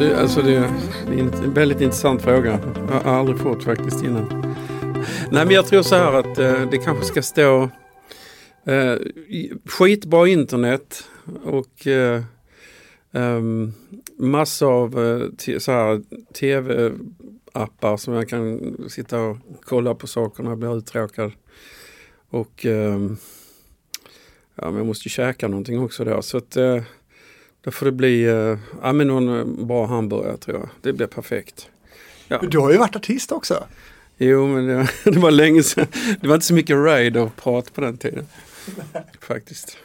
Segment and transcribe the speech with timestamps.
[0.00, 0.70] det, alltså det,
[1.06, 2.60] det är en väldigt intressant fråga.
[2.88, 4.54] Jag har aldrig fått faktiskt innan.
[5.30, 7.62] Nej men jag tror så här att eh, det kanske ska stå
[8.64, 8.94] eh,
[9.64, 11.04] skitbra internet
[11.44, 12.22] och eh,
[13.10, 13.72] um,
[14.18, 20.50] massor av eh, så här tv-appar som jag kan sitta och kolla på saker när
[20.50, 21.32] jag blir uttråkad.
[22.30, 22.98] Och eh,
[24.54, 26.22] ja, men jag måste ju käka någonting också då.
[26.22, 26.82] Så att, eh,
[27.62, 30.68] då får det bli eh, ja, men någon eh, bra hamburgare tror jag.
[30.82, 31.68] Det blir perfekt.
[32.28, 32.40] Ja.
[32.50, 33.64] Du har ju varit artist också.
[34.18, 35.86] Jo, men det, det var länge sedan.
[36.20, 38.26] Det var inte så mycket ride och prat på den tiden.
[39.20, 39.76] Faktiskt.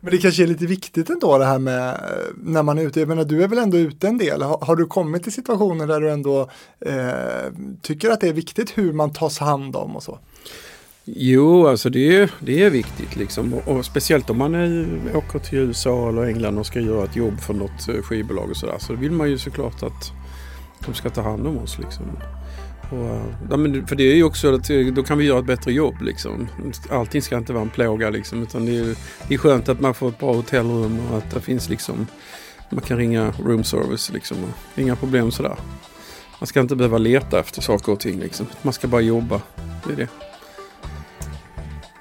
[0.00, 3.00] Men det kanske är lite viktigt ändå det här med eh, när man är ute.
[3.00, 4.42] Jag menar, du är väl ändå ute en del.
[4.42, 7.52] Har, har du kommit till situationer där du ändå eh,
[7.82, 10.18] tycker att det är viktigt hur man tas hand om och så?
[11.04, 13.54] Jo, alltså det är, det är viktigt liksom.
[13.54, 17.16] Och, och speciellt om man är, åker till USA eller England och ska göra ett
[17.16, 18.76] jobb för något eh, skivbolag och sådär.
[18.78, 20.12] Så vill man ju såklart att
[20.86, 22.04] de ska ta hand om oss liksom.
[22.90, 25.38] Och, eh, ja, men för det är ju också att eh, då kan vi göra
[25.38, 26.48] ett bättre jobb liksom.
[26.90, 28.42] Allting ska inte vara en plåga liksom.
[28.42, 28.96] Utan det är,
[29.28, 32.06] det är skönt att man får ett bra hotellrum och att det finns liksom
[32.72, 34.36] man kan ringa room service liksom.
[34.76, 35.56] Inga problem sådär.
[36.40, 38.46] Man ska inte behöva leta efter saker och ting liksom.
[38.62, 39.40] Man ska bara jobba.
[39.86, 40.31] Det är det.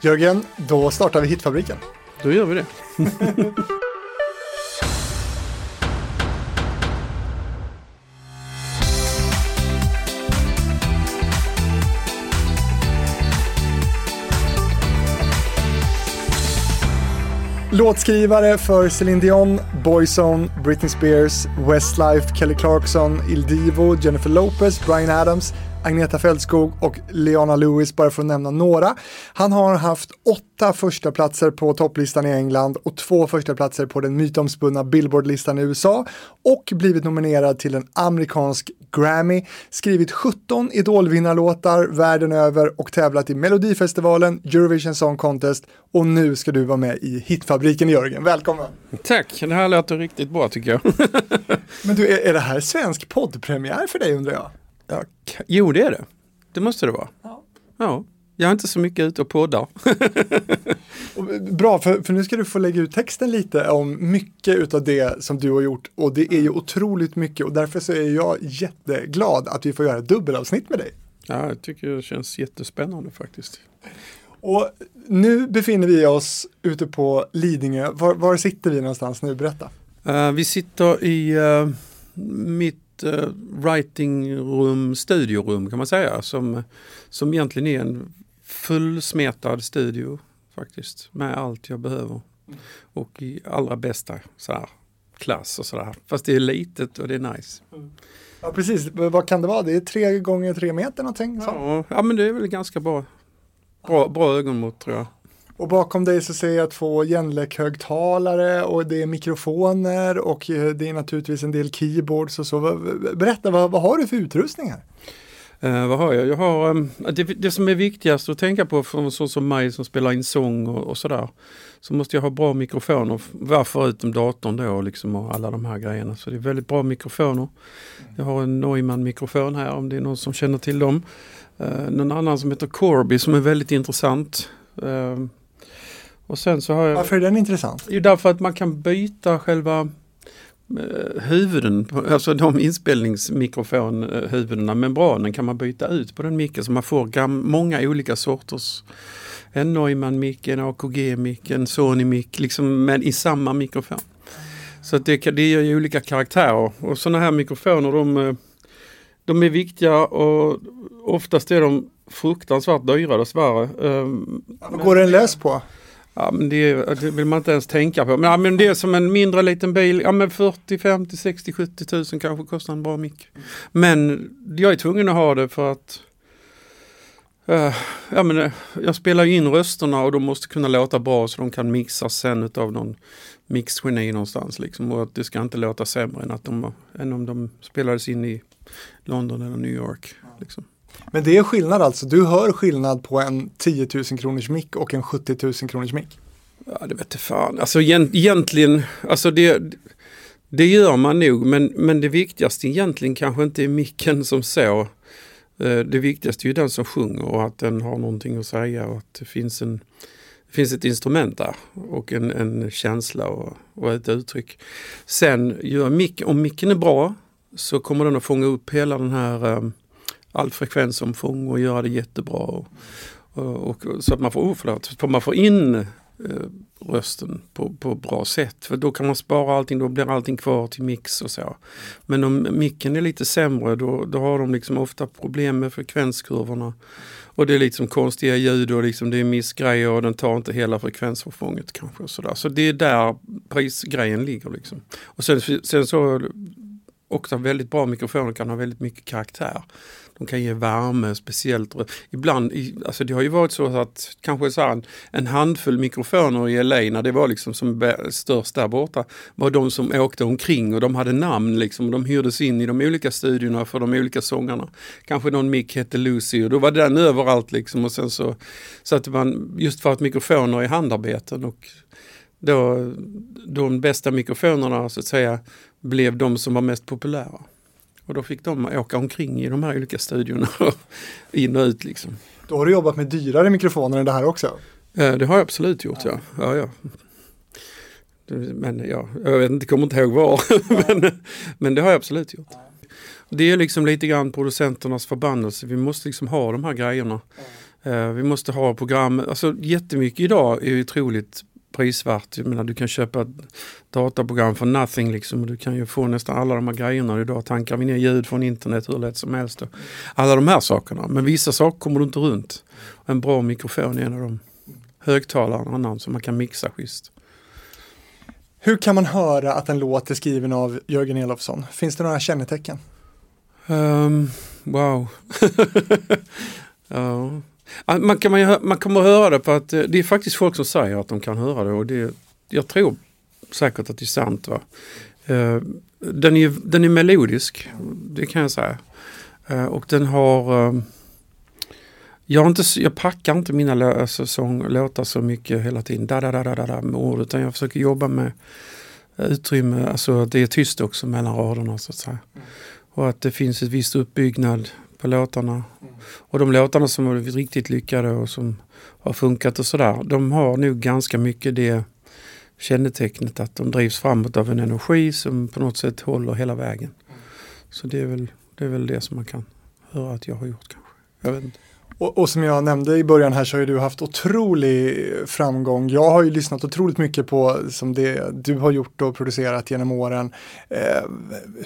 [0.04, 1.78] Jörgen, då startar vi Hitfabriken.
[2.24, 2.66] Då gör vi det.
[17.74, 25.10] Låtskrivare för Celine Dion, Boyzone, Britney Spears, Westlife, Kelly Clarkson, Il Divo, Jennifer Lopez, Brian
[25.10, 28.96] Adams, Agneta Fältskog och Leona Lewis, bara för att nämna några.
[29.34, 34.02] Han har haft åtta första platser på topplistan i England och två första platser på
[34.02, 36.06] den mytomspunna Billboardlistan i USA
[36.44, 43.36] och blivit nominerad till en amerikansk Grammy, skrivit 17 Idolvinnarlåtar världen över och tävlat i
[43.36, 48.24] Melodifestivalen, Eurovision Song Contest och nu ska du vara med i Hitfabriken Jörgen.
[48.24, 48.66] Välkommen!
[49.04, 50.82] Tack, det här låter riktigt bra tycker jag.
[51.84, 54.52] Men du, är, är det här svensk poddpremiär för dig undrar jag?
[54.92, 55.04] Ja,
[55.48, 56.06] jo, det är det.
[56.52, 57.08] Det måste det vara.
[57.22, 57.44] Ja.
[57.78, 58.04] ja.
[58.36, 59.68] Jag är inte så mycket ute och poddar.
[61.52, 65.24] Bra, för, för nu ska du få lägga ut texten lite om mycket utav det
[65.24, 68.38] som du har gjort och det är ju otroligt mycket och därför så är jag
[68.42, 70.92] jätteglad att vi får göra ett dubbelavsnitt med dig.
[71.28, 73.60] Ja, jag tycker det känns jättespännande faktiskt.
[74.42, 74.70] Och
[75.08, 77.90] nu befinner vi oss ute på Lidingö.
[77.94, 79.36] Var, var sitter vi någonstans nu?
[79.36, 79.70] Berätta.
[80.08, 81.70] Uh, vi sitter i uh,
[82.34, 86.22] mitt uh, writingrum, studiorum kan man säga.
[86.22, 86.64] Som,
[87.10, 88.14] som egentligen är en
[88.44, 90.20] fullsmetad studio
[90.56, 91.10] faktiskt.
[91.12, 92.22] Med allt jag behöver.
[92.94, 94.70] Och i allra bästa så här,
[95.18, 95.96] klass och sådär.
[96.08, 97.64] Fast det är litet och det är nice.
[98.42, 99.62] Ja precis, vad kan det vara?
[99.62, 101.42] Det är tre gånger tre meter någonting?
[101.42, 101.48] Så.
[101.48, 103.06] Ja, ja men det är väl ganska bra.
[103.88, 105.06] Bra, bra ögonmått tror jag.
[105.62, 110.90] Och bakom dig så ser jag två Genlec-högtalare och det är mikrofoner och eh, det
[110.90, 112.80] är naturligtvis en del keyboards och så.
[113.14, 114.82] Berätta, vad, vad har du för utrustning här?
[115.60, 116.28] Eh, vad har jag?
[116.28, 119.48] Jag har um, det, det, som är viktigast att tänka på för en sån som
[119.48, 121.30] mig som spelar in sång och, och sådär.
[121.82, 123.22] Så måste jag ha bra mikrofoner.
[123.32, 126.16] Varför utom datorn då liksom och alla de här grejerna.
[126.16, 127.48] Så det är väldigt bra mikrofoner.
[128.18, 131.04] Jag har en Neumann mikrofon här om det är någon som känner till dem.
[131.58, 134.50] Eh, någon annan som heter Corby som är väldigt intressant.
[134.84, 135.28] Uh,
[136.32, 136.96] och sen så har jag...
[136.96, 137.86] Varför är den intressant?
[137.90, 139.90] Jo, därför att man kan byta själva
[140.80, 146.84] eh, huvuden, alltså de inspelningsmikrofonhuvudena, membranen kan man byta ut på den micken så man
[146.84, 148.84] får många olika sorters
[149.54, 154.00] en Neumann-mick, en AKG-mick, en Sony-mick, liksom, men i samma mikrofon.
[154.84, 158.34] Så att det, det ger ju olika karaktärer och sådana här mikrofoner de, eh,
[159.26, 160.60] de är viktiga och
[161.04, 163.70] oftast är de fruktansvärt dyra dessvärre.
[164.72, 165.62] Vad går den lös på?
[166.14, 168.18] Ja, men det, det, vill man inte ens tänka på.
[168.18, 170.02] Men, ja, men det är som en mindre liten bil.
[170.02, 173.28] Ja, men 40, 50, 60, 70 tusen kanske kostar en bra mick.
[173.72, 176.00] Men jag är tvungen att ha det för att
[177.50, 177.76] uh,
[178.10, 178.52] ja, men, eh,
[178.84, 182.50] jag spelar in rösterna och de måste kunna låta bra så de kan mixas sen
[182.56, 182.96] av någon
[183.48, 184.60] mixgeni någonstans.
[184.60, 188.10] Liksom, och att det ska inte låta sämre än, att de, än om de spelades
[188.10, 188.42] in i
[189.06, 190.16] London eller New York.
[190.40, 190.64] Liksom.
[191.12, 194.94] Men det är skillnad alltså, du hör skillnad på en 10 000 kronors mick och
[194.94, 196.20] en 70 000 kronors mick?
[196.66, 199.76] Ja det vete fan, alltså egentligen, alltså det,
[200.50, 204.88] det gör man nog men, men det viktigaste egentligen kanske inte är micken som så.
[205.60, 208.86] Eh, det viktigaste är ju den som sjunger och att den har någonting att säga
[208.86, 209.80] och att det finns, en,
[210.48, 214.60] det finns ett instrument där och en, en känsla och, och ett uttryck.
[215.06, 217.14] Sen gör mick, om micken är bra
[217.56, 219.74] så kommer den att fånga upp hela den här um,
[220.32, 222.38] all frekvensomfång och göra det jättebra.
[222.38, 222.68] Och,
[223.34, 225.86] och, och, så att man får, oh, förlåt, man får in eh,
[226.80, 228.66] rösten på, på bra sätt.
[228.66, 231.58] För då kan man spara allting, då blir allting kvar till mix och så.
[232.06, 236.74] Men om micken är lite sämre då, då har de liksom ofta problem med frekvenskurvorna.
[237.34, 240.54] Och det är liksom konstiga ljud och liksom det är missgrejer och den tar inte
[240.54, 242.04] hela frekvensomfånget kanske.
[242.04, 243.16] Och så, så det är där
[243.50, 244.50] prisgrejen ligger.
[244.50, 244.82] Liksom.
[245.04, 246.22] Och sen, sen så
[247.08, 249.64] också väldigt bra mikrofoner kan ha väldigt mycket karaktär.
[250.22, 251.76] De kan ge värme, speciellt.
[252.10, 252.54] Ibland,
[252.86, 256.76] alltså det har ju varit så att kanske så en, en handfull mikrofoner i LA
[256.76, 260.96] när det var liksom som störst där borta var de som åkte omkring och de
[260.96, 261.92] hade namn liksom.
[261.92, 264.70] De hyrdes in i de olika studiorna för de olika sångarna.
[265.06, 268.36] Kanske någon mick hette Lucy och då var den överallt liksom och sen så
[268.84, 271.68] satte man just för att mikrofoner är handarbeten och
[272.40, 272.92] då
[273.48, 275.40] de bästa mikrofonerna så att säga
[275.80, 277.42] blev de som var mest populära.
[278.06, 280.48] Och då fick de åka omkring i de här olika studiorna,
[281.32, 282.18] in och ut liksom.
[282.48, 284.60] Då har du jobbat med dyrare mikrofoner än det här också?
[284.98, 286.20] Eh, det har jag absolut gjort, ja.
[286.38, 286.56] ja.
[286.56, 286.68] ja,
[288.54, 290.42] Men ja, jag vet inte, kommer inte ihåg var.
[291.00, 291.22] men,
[291.58, 292.48] men det har jag absolut gjort.
[293.30, 295.66] Det är liksom lite grann producenternas förbannelse.
[295.66, 297.22] Vi måste liksom ha de här grejerna.
[297.88, 302.38] Uh, vi måste ha program, alltså jättemycket idag är otroligt prisvärt.
[302.38, 303.28] Jag menar, du kan köpa ett
[303.90, 305.46] dataprogram för nothing liksom.
[305.46, 307.22] Du kan ju få nästan alla de här grejerna.
[307.22, 309.62] Idag tankar vi ner ljud från internet hur lätt som helst.
[310.16, 311.08] Alla de här sakerna.
[311.08, 312.64] Men vissa saker kommer du inte runt.
[313.06, 314.40] En bra mikrofon är en av dem.
[315.00, 317.12] Högtalare en annan som man kan mixa schysst.
[318.60, 321.66] Hur kan man höra att en låt är skriven av Jörgen Elofsson?
[321.72, 322.80] Finns det några kännetecken?
[323.68, 324.30] Um,
[324.64, 325.08] wow.
[326.88, 327.42] ja.
[327.86, 330.66] Man, kan, man, man kommer höra det på att eh, det är faktiskt folk som
[330.66, 332.14] säger att de kan höra det och det,
[332.50, 332.96] jag tror
[333.52, 334.48] säkert att det är sant.
[334.48, 334.62] Va?
[335.26, 335.62] Eh,
[336.00, 337.70] den, är, den är melodisk,
[338.10, 338.78] det kan jag säga.
[339.48, 340.82] Eh, och den har
[342.26, 346.22] jag, inte, jag packar inte mina lå, alltså, sång, låtar så mycket hela tiden, da,
[346.22, 348.32] da, da, da, da, med ord, utan jag försöker jobba med
[349.18, 352.20] utrymme, alltså att det är tyst också mellan raderna så att säga.
[352.34, 352.48] Mm.
[352.94, 354.70] Och att det finns ett visst uppbyggnad
[355.02, 355.64] på låtarna.
[356.04, 358.62] Och de låtarna som har blivit riktigt lyckade och som
[359.00, 361.84] har funkat och sådär, de har nog ganska mycket det
[362.60, 366.92] kännetecknet att de drivs framåt av en energi som på något sätt håller hela vägen.
[367.70, 369.46] Så det är, väl, det är väl det som man kan
[369.90, 370.92] höra att jag har gjort kanske.
[371.22, 371.60] Jag vet inte.
[372.02, 375.90] Och, och, som jag nämnde i början här så har ju du haft otrolig framgång.
[375.90, 379.92] Jag har ju lyssnat otroligt mycket på som det du har gjort och producerat genom
[379.92, 380.34] åren.
[380.70, 381.04] Eh,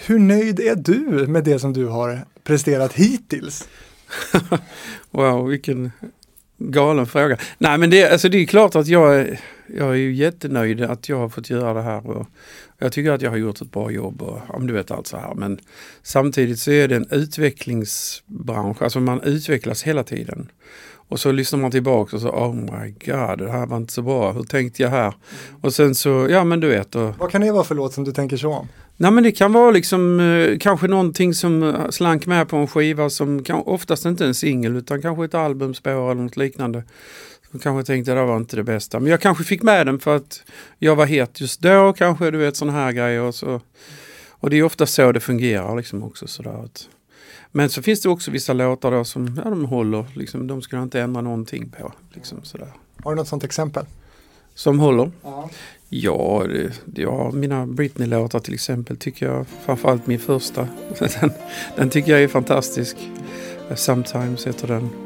[0.06, 3.68] hur nöjd är du med det som du har presterat hittills?
[5.12, 5.92] wow, vilken
[6.58, 7.38] galen fråga.
[7.58, 11.10] Nej men det, alltså det är klart att jag, är, jag är ju jättenöjd att
[11.10, 12.08] jag har fått göra det här.
[12.08, 12.28] Och
[12.78, 15.18] jag tycker att jag har gjort ett bra jobb och om du vet allt så
[15.18, 15.34] här.
[15.36, 15.60] Men
[16.04, 20.52] samtidigt så är det en utvecklingsbransch, alltså man utvecklas hela tiden.
[21.08, 24.02] Och så lyssnar man tillbaka och så, oh my god, det här var inte så
[24.02, 25.14] bra, hur tänkte jag här?
[25.62, 26.96] Och sen så, ja men du vet.
[26.96, 28.68] Och, Vad kan det vara för låt som du tänker så om?
[28.98, 32.68] Nej men det kan vara liksom eh, kanske någonting som eh, slank med på en
[32.68, 36.84] skiva som kan, oftast inte en singel utan kanske ett albumspår eller något liknande.
[37.56, 39.00] Jag kanske tänkte att det var inte det bästa.
[39.00, 40.44] Men jag kanske fick med den för att
[40.80, 43.22] jag var het just då kanske, du vet sådana här grejer.
[43.22, 43.62] Och, så.
[44.30, 46.70] och det är ofta så det fungerar liksom också sådär.
[47.52, 50.82] Men så finns det också vissa låtar då som ja, de håller, liksom, de skulle
[50.82, 51.94] inte ändra någonting på.
[52.14, 52.70] Liksom, sådär.
[53.04, 53.86] Har du något sånt exempel?
[54.54, 55.12] Som håller?
[55.24, 55.50] Ja.
[55.90, 60.68] Ja, det, ja mina Britney-låtar till exempel tycker jag, framförallt min första,
[61.20, 61.32] den,
[61.76, 62.98] den tycker jag är fantastisk.
[63.76, 65.05] Sometimes heter den.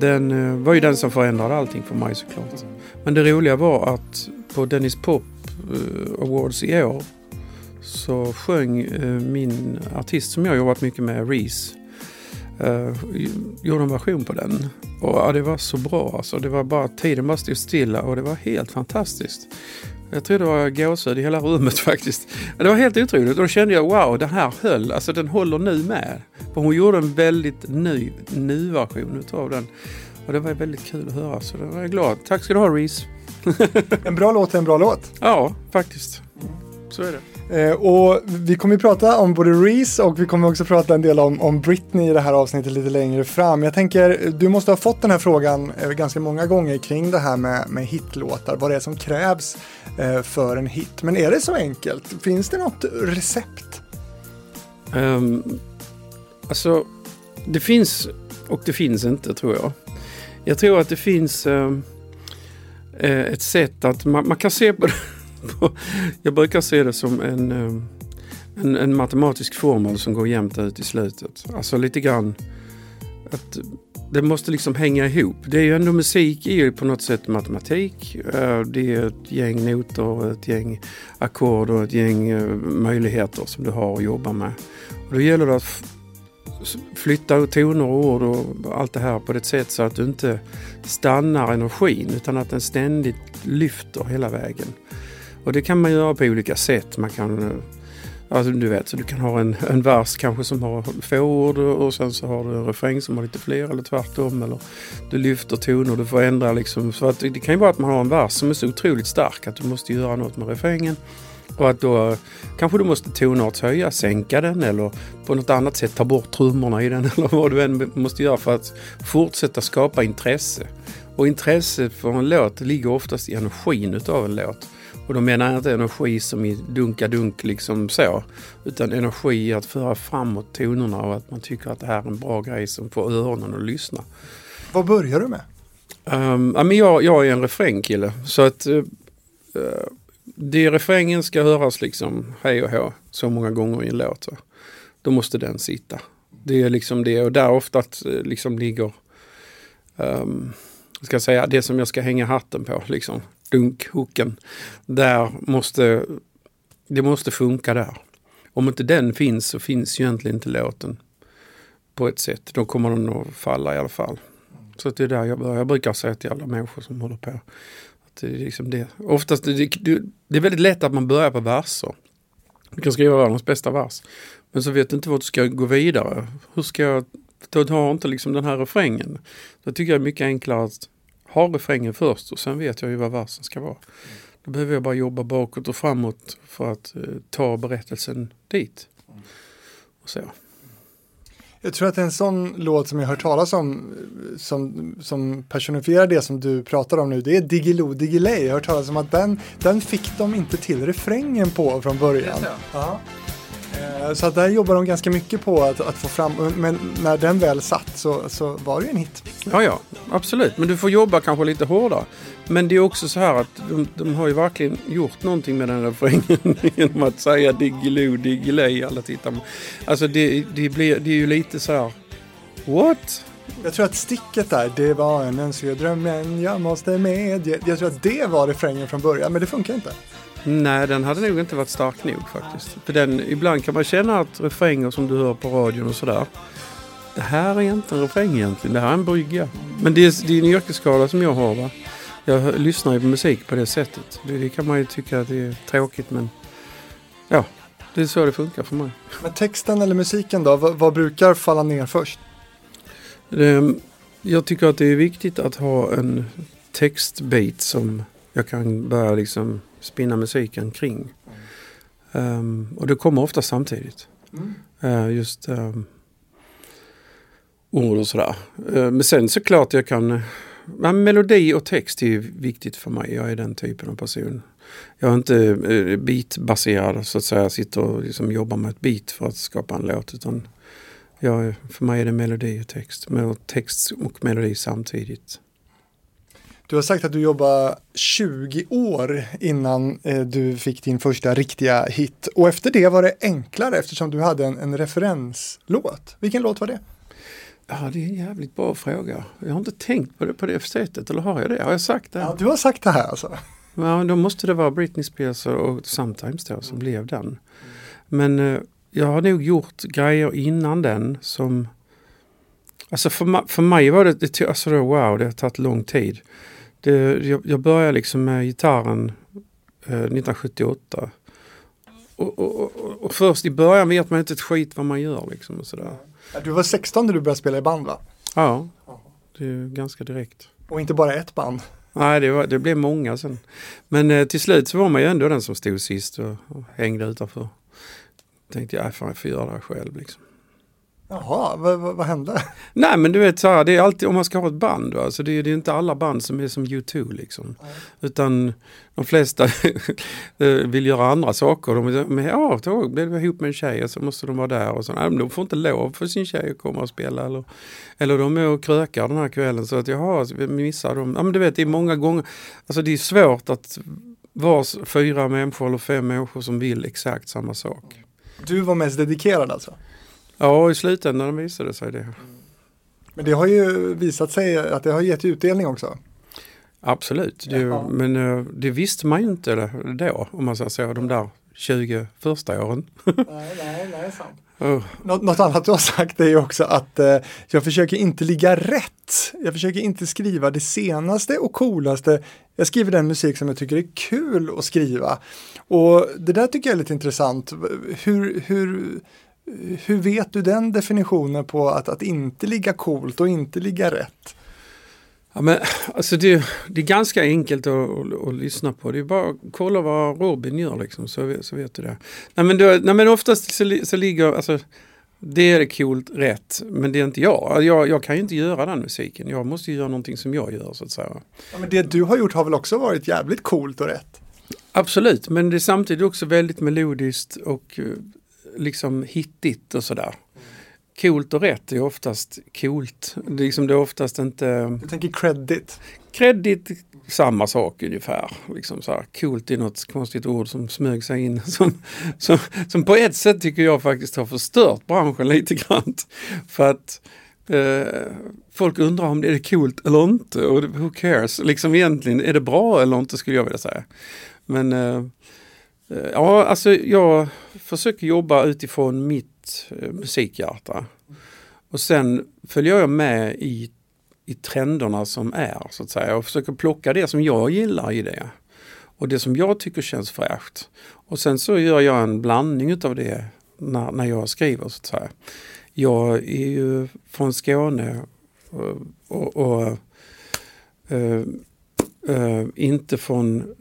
[0.00, 2.64] Den eh, var ju den som förändrade allting för mig såklart.
[3.04, 5.22] Men det roliga var att på Dennis Pop
[5.72, 7.02] eh, Awards i år
[7.82, 11.74] så sjöng eh, min artist som jag jobbat mycket med, Reese,
[12.64, 12.96] uh,
[13.62, 14.66] gjorde en version på den.
[15.00, 16.38] Och ja, det var så bra alltså.
[16.38, 19.48] Det var bara, tiden bara stod stilla och det var helt fantastiskt.
[20.10, 22.28] Jag tror det var gåshud i hela rummet faktiskt.
[22.58, 24.92] Det var helt otroligt och då kände jag wow, det här höll.
[24.92, 26.22] Alltså den håller nu med.
[26.54, 29.66] För hon gjorde en väldigt ny, ny version av den.
[30.26, 32.18] Och det var väldigt kul att höra så det var jag glad.
[32.28, 33.06] Tack ska du ha Reese.
[34.04, 35.12] en bra låt är en bra låt.
[35.20, 36.22] Ja, faktiskt.
[36.90, 37.29] Så är det.
[37.52, 41.02] Eh, och vi kommer att prata om både Reese och vi kommer också prata en
[41.02, 43.62] del om, om Britney i det här avsnittet lite längre fram.
[43.62, 47.18] Jag tänker, du måste ha fått den här frågan eh, ganska många gånger kring det
[47.18, 49.56] här med, med hitlåtar, vad det är som krävs
[49.98, 51.02] eh, för en hit.
[51.02, 52.22] Men är det så enkelt?
[52.22, 53.82] Finns det något recept?
[54.94, 55.60] Um,
[56.48, 56.84] alltså,
[57.46, 58.08] det finns
[58.48, 59.72] och det finns inte tror jag.
[60.44, 61.82] Jag tror att det finns um,
[62.98, 64.92] ett sätt att man, man kan se på det
[66.22, 67.84] jag brukar se det som en, ehm,
[68.56, 71.44] en, en matematisk formel som går jämnt ut i slutet.
[71.54, 72.34] Alltså lite grann
[73.30, 73.58] att
[74.12, 75.36] det måste liksom hänga ihop.
[75.46, 78.14] Det är ju ändå musik är ju på något sätt matematik.
[78.14, 80.80] Eh, det är ett gäng noter, ett gäng
[81.18, 84.52] ackord och ett gäng eh, möjligheter som du har att jobba med.
[85.08, 85.84] Och då gäller det att
[86.96, 90.40] flytta toner och ord och allt det här på ett sätt så att du inte
[90.82, 94.66] stannar energin utan att den ständigt lyfter hela vägen.
[95.50, 96.96] Och det kan man göra på olika sätt.
[96.96, 97.56] Man kan eh,
[98.28, 101.58] Alltså du vet, så du kan ha en, en vers kanske som har få ord
[101.58, 104.42] och sen så har du en refräng som har lite fler eller tvärtom.
[104.42, 104.58] Eller
[105.10, 106.92] du lyfter toner, du får ändra liksom.
[106.92, 109.06] Så att det kan ju vara att man har en vers som är så otroligt
[109.06, 110.96] stark att du måste göra något med refrängen.
[111.56, 112.18] Och att då eh,
[112.58, 114.90] kanske du måste tonartshöja, sänka den eller
[115.26, 118.36] på något annat sätt ta bort trummorna i den eller vad du än måste göra
[118.36, 118.72] för att
[119.06, 120.66] fortsätta skapa intresse.
[121.16, 124.68] Och intresse för en låt ligger oftast i energin utav en låt.
[125.06, 128.24] Och då menar jag inte energi som i dunka-dunk liksom så.
[128.64, 132.06] Utan energi i att föra framåt tonerna och att man tycker att det här är
[132.06, 134.04] en bra grej som får öronen att lyssna.
[134.72, 135.40] Vad börjar du med?
[136.04, 138.12] Um, ja, men jag, jag är en refrängkille.
[138.26, 138.82] Så att uh,
[140.24, 144.24] det refrängen ska höras liksom hej och hå så många gånger i en låt.
[144.24, 144.36] Så.
[145.02, 146.00] Då måste den sitta.
[146.44, 148.92] Det är liksom det och där ofta eh, liksom ligger
[149.96, 150.52] um,
[151.02, 152.82] ska säga, det som jag ska hänga hatten på.
[152.86, 154.36] Liksom dunkhooken.
[154.86, 156.04] Där måste,
[156.88, 157.96] det måste funka där.
[158.52, 161.00] Om inte den finns så finns ju egentligen inte låten
[161.94, 162.50] på ett sätt.
[162.54, 164.18] Då kommer den att falla i alla fall.
[164.76, 165.56] Så det är där jag börjar.
[165.56, 167.30] Jag brukar säga till alla människor som håller på.
[167.30, 168.86] Att det är liksom det.
[168.96, 171.94] Oftast det, det, det är väldigt lätt att man börjar på verser.
[172.70, 174.02] Du kan skriva världens bästa vers.
[174.52, 176.26] Men så vet du inte vart du ska gå vidare.
[176.54, 177.04] Hur ska jag,
[177.50, 179.18] då har inte liksom den här refrängen.
[179.64, 180.88] Då tycker jag det är mycket enklare att
[181.32, 183.76] ha refrängen först och sen vet jag ju vad versen ska vara.
[184.44, 188.88] Då behöver jag bara jobba bakåt och framåt för att eh, ta berättelsen dit.
[190.02, 190.20] Och så.
[191.60, 193.94] Jag tror att en sån låt som jag har hört talas om
[194.36, 198.40] som, som personifierar det som du pratar om nu, det är Diggiloo Diggiley.
[198.40, 201.98] Jag har hört talas om att den, den fick de inte till refrängen på från
[201.98, 202.38] början.
[202.72, 203.00] Ja.
[203.78, 207.18] Eh, så att där jobbar de ganska mycket på att, att, få fram, men när
[207.18, 209.24] den väl satt så, så var det en hit.
[209.52, 210.58] Ja, ja, absolut.
[210.58, 212.04] Men du får jobba kanske lite hårdare.
[212.48, 215.68] Men det är också så här att de, de har ju verkligen gjort någonting med
[215.68, 219.34] den refrängen genom att säga Diggiloo, Diggiley alla tittar.
[219.84, 221.92] Alltså det, det, blir, det är ju lite så här,
[222.64, 223.24] what?
[223.64, 227.58] Jag tror att sticket där, det var en önskedröm drömmen jag måste medge.
[227.66, 229.92] Jag tror att det var refrängen från början, men det funkar inte.
[230.44, 232.76] Nej, den hade nog inte varit stark nog faktiskt.
[232.84, 236.26] För den, ibland kan man känna att refränger som du hör på radion och sådär.
[237.14, 239.48] Det här är inte en refräng egentligen, det här är en brygga.
[239.82, 241.70] Men det är, det är en yrkesskala som jag har va.
[242.24, 244.20] Jag lyssnar ju på musik på det sättet.
[244.26, 246.30] Det, det kan man ju tycka att det är tråkigt men
[247.28, 247.44] ja,
[247.94, 248.90] det är så det funkar för mig.
[249.22, 252.18] Men texten eller musiken då, vad, vad brukar falla ner först?
[253.28, 253.74] Det,
[254.22, 256.24] jag tycker att det är viktigt att ha en
[256.72, 261.14] textbit som jag kan börja liksom spinna musiken kring.
[262.12, 264.08] Um, och det kommer ofta samtidigt.
[264.84, 265.86] Uh, just um,
[267.70, 268.36] ord och sådär.
[268.76, 273.14] Uh, men sen såklart jag kan uh, melodi och text är viktigt för mig.
[273.14, 274.42] Jag är den typen av person.
[274.98, 277.50] Jag är inte uh, beatbaserad så att säga.
[277.50, 280.14] Sitter och liksom jobbar med ett beat för att skapa en låt.
[280.14, 280.48] Utan
[281.18, 283.08] jag, för mig är det melodi och text.
[283.10, 285.40] Med text och melodi samtidigt.
[286.70, 291.84] Du har sagt att du jobbade 20 år innan eh, du fick din första riktiga
[291.84, 292.28] hit.
[292.34, 296.16] Och efter det var det enklare eftersom du hade en, en referenslåt.
[296.20, 296.78] Vilken låt var det?
[297.66, 299.24] Ja, det är en jävligt bra fråga.
[299.38, 301.62] Jag har inte tänkt på det på det sättet, eller har jag det?
[301.62, 302.18] Har jag sagt det?
[302.18, 303.38] Ja, du har sagt det här alltså.
[303.74, 306.78] Ja, då måste det vara Britney Spears och Sometimes då som mm.
[306.78, 307.38] blev den.
[308.08, 308.60] Men eh,
[308.90, 311.68] jag har nog gjort grejer innan den som
[312.90, 316.20] Alltså för, för mig var det, det alltså då, wow, det har tagit lång tid.
[316.80, 319.12] Det, jag, jag började liksom med gitarren
[319.86, 321.10] eh, 1978.
[322.16, 325.28] Och, och, och, och, först i början vet man inte ett skit vad man gör
[325.30, 325.96] liksom och sådär.
[326.44, 328.00] Du var 16 när du började spela i band va?
[328.34, 328.68] Ja,
[329.38, 330.48] det är ganska direkt.
[330.68, 331.60] Och inte bara ett band?
[331.92, 333.38] Nej, det, var, det blev många sen.
[333.88, 336.64] Men eh, till slut så var man ju ändå den som stod sist och, och
[336.74, 337.48] hängde utanför.
[338.52, 340.22] Tänkte jag, fan jag får göra det själv liksom.
[341.12, 342.42] Jaha, vad, vad, hände?
[342.72, 344.94] Nej men du vet så här, det är alltid om man ska ha ett band.
[344.94, 345.10] Va?
[345.10, 347.44] Så det, är, det är inte alla band som är som U2 liksom.
[347.44, 347.72] Mm.
[348.00, 348.52] Utan
[348.94, 349.46] de flesta
[350.66, 351.74] vill göra andra saker.
[351.74, 354.48] De, men ja, då blev vi ihop med en tjej och så måste de vara
[354.48, 354.70] där.
[354.70, 357.26] Och så, nej, men de får inte lov för sin tjej att komma och spela.
[357.26, 357.44] Eller,
[357.98, 361.14] eller de är och krökar den här kvällen så att jaha, vi missar dem.
[361.16, 362.24] Ja men du vet, det är många gånger,
[362.66, 363.78] alltså det är svårt att
[364.32, 367.84] vara fyra människor eller fem människor som vill exakt samma sak.
[368.46, 369.74] Du var mest dedikerad alltså?
[370.42, 372.06] Ja, i slutändan visade det sig det.
[373.14, 375.98] Men det har ju visat sig att det har gett utdelning också.
[376.80, 381.08] Absolut, det, men uh, det visste man ju inte då om man säger så, de
[381.08, 382.86] där 20 första åren.
[383.04, 384.30] nej, nej, nej, sant.
[384.60, 384.82] Oh.
[385.02, 387.16] Något, något, annat du har sagt är ju också att eh,
[387.48, 389.32] jag försöker inte ligga rätt.
[389.44, 392.22] Jag försöker inte skriva det senaste och coolaste.
[392.56, 395.18] Jag skriver den musik som jag tycker är kul att skriva.
[395.68, 397.52] Och det där tycker jag är lite intressant.
[398.04, 399.00] Hur, hur,
[399.86, 404.34] hur vet du den definitionen på att, att inte ligga coolt och inte ligga rätt?
[405.32, 405.58] Ja, men,
[405.94, 408.92] alltså det, det är ganska enkelt att, att, att, lyssna på.
[408.92, 411.96] Det är bara att kolla vad Robin gör liksom, så, så vet du det.
[412.34, 414.58] Nej men, då, nej, men oftast så, så ligger, alltså,
[415.18, 417.62] det är coolt rätt, men det är inte jag.
[417.62, 417.88] jag.
[417.88, 419.28] Jag kan ju inte göra den musiken.
[419.28, 421.16] Jag måste göra någonting som jag gör så att säga.
[421.52, 424.20] Ja, men det du har gjort har väl också varit jävligt coolt och rätt?
[424.72, 427.84] Absolut, men det är samtidigt också väldigt melodiskt och eh,
[428.56, 430.14] liksom hittigt och sådär.
[431.00, 433.16] Coolt och rätt är oftast coolt.
[433.26, 434.78] Det är, liksom det är oftast inte...
[434.82, 435.80] Du tänker credit?
[436.12, 436.68] Credit,
[437.08, 438.30] samma sak ungefär.
[438.54, 441.40] Liksom så här, coolt är något konstigt ord som smög sig in.
[441.46, 441.82] Som,
[442.18, 442.38] som,
[442.68, 445.94] som på ett sätt tycker jag faktiskt har förstört branschen lite grann.
[446.48, 447.00] För att
[447.46, 448.12] eh,
[448.52, 450.46] folk undrar om det är coolt eller inte.
[450.46, 451.38] Och who cares?
[451.38, 453.84] Liksom egentligen, är det bra eller inte skulle jag vilja säga.
[454.46, 455.02] Men eh
[455.90, 457.28] Eh, ja, alltså jag
[457.58, 460.84] försöker jobba utifrån mitt eh, musikhjärta.
[461.70, 463.70] Och sen följer jag med i,
[464.26, 468.02] i trenderna som är så att säga och försöker plocka det som jag gillar i
[468.02, 468.30] det.
[468.72, 470.68] Och det som jag tycker känns fräscht.
[470.84, 473.24] Och sen så gör jag en blandning utav det
[473.58, 475.08] när, när jag skriver så att säga.
[475.74, 477.90] Jag är ju från Skåne
[478.52, 478.58] eh,
[479.08, 479.78] och, och, och
[480.88, 481.22] äh,
[482.08, 483.54] äh, inte från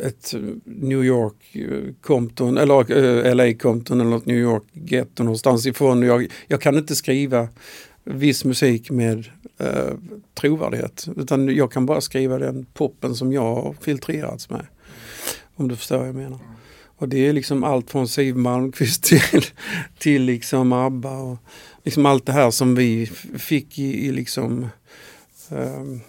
[0.00, 1.56] ett New York
[2.00, 2.92] Compton eller
[3.26, 6.02] eh, LA Compton eller ett New York getto någonstans ifrån.
[6.02, 7.48] Jag, jag kan inte skriva
[8.04, 9.94] viss musik med eh,
[10.34, 14.66] trovärdighet utan jag kan bara skriva den poppen som jag har filtrerats med.
[15.54, 16.38] Om du förstår vad jag menar.
[16.96, 19.44] Och det är liksom allt från Siw Malmkvist till,
[19.98, 21.38] till liksom ABBA och
[21.82, 23.06] liksom allt det här som vi
[23.38, 24.68] fick i, i liksom
[25.48, 26.00] um,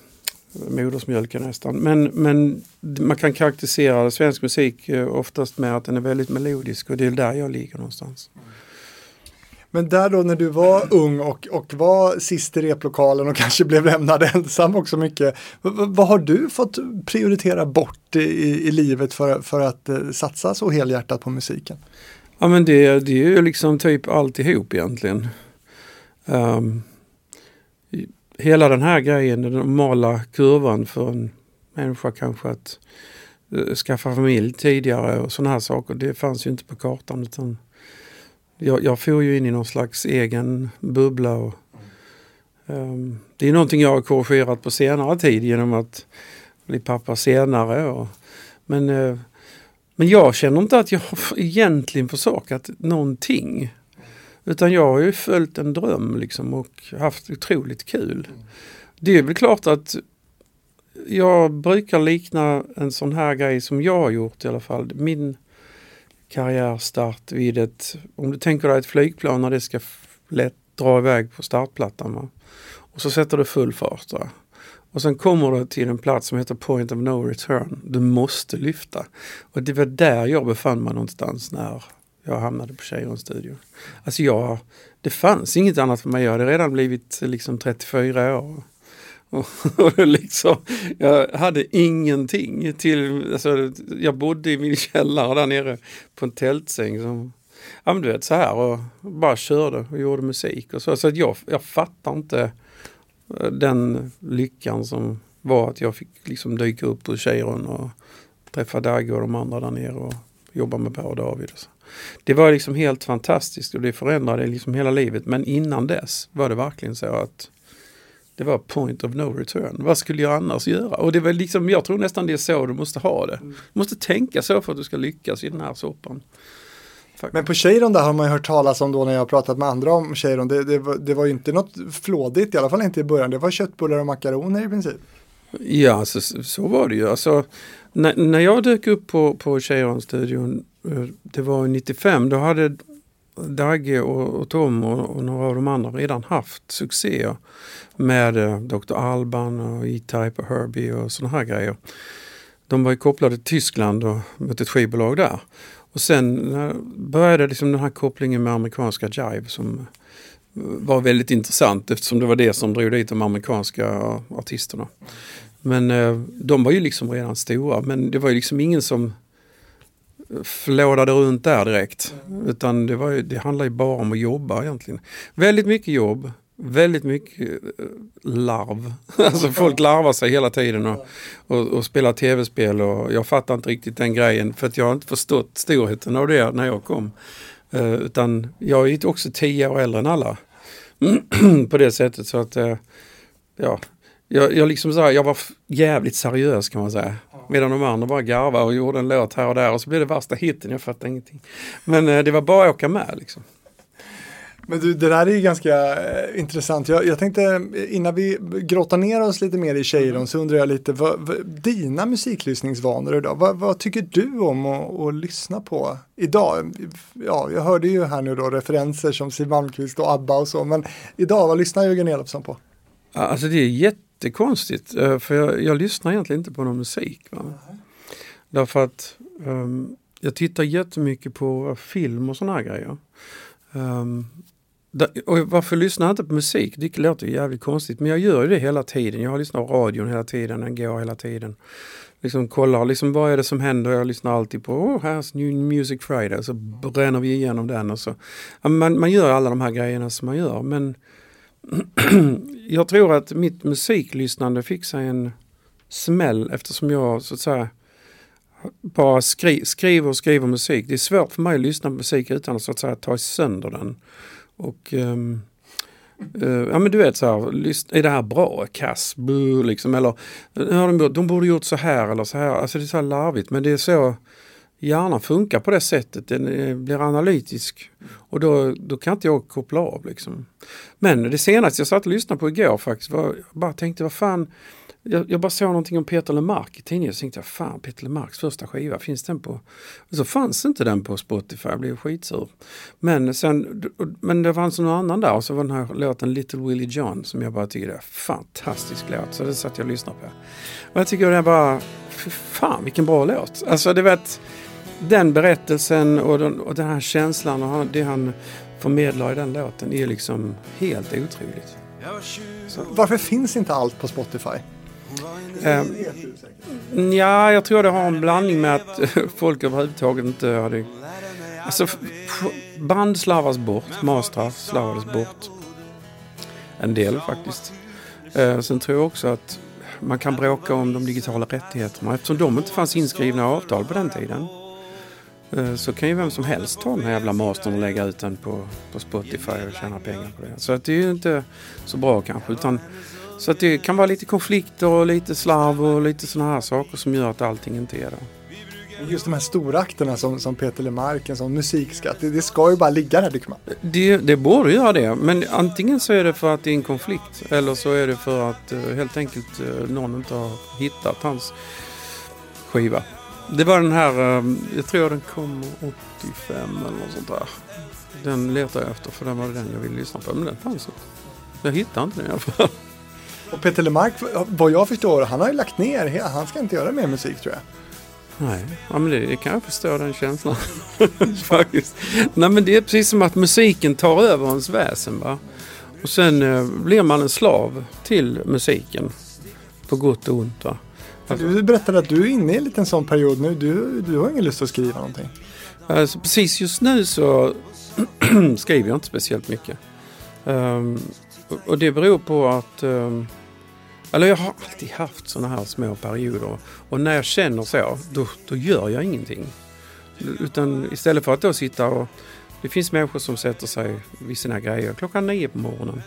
[0.69, 1.75] modersmjölken nästan.
[1.75, 6.89] Men, men man kan karaktärisera svensk musik eh, oftast med att den är väldigt melodisk
[6.89, 8.29] och det är där jag ligger någonstans.
[9.75, 13.65] Men där då när du var ung och, och var sist i replokalen och kanske
[13.65, 15.35] blev lämnad ensam också mycket.
[15.61, 18.19] Vad har du fått prioritera bort i,
[18.67, 21.77] i livet för, för att uh, satsa så helhjärtat på musiken?
[22.39, 25.27] Ja men det, det är ju liksom typ alltihop egentligen.
[26.25, 26.83] Um,
[28.43, 31.31] hela den här grejen, den normala kurvan för en
[31.73, 32.79] människa kanske att
[33.53, 35.93] uh, skaffa familj tidigare och sådana här saker.
[35.93, 37.57] Det fanns ju inte på kartan utan
[38.57, 41.33] jag, jag får ju in i någon slags egen bubbla.
[41.33, 41.53] Och,
[42.65, 46.05] um, det är någonting jag har korrigerat på senare tid genom att
[46.65, 47.85] bli pappa senare.
[47.85, 48.07] Och,
[48.65, 49.19] men, uh,
[49.95, 51.01] men jag känner inte att jag
[51.37, 53.73] egentligen försakat någonting.
[54.45, 58.27] Utan jag har ju följt en dröm liksom och haft otroligt kul.
[58.99, 59.95] Det är väl klart att
[61.07, 64.91] jag brukar likna en sån här grej som jag har gjort i alla fall.
[64.95, 65.37] Min
[66.29, 69.79] karriärstart vid ett, om du tänker dig ett flygplan när det ska
[70.29, 72.13] lätt dra iväg på startplattan.
[72.13, 72.27] Va?
[72.65, 74.13] Och så sätter du full fart.
[74.13, 74.29] Va?
[74.91, 77.79] Och sen kommer du till en plats som heter Point of No Return.
[77.83, 79.05] Du måste lyfta.
[79.41, 81.83] Och det var där jag befann mig någonstans när
[82.23, 83.55] jag hamnade på Cheiron studio.
[84.03, 84.57] Alltså jag,
[85.01, 86.23] det fanns inget annat för mig.
[86.23, 88.63] Jag hade redan blivit liksom 34 år.
[89.29, 90.57] Och, och liksom,
[90.97, 95.77] jag hade ingenting till, alltså, jag bodde i min källare där nere
[96.15, 97.01] på en tältsäng.
[97.01, 97.33] Som,
[97.83, 100.97] ja men du vet så här och bara körde och gjorde musik och så.
[100.97, 102.51] Så att jag, jag fattar inte
[103.39, 107.89] eh, den lyckan som var att jag fick liksom dyka upp på Cheiron och
[108.51, 110.13] träffa Dagge och de andra där nere och
[110.51, 111.51] jobba med Per och David.
[111.51, 111.69] Och så.
[112.23, 115.25] Det var liksom helt fantastiskt och det förändrade liksom hela livet.
[115.25, 117.49] Men innan dess var det verkligen så att
[118.35, 119.75] det var point of no return.
[119.79, 120.95] Vad skulle jag annars göra?
[120.95, 123.39] Och det var liksom, jag tror nästan det är så du måste ha det.
[123.41, 126.21] Du måste tänka så för att du ska lyckas i den här soppan.
[127.31, 129.57] Men på Cheiron där har man ju hört talas om då när jag har pratat
[129.57, 130.47] med andra om Cheiron.
[130.47, 133.31] Det, det, var, det var ju inte något flådigt, i alla fall inte i början.
[133.31, 134.95] Det var köttbullar och makaroner i princip.
[135.59, 137.09] Ja, så, så var det ju.
[137.09, 137.43] Alltså,
[137.93, 142.77] när, när jag dök upp på, på Cheiron-studion, Eh, det var 95, då hade
[143.35, 147.35] Dagge och, och Tom och, och, några av de andra redan haft succéer
[147.95, 148.93] med eh, Dr.
[148.93, 151.75] Alban och E-Type och Herbie och sådana här grejer.
[152.67, 155.39] De var ju kopplade till Tyskland och mötte ett skivbolag där.
[155.93, 161.31] Och sen eh, började liksom den här kopplingen med amerikanska jive som eh, var väldigt
[161.31, 163.87] intressant eftersom det var det som drog dit de amerikanska
[164.29, 164.87] artisterna.
[165.61, 169.13] Men eh, de var ju liksom redan stora men det var ju liksom ingen som
[170.43, 172.13] flådade runt där direkt.
[172.47, 174.99] Utan det, var ju, det handlar ju bara om att jobba egentligen.
[175.35, 177.85] Väldigt mycket jobb, väldigt mycket eh,
[178.23, 178.93] larv.
[179.17, 181.05] Alltså folk larvar sig hela tiden och,
[181.47, 184.93] och, och spelar tv-spel och jag fattar inte riktigt den grejen för att jag har
[184.93, 187.11] inte förstått storheten av det när jag kom.
[187.73, 190.37] Uh, utan jag är också tio år äldre än alla.
[191.69, 192.75] på det sättet så att uh,
[193.55, 193.79] ja,
[194.27, 197.15] jag, jag, liksom så här, jag var jävligt seriös kan man säga.
[197.49, 199.99] Medan de andra bara garvade och gjorde en låt här och där och så blev
[199.99, 201.41] det värsta hitten, jag fattade ingenting.
[201.85, 203.43] Men uh, det var bara att åka med liksom.
[204.67, 206.89] Men du, det där är ju ganska eh, intressant.
[206.89, 210.67] Jag, jag, tänkte innan vi grottar ner oss lite mer i Cheiron så undrar jag
[210.67, 215.97] lite, vad, vad, dina musiklyssningsvanor idag, vad, vad tycker du om att, att, lyssna på
[216.15, 216.73] idag?
[217.13, 220.63] Ja, jag hörde ju här nu då referenser som Siw Malmkvist och ABBA och så,
[220.63, 220.83] men
[221.17, 222.57] idag, vad lyssnar Jörgen Elofsson på?
[223.13, 223.67] Alltså det är
[224.23, 227.27] jättekonstigt, eh, för jag, jag lyssnar egentligen inte på någon musik.
[227.31, 227.41] Va?
[227.41, 227.53] Mm.
[228.49, 232.97] Därför att um, jag tittar jättemycket på film och sådana här grejer.
[233.71, 234.25] Ehm, um,
[235.25, 236.73] och varför lyssnar jag inte på musik?
[236.77, 239.21] Det låter jävligt konstigt men jag gör ju det hela tiden.
[239.21, 241.55] Jag lyssnar på radion hela tiden, den går hela tiden.
[242.21, 243.91] Liksom kollar, liksom vad är det som händer?
[243.91, 247.99] Jag lyssnar alltid på, oh, här New Music Friday, så bränner vi igenom den och
[247.99, 248.15] så.
[248.61, 250.95] Man, man gör alla de här grejerna som man gör men
[252.67, 255.31] jag tror att mitt musiklyssnande fick sig en
[255.89, 257.69] smäll eftersom jag så att säga
[258.81, 260.85] bara skri skriver och skriver musik.
[260.87, 263.17] Det är svårt för mig att lyssna på musik utan att så att säga ta
[263.17, 263.95] sönder den.
[264.55, 265.41] Och um,
[266.43, 267.57] uh, ja men du vet så här,
[267.97, 268.67] är det här bra?
[268.71, 269.15] Kass?
[269.15, 269.95] Buh, liksom.
[269.95, 270.09] Eller
[270.55, 272.49] eh, de, de borde gjort så här eller så här.
[272.49, 274.15] Alltså det är så här larvigt men det är så
[274.87, 276.27] hjärnan funkar på det sättet.
[276.27, 277.91] Den eh, blir analytisk
[278.29, 280.05] och då, då kan inte jag koppla av.
[280.05, 280.45] Liksom.
[280.99, 284.13] Men det senaste jag satt och lyssnade på igår faktiskt var, jag bara tänkte vad
[284.13, 284.47] fan
[285.05, 288.03] jag, jag, bara såg någonting om Peter Lemark i tidningen så tänkte jag, fan Peter
[288.03, 289.59] Lemarks första skiva, finns den på?
[290.09, 292.49] Och så fanns inte den på Spotify, jag blev skitsur.
[292.99, 293.83] Men, sen,
[294.21, 297.23] men det fanns någon annan där och så var den här låten Little Willie John
[297.23, 299.33] som jag bara tycker är fantastisk låt.
[299.33, 300.25] Så den satt jag och lyssnade på.
[300.93, 303.63] Och jag tycker den bara, fy fan vilken bra låt.
[303.67, 304.41] Alltså det vet,
[305.09, 308.33] den berättelsen och den, och den här känslan och det han
[308.79, 311.77] förmedlar i den låten är liksom helt otroligt.
[312.67, 312.81] Så.
[312.89, 314.49] Varför finns inte allt på Spotify?
[315.65, 318.99] Um, ja, jag tror det har en blandning med att
[319.35, 320.85] folk överhuvudtaget inte hade...
[321.65, 321.87] Alltså,
[322.79, 325.49] band slarvas bort, mastrar slarvades bort.
[326.79, 327.73] En del faktiskt.
[328.37, 329.59] Uh, sen tror jag också att
[329.99, 334.09] man kan bråka om de digitala rättigheterna eftersom de inte fanns inskrivna avtal på den
[334.09, 334.47] tiden.
[335.57, 338.19] Uh, så kan ju vem som helst ta den här jävla mastern och lägga ut
[338.19, 340.53] den på, på Spotify och tjäna pengar på det.
[340.57, 341.43] Så att det är ju inte
[341.85, 342.53] så bra kanske.
[342.53, 342.79] Utan
[343.39, 346.97] så att det kan vara lite konflikter och lite slarv och lite sådana här saker
[346.97, 348.19] som gör att allting inte är där.
[349.09, 352.71] Just de här stora akterna som, som Peter Lemark, en sån musikskatt, det, det, ska
[352.71, 353.59] ju bara ligga där tycker man.
[353.81, 356.83] Det, det borde göra det, men antingen så är det för att det är en
[356.83, 361.17] konflikt eller så är det för att uh, helt enkelt uh, någon inte har hittat
[361.21, 361.53] hans
[362.71, 363.03] skiva.
[363.49, 365.93] Det var den här, uh, jag tror den kom 85
[366.59, 367.49] eller något sånt där.
[368.23, 370.85] Den letar jag efter för den var den jag ville lyssna på, men den fanns
[370.85, 370.99] inte.
[371.61, 372.69] Jag hittade inte den i alla fall.
[373.51, 374.13] Och Peter Lemark,
[374.47, 377.53] vad jag förstår, han har ju lagt ner, han ska inte göra mer musik tror
[377.53, 377.61] jag.
[378.37, 380.55] Nej, ja, men det, det kan jag förstå den känslan.
[381.43, 381.95] Faktiskt.
[382.33, 385.19] Nej men det är precis som att musiken tar över ens väsen.
[385.19, 385.37] Va?
[386.03, 389.11] Och sen eh, blir man en slav till musiken.
[389.87, 390.63] På gott och ont.
[390.63, 390.77] Va?
[391.27, 393.55] Alltså, du berättade att du är inne i en liten sån period nu.
[393.55, 395.29] Du, du har ingen lust att skriva någonting.
[395.87, 397.53] Alltså, precis just nu så
[398.57, 399.77] skriver jag inte speciellt mycket.
[400.45, 400.99] Um,
[401.65, 403.27] och det beror på att um,
[404.13, 406.57] eller jag har alltid haft sådana här små perioder
[406.89, 409.45] och när jag känner så, då, då gör jag ingenting.
[410.39, 412.07] Utan istället för att då sitta och...
[412.61, 416.01] Det finns människor som sätter sig vid sina grejer klockan nio på morgonen.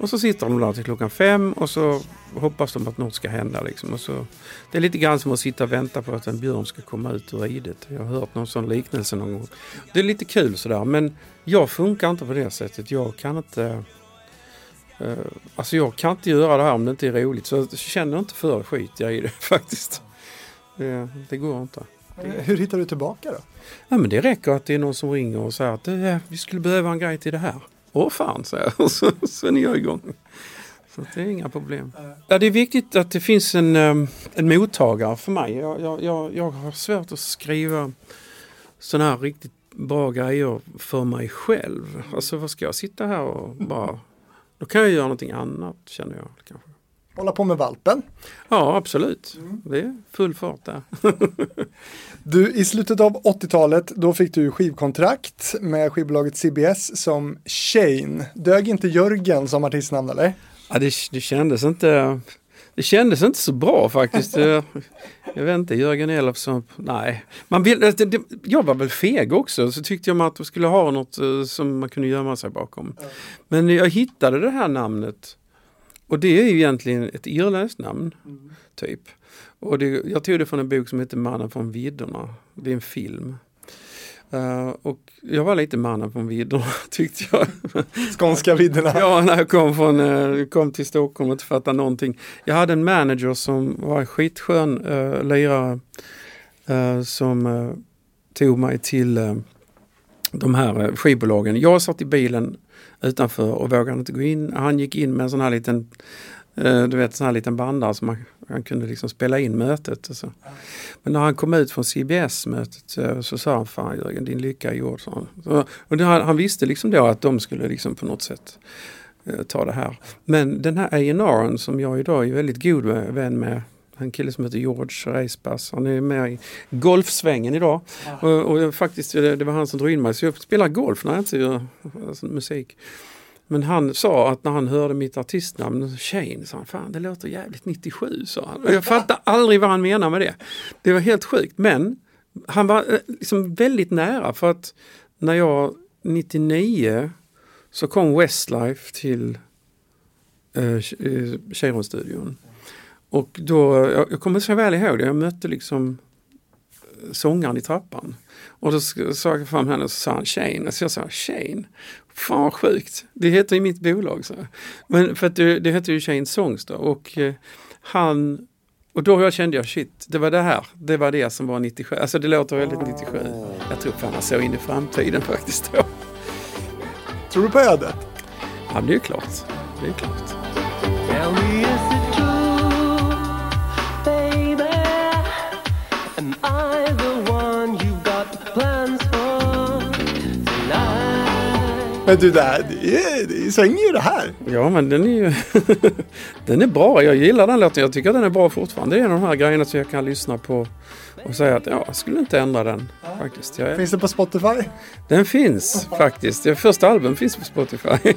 [0.00, 2.00] Och så sitter de där till klockan fem och så
[2.34, 3.62] hoppas de att något ska hända.
[3.62, 3.92] Liksom.
[3.92, 4.26] Och så,
[4.72, 7.12] det är lite grann som att sitta och vänta på att en björn ska komma
[7.12, 7.86] ut ur idet.
[7.88, 9.48] Jag har hört någon sån liknelse någon gång.
[9.92, 12.90] Det är lite kul sådär men jag funkar inte på det sättet.
[12.90, 13.84] Jag kan inte
[15.00, 15.16] Uh,
[15.56, 17.46] alltså jag kan inte göra det här om det inte är roligt.
[17.46, 20.02] Så jag känner inte för skit jag i det faktiskt.
[20.76, 21.80] Det, det går inte.
[22.22, 23.38] Hur hittar du tillbaka då?
[23.88, 26.36] Ja, men det räcker att det är någon som ringer och säger att eh, vi
[26.36, 27.54] skulle behöva en grej till det här.
[27.92, 28.80] Åh fan, säger jag.
[28.84, 30.00] Och så, sen är jag igång.
[30.94, 31.92] Så det är inga problem.
[32.28, 35.56] Ja, det är viktigt att det finns en, ehm, en mottagare för mig.
[35.56, 37.92] Jag, jag, jag, jag har svårt att skriva
[38.78, 42.02] sådana här riktigt bra grejer för mig själv.
[42.14, 44.00] Alltså vad ska jag sitta här och bara...
[44.58, 46.28] Då kan jag göra någonting annat känner jag.
[46.44, 46.70] kanske.
[47.18, 48.02] Hålla på med valpen.
[48.48, 49.36] Ja, absolut.
[49.38, 49.62] Mm.
[49.64, 50.82] Det är full fart där.
[52.22, 58.26] du, i slutet av 80-talet, då fick du skivkontrakt med skivbolaget CBS som Shane.
[58.34, 60.32] Dög inte Jörgen som artistnamn eller?
[60.70, 62.20] Ja, det, det kändes inte
[62.74, 64.36] det kändes inte så bra faktiskt.
[65.34, 67.24] jag, vet inte, Jörgen Elofsson, nej.
[67.48, 70.66] Man vill, det, det, jag var väl feg också, så tyckte jag att man skulle
[70.66, 72.96] ha något uh, som man kunde gömma sig bakom.
[73.48, 75.36] Men jag hittade det här namnet
[76.08, 78.50] och det är ju egentligen ett irländskt namn, mm.
[78.74, 79.00] typ.
[79.60, 82.34] Och det, jag tog det från en bok som heter Mannen från vidderna.
[82.54, 83.34] Det är en film.
[84.34, 87.46] Uh, och jag var lite mannen från vidderna tyckte jag.
[88.18, 88.92] Skånska vidderna?
[88.94, 92.18] ja, när jag kom, från, uh, kom till Stockholm och inte fattade någonting.
[92.44, 95.80] Jag hade en manager som var skitskön uh, lirare
[96.70, 97.72] uh, som
[98.34, 99.40] tog mig till
[100.32, 101.60] de här skivbolagen.
[101.60, 102.56] Jag satt i bilen
[103.00, 104.52] utanför och vågade inte gå in.
[104.52, 105.90] Han gick in med en sån här liten
[106.54, 108.16] eh, du vet sån här liten bandare som man,
[108.48, 110.08] han kunde liksom spela in mötet.
[110.08, 110.32] Och så.
[111.02, 114.70] Men när han kom ut från CBS-mötet så, så sa han, fan Jörgen din lycka
[114.70, 115.00] är gjord.
[115.00, 115.26] Så,
[115.88, 118.58] och det, han, han, visste liksom då att de skulle liksom på något sätt
[119.24, 119.98] eh, ta det här.
[120.24, 123.62] Men den här A&R som jag idag är väldigt god vän med
[123.98, 125.72] en kille som heter George Reispass.
[125.72, 126.38] Han är med i
[126.70, 127.80] golfsvängen idag.
[128.20, 130.14] Och, och, faktiskt, det, var han som drog in mig.
[130.14, 131.66] Så jag spelar golf när jag inte gör
[132.08, 132.76] alltså, musik.
[133.46, 137.28] Men han sa att när han hörde mitt artistnamn, Shane, sa han, fan det låter
[137.28, 138.64] jävligt 97, sa han.
[138.64, 140.34] Och jag fattade aldrig vad han menade med det.
[140.82, 141.96] Det var helt sjukt, men
[142.46, 144.74] han var eh, liksom väldigt nära för att
[145.18, 147.10] när jag 99
[147.70, 149.38] så kom Westlife till
[150.52, 150.78] eh,
[151.52, 152.36] Cheiron-studion.
[153.10, 155.98] Och då, jag, jag kommer så väl ihåg det, jag mötte liksom
[156.82, 158.16] eh, sångaren i trappan.
[158.46, 158.80] Och då
[159.14, 160.72] sa jag fram henne och så sa han Shane.
[160.72, 161.64] Så jag sa Shane.
[162.14, 163.04] Fan vad sjukt.
[163.12, 164.24] Det heter ju mitt bolag.
[164.24, 164.34] Så.
[164.86, 166.74] Men för att det, det heter ju Shane Songs då.
[166.74, 167.34] Och eh,
[167.80, 168.46] han
[168.92, 170.66] och då kände jag shit, det var det här.
[170.74, 171.96] Det var det som var 97.
[171.96, 173.18] Alltså det låter väldigt 97.
[173.70, 175.82] Jag tror fan han såg in i framtiden faktiskt då.
[177.30, 177.96] Tror du på ödet?
[178.74, 179.30] Ja, det är klart.
[179.82, 180.37] Det är klart.
[192.08, 194.32] Men du, det, här, det, det svänger ju det här.
[194.46, 195.32] Ja, men den är ju
[196.46, 197.02] den är bra.
[197.02, 197.82] Jag gillar den låten.
[197.82, 198.96] Jag tycker att den är bra fortfarande.
[198.96, 200.66] Det är en av de här grejerna som jag kan lyssna på
[201.24, 202.88] och säga att ja, jag skulle inte ändra den.
[203.18, 203.58] faktiskt.
[203.58, 203.76] Är...
[203.76, 204.62] Finns den på Spotify?
[205.08, 206.44] Den finns faktiskt.
[206.44, 207.88] Det första album finns på Spotify.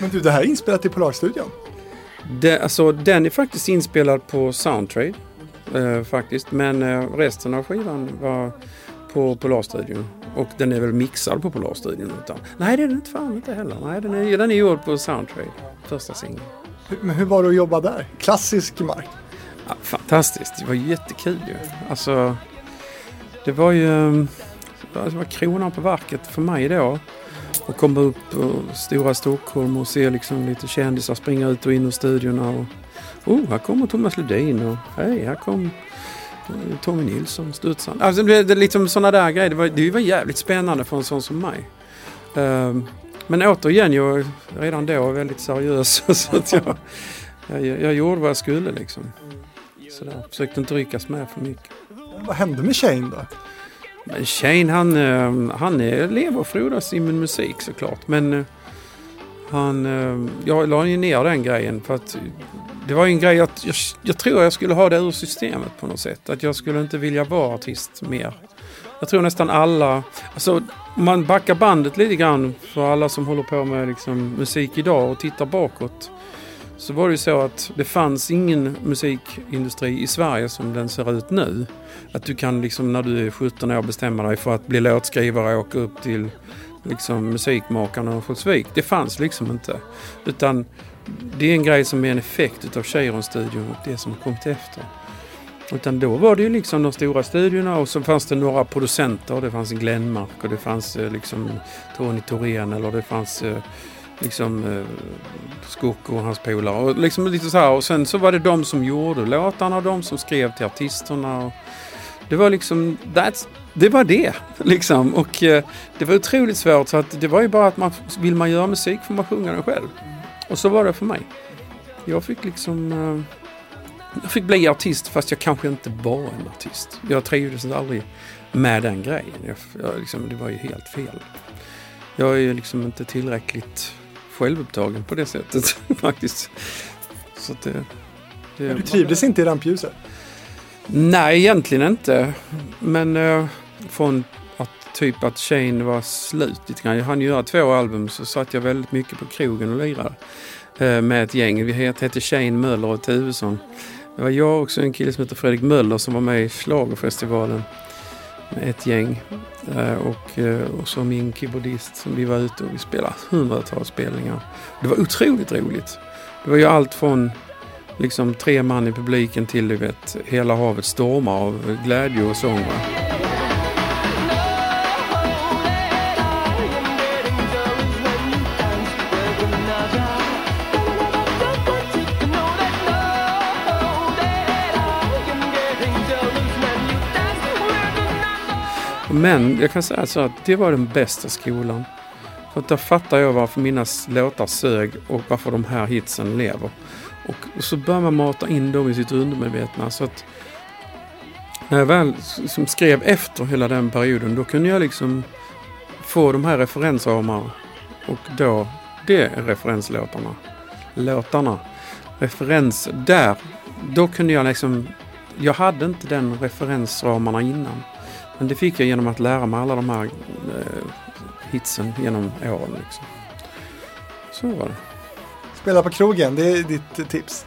[0.00, 1.50] men du, det här är inspelat i Polarstudion?
[2.40, 5.12] Det, alltså, den är faktiskt inspelad på Soundtrade.
[5.74, 6.52] Eh, faktiskt.
[6.52, 8.52] Men eh, resten av skivan var
[9.12, 10.04] på Polarstudion.
[10.36, 12.12] Och den är väl mixad på Polarstudion.
[12.24, 13.76] Utan, nej det är den inte fan inte heller.
[13.84, 15.48] Nej, den, är, den är gjord på Soundtrade,
[15.86, 16.42] första singeln.
[17.00, 18.06] Men hur var det att jobba där?
[18.18, 19.08] Klassisk mark?
[19.68, 21.54] Ja, fantastiskt, det var jättekul ju.
[21.90, 22.36] Alltså,
[23.44, 24.26] det var ju
[24.92, 26.98] det var kronan på verket för mig då.
[27.66, 31.86] Att komma upp på stora Stockholm och se liksom lite kändisar springa ut och in
[31.86, 32.50] ur studiorna.
[32.50, 32.64] Och,
[33.24, 35.70] oh, här kommer Thomas Ledin och hej, här kom
[36.82, 38.02] Tommy Nilsson, Studsand.
[38.02, 39.50] Alltså det, det, liksom sådana där grejer.
[39.50, 41.68] Det var, det var jävligt spännande för en sån som mig.
[42.34, 42.88] Um,
[43.26, 44.24] men återigen, jag
[44.58, 46.02] redan då väldigt seriös.
[46.18, 46.76] så att jag,
[47.46, 49.02] jag, jag gjorde vad jag skulle liksom.
[49.98, 51.70] Så där, försökte inte ryckas med för mycket.
[52.26, 53.26] Vad hände med Shane då?
[54.04, 58.08] Men Shane han, ehm, han lever och frodas i min musik såklart.
[58.08, 58.44] Men eh,
[59.52, 62.16] han, eh, jag la ju ner den grejen för att
[62.88, 65.86] det var en grej att jag, jag tror jag skulle ha det ur systemet på
[65.86, 66.30] något sätt.
[66.30, 68.34] Att jag skulle inte vilja vara artist mer.
[69.00, 70.02] Jag tror nästan alla,
[70.34, 70.62] alltså
[70.96, 75.10] om man backar bandet lite grann för alla som håller på med liksom, musik idag
[75.10, 76.10] och tittar bakåt.
[76.76, 81.18] Så var det ju så att det fanns ingen musikindustri i Sverige som den ser
[81.18, 81.66] ut nu.
[82.12, 85.54] Att du kan liksom när du är 17 år bestämma dig för att bli låtskrivare
[85.54, 86.30] och åka upp till
[86.82, 88.66] liksom, musikmakarna och Örnsköldsvik.
[88.74, 89.76] Det fanns liksom inte.
[90.24, 90.64] Utan
[91.38, 94.46] det är en grej som är en effekt utav Cheiron-studion och det som har kommit
[94.46, 94.84] efter.
[95.72, 99.40] Utan då var det ju liksom de stora studiorna och så fanns det några producenter.
[99.40, 101.50] Det fanns Glenmark och det fanns eh, liksom
[101.96, 103.56] Tony Thorén eller det fanns eh,
[104.18, 106.76] liksom eh, och hans polare.
[106.76, 107.70] Och, liksom lite så här.
[107.70, 111.38] och sen så var det de som gjorde låtarna och de som skrev till artisterna.
[111.38, 111.52] Och
[112.28, 114.34] det var liksom, that's, det var det.
[114.58, 115.14] Liksom.
[115.14, 115.64] Och eh,
[115.98, 118.66] det var otroligt svårt så att det var ju bara att man, vill man göra
[118.66, 119.88] musik får man sjunga den själv.
[120.48, 121.20] Och så var det för mig.
[122.04, 122.92] Jag fick liksom...
[122.92, 123.38] Eh,
[124.22, 127.00] jag fick bli artist fast jag kanske inte var en artist.
[127.10, 128.02] Jag trivdes aldrig
[128.52, 129.34] med den grejen.
[129.46, 131.18] Jag, jag, liksom, det var ju helt fel.
[132.16, 133.94] Jag är ju liksom inte tillräckligt
[134.38, 135.64] självupptagen på det sättet
[135.96, 136.50] faktiskt.
[137.36, 137.84] Så det,
[138.56, 139.92] det du trivdes inte i rampljuset?
[140.86, 142.34] Nej, egentligen inte.
[142.78, 143.46] Men eh,
[143.88, 144.24] från
[144.56, 146.96] att typ att Shane var slut lite grann.
[146.96, 150.14] Jag hann göra två album så satt jag väldigt mycket på krogen och lirade
[150.78, 151.64] eh, med ett gäng.
[151.64, 153.58] Vi hette Shane Möller och Tuvesson.
[154.16, 157.62] Det var jag och en kille som heter Fredrik Möller som var med i Schlagerfestivalen
[158.50, 159.22] med ett gäng.
[159.76, 163.88] Eh, och, eh, och så min keyboardist som vi var ute och vi spelade hundratals
[163.88, 164.40] spelningar.
[164.82, 165.98] Det var otroligt roligt.
[166.44, 167.30] Det var ju allt från
[167.96, 172.64] liksom tre man i publiken till du vet hela havet stormar av glädje och sång.
[189.12, 191.84] Men jag kan säga så att det var den bästa skolan.
[192.52, 196.70] För att där fattar jag varför mina låtar sög och varför de här hitsen lever.
[197.28, 199.90] Och så börjar man mata in dem i sitt undermedvetna.
[199.90, 200.24] Så att
[201.68, 202.14] när jag väl
[202.46, 205.24] som skrev efter hela den perioden då kunde jag liksom
[206.02, 207.50] få de här referensramarna.
[208.08, 208.66] Och då,
[209.06, 210.34] det är referenslåtarna.
[210.94, 211.58] Låtarna.
[212.18, 213.36] Referens, där,
[213.90, 214.88] då kunde jag liksom,
[215.38, 217.82] jag hade inte den referensramarna innan.
[218.42, 220.84] Men det fick jag genom att lära mig alla de här eh,
[221.50, 222.76] hitsen genom åren.
[222.84, 223.04] Liksom.
[224.32, 224.74] Så var det.
[225.54, 227.46] Spela på krogen, det är ditt tips?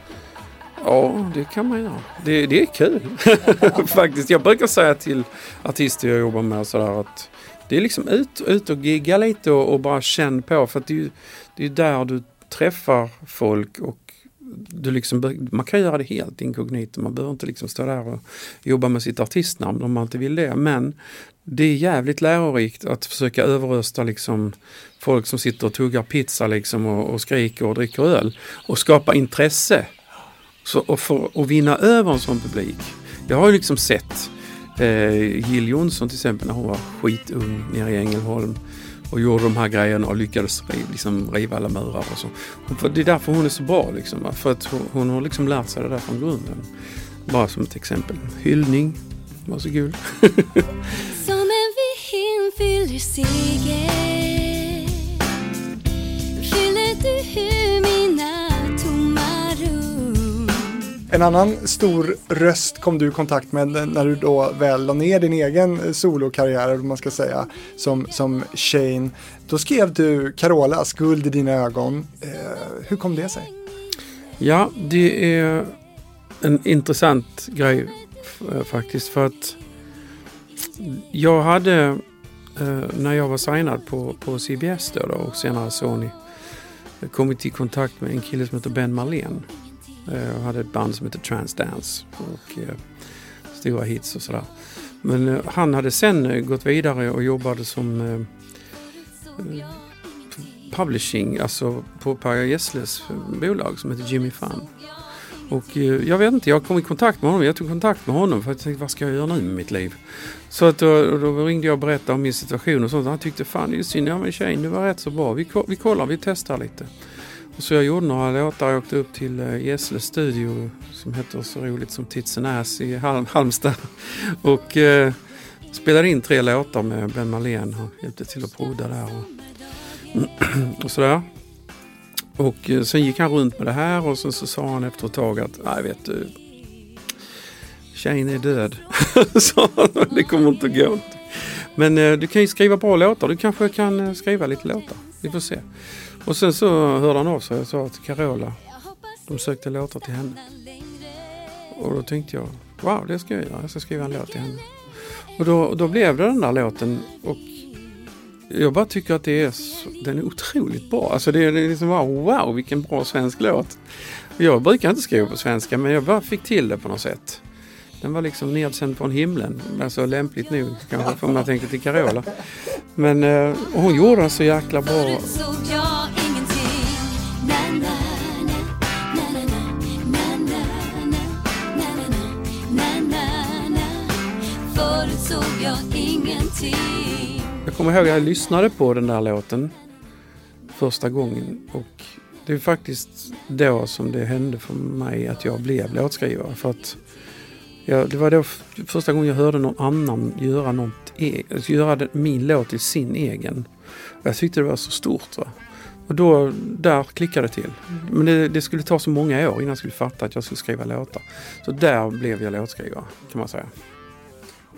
[0.86, 2.01] Ja, det kan man göra.
[2.25, 3.01] Det, det är kul
[3.88, 4.29] faktiskt.
[4.29, 5.23] Jag brukar säga till
[5.63, 7.29] artister jag jobbar med sådär att
[7.67, 10.88] det är liksom ut, ut och gigga lite och, och bara känn på för att
[10.88, 11.10] det är,
[11.55, 14.04] det är där du träffar folk och
[14.67, 17.01] du liksom, man kan göra det helt inkognito.
[17.01, 18.19] Man behöver inte liksom stå där och
[18.63, 20.55] jobba med sitt artistnamn om man inte vill det.
[20.55, 20.93] Men
[21.43, 24.53] det är jävligt lärorikt att försöka överrösta liksom
[24.99, 29.15] folk som sitter och tuggar pizza liksom och, och skriker och dricker öl och skapa
[29.15, 29.86] intresse.
[30.63, 32.77] Så, och för att vinna över en sån publik.
[33.27, 34.29] Jag har ju liksom sett
[34.79, 38.55] eh, Jill Johnson till exempel när hon var skitung nere i Ängelholm
[39.15, 42.28] och gjorde de här grejerna och lyckades liksom riva alla murar och så.
[42.89, 44.34] Det är därför hon är så bra liksom.
[44.34, 46.58] För att hon, hon har liksom lärt sig det där från grunden.
[47.25, 48.15] Bara som ett exempel.
[48.39, 48.97] Hyllning.
[49.45, 49.97] Varsågod.
[51.25, 51.71] som en
[52.12, 54.89] vind fyller segel
[56.41, 57.54] Fyller du mina
[61.15, 65.19] en annan stor röst kom du i kontakt med när du då väl la ner
[65.19, 67.47] din egen solokarriär, man ska säga,
[67.78, 69.10] som, som Shane.
[69.47, 72.08] Då skrev du Carolas Guld i dina ögon.
[72.21, 72.30] Eh,
[72.88, 73.54] hur kom det sig?
[74.38, 75.65] Ja, det är
[76.41, 77.89] en intressant grej
[78.51, 79.56] eh, faktiskt för att
[81.12, 81.97] jag hade
[82.60, 86.10] eh, när jag var signad på, på CBS då, då och senare Sony
[87.12, 89.43] kommit i kontakt med en kille som heter Ben Marlén
[90.11, 92.75] Eh, jag hade ett band som hette Transdance och eh,
[93.53, 94.43] stora hits och sådär.
[95.01, 98.13] Men eh, han hade sen eh, gått vidare och jobbade som eh,
[99.59, 99.67] eh,
[100.71, 103.03] publishing, alltså på Per Gessles
[103.41, 104.67] bolag som heter Jimmy Fun.
[105.49, 107.45] Och jag vet inte, jag kom i kontakt med honom.
[107.45, 109.55] Jag tog kontakt med honom för att jag tänkte vad ska jag göra nu med
[109.55, 109.95] mitt liv?
[110.49, 113.07] Så att då, då ringde jag och berättade om min situation och sånt.
[113.07, 115.33] Han tyckte fan det är synd, ja men tjejen det var rätt så bra.
[115.33, 116.85] Vi, vi kollar, vi testar lite.
[117.57, 118.69] Så jag gjorde några låtar.
[118.69, 122.81] Jag åkte upp till eh, Gessle studio som heter så roligt som Tits and Ass
[122.81, 122.95] i
[123.29, 123.75] Halmstad.
[124.41, 125.13] Och eh,
[125.71, 127.75] spelade in tre låtar med Ben Malén.
[127.75, 130.23] och hjälpte till att prodda där och,
[130.83, 131.21] och sådär.
[132.37, 135.05] Och eh, sen gick han runt med det här och sen så sa han efter
[135.05, 136.27] ett tag att, nej vet du,
[137.93, 138.75] tjejen är död.
[139.41, 139.69] så
[140.09, 140.99] det kommer inte att gå.
[141.75, 143.27] Men eh, du kan ju skriva bra låtar.
[143.27, 144.97] Du kanske kan eh, skriva lite låtar.
[145.21, 145.60] Vi får se.
[146.26, 148.54] Och sen så hörde han av sig och sa till Carola.
[149.28, 150.32] De sökte låtar till henne.
[151.76, 152.48] Och då tänkte jag,
[152.82, 153.62] wow det ska jag göra.
[153.62, 154.60] Jag ska skriva en låt till henne.
[155.40, 157.00] Och då, då blev det den där låten.
[157.23, 157.38] Och
[158.50, 159.54] jag bara tycker att det är,
[160.04, 161.10] den är otroligt bra.
[161.13, 163.78] Alltså det är liksom bara wow vilken bra svensk låt.
[164.38, 167.42] Jag brukar inte skriva på svenska men jag bara fick till det på något sätt.
[168.02, 169.62] Den var liksom nedsänd från himlen.
[169.81, 172.23] Alltså lämpligt nog kanske om man tänker till Carola.
[172.96, 175.19] Men eh, hon gjorde den så jäkla bra.
[187.65, 189.69] Jag kommer ihåg att jag lyssnade på den där låten
[190.67, 192.04] första gången och
[192.46, 193.10] det är faktiskt
[193.48, 196.56] då som det hände för mig att jag blev låtskrivare.
[196.56, 196.98] För att
[197.86, 198.44] Ja, det var då
[198.88, 203.15] första gången jag hörde någon annan göra, något e alltså göra min låt till sin
[203.15, 203.67] egen.
[204.23, 205.38] Jag tyckte det var så stort.
[205.38, 205.48] Va?
[206.08, 207.71] Och då, där klickade det till.
[208.12, 210.58] Men det, det, skulle ta så många år innan jag skulle fatta att jag skulle
[210.58, 211.21] skriva låtar.
[211.65, 213.65] Så där blev jag låtskrivare kan man säga.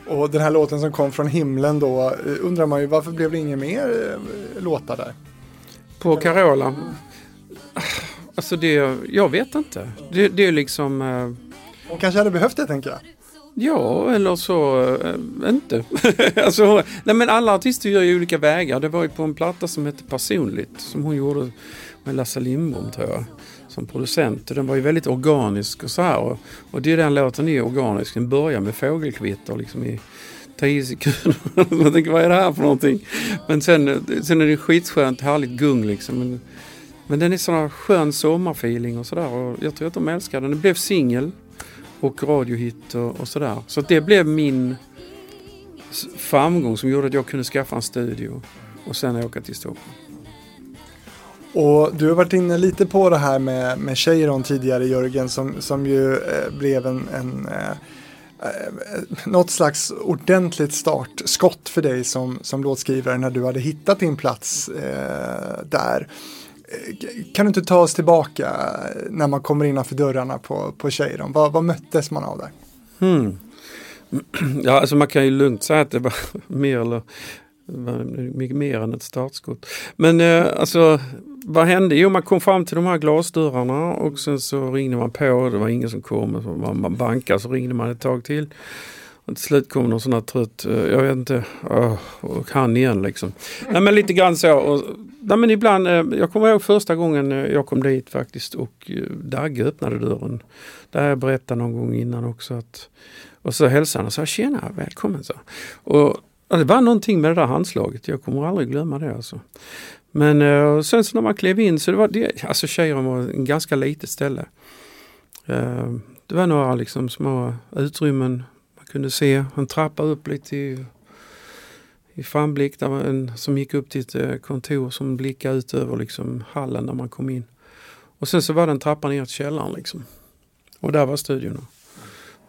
[0.07, 3.31] Och den här låten som kom från himlen då eh, undrar man ju varför blev
[3.31, 4.17] det inga mer
[4.57, 5.13] eh, låtar där?
[5.99, 6.75] På Carola?
[8.35, 9.91] Alltså det, jag vet inte.
[10.11, 11.01] Det, det är liksom...
[11.89, 12.99] Hon kanske hade behövt det tänker jag.
[13.59, 14.81] Ja, eller så
[15.43, 15.83] äh, inte.
[16.45, 18.79] alltså, nej men alla artister gör ju olika vägar.
[18.79, 21.51] Det var ju på en platta som hette Personligt som hon gjorde
[22.03, 23.23] med Lasse Lindbom tror jag.
[23.67, 24.49] Som producent.
[24.49, 26.17] Och den var ju väldigt organisk och så här.
[26.17, 26.39] Och,
[26.71, 28.13] och det är den låten är organisk.
[28.13, 29.99] Den börjar med fågelkvitter liksom i
[30.59, 31.35] tio sekunder.
[31.83, 33.07] Jag tänker vad är det här för någonting?
[33.47, 36.19] Men sen, sen är det skitskönt, härligt gung liksom.
[36.19, 36.41] Men,
[37.07, 39.27] men den är sån skön sommarfeeling och sådär.
[39.27, 40.51] Och jag tror att de älskar den.
[40.51, 41.31] Den blev singel
[41.99, 43.55] och radiohit och, och sådär.
[43.67, 44.75] Så det blev min
[46.17, 48.41] framgång som gjorde att jag kunde skaffa en studio
[48.87, 49.93] och sen åka till Stockholm.
[51.53, 55.61] Och du har varit inne lite på det här med, med Cheiron tidigare Jörgen som,
[55.61, 57.75] som ju eh, blev en, en eh, eh
[59.25, 64.69] något slags ordentligt startskott för dig som, som låtskrivare när du hade hittat din plats
[64.69, 66.07] eh, där.
[67.33, 68.51] Kan du inte ta oss tillbaka
[69.09, 71.31] när man kommer innanför dörrarna på, på Cheiron?
[71.31, 72.51] Vad, vad möttes man av där?
[72.99, 73.39] Hmm.
[74.63, 76.13] Ja, alltså man kan ju lugnt säga att det var
[76.47, 77.01] mer eller
[78.33, 79.65] mycket mer än ett startskott.
[79.95, 80.99] Men eh, alltså
[81.45, 81.95] vad hände?
[81.95, 85.49] Jo, man kom fram till de här glasdörrarna och sen så ringde man på.
[85.51, 86.35] Det var ingen som kom.
[86.35, 88.53] Alltså, man bankade så ringde man ett tag till.
[89.25, 91.43] Och till slut kom någon sån här trött, eh, jag vet inte,
[92.21, 93.31] och han igen liksom.
[93.69, 94.53] Nej men lite grann så.
[94.53, 94.83] Och,
[95.27, 98.91] nej, men ibland, eh, jag kommer ihåg första gången eh, jag kom dit faktiskt och
[98.91, 100.43] eh, Dagge öppnade dörren.
[100.91, 102.53] Det har jag berättat någon gång innan också.
[102.53, 102.89] Att,
[103.41, 105.23] och så hälsade han och sa tjena, välkommen.
[105.23, 105.33] Så.
[105.83, 106.09] Och,
[106.47, 109.39] och det var någonting med det där handslaget, jag kommer aldrig glömma det alltså.
[110.11, 113.45] Men sen så när man klev in så det var det, alltså Tjejrum var en
[113.45, 114.45] ganska litet ställe.
[116.27, 118.43] Det var några liksom små utrymmen
[118.77, 119.43] man kunde se.
[119.55, 120.85] En trappa upp lite
[122.17, 125.97] i framblick där en, som gick upp till ett eh, kontor som blickade ut över
[125.97, 127.43] liksom hallen när man kom in.
[128.19, 130.03] Och sen så var det en trappa ner till källaren liksom.
[130.79, 131.59] Och där var studiorna.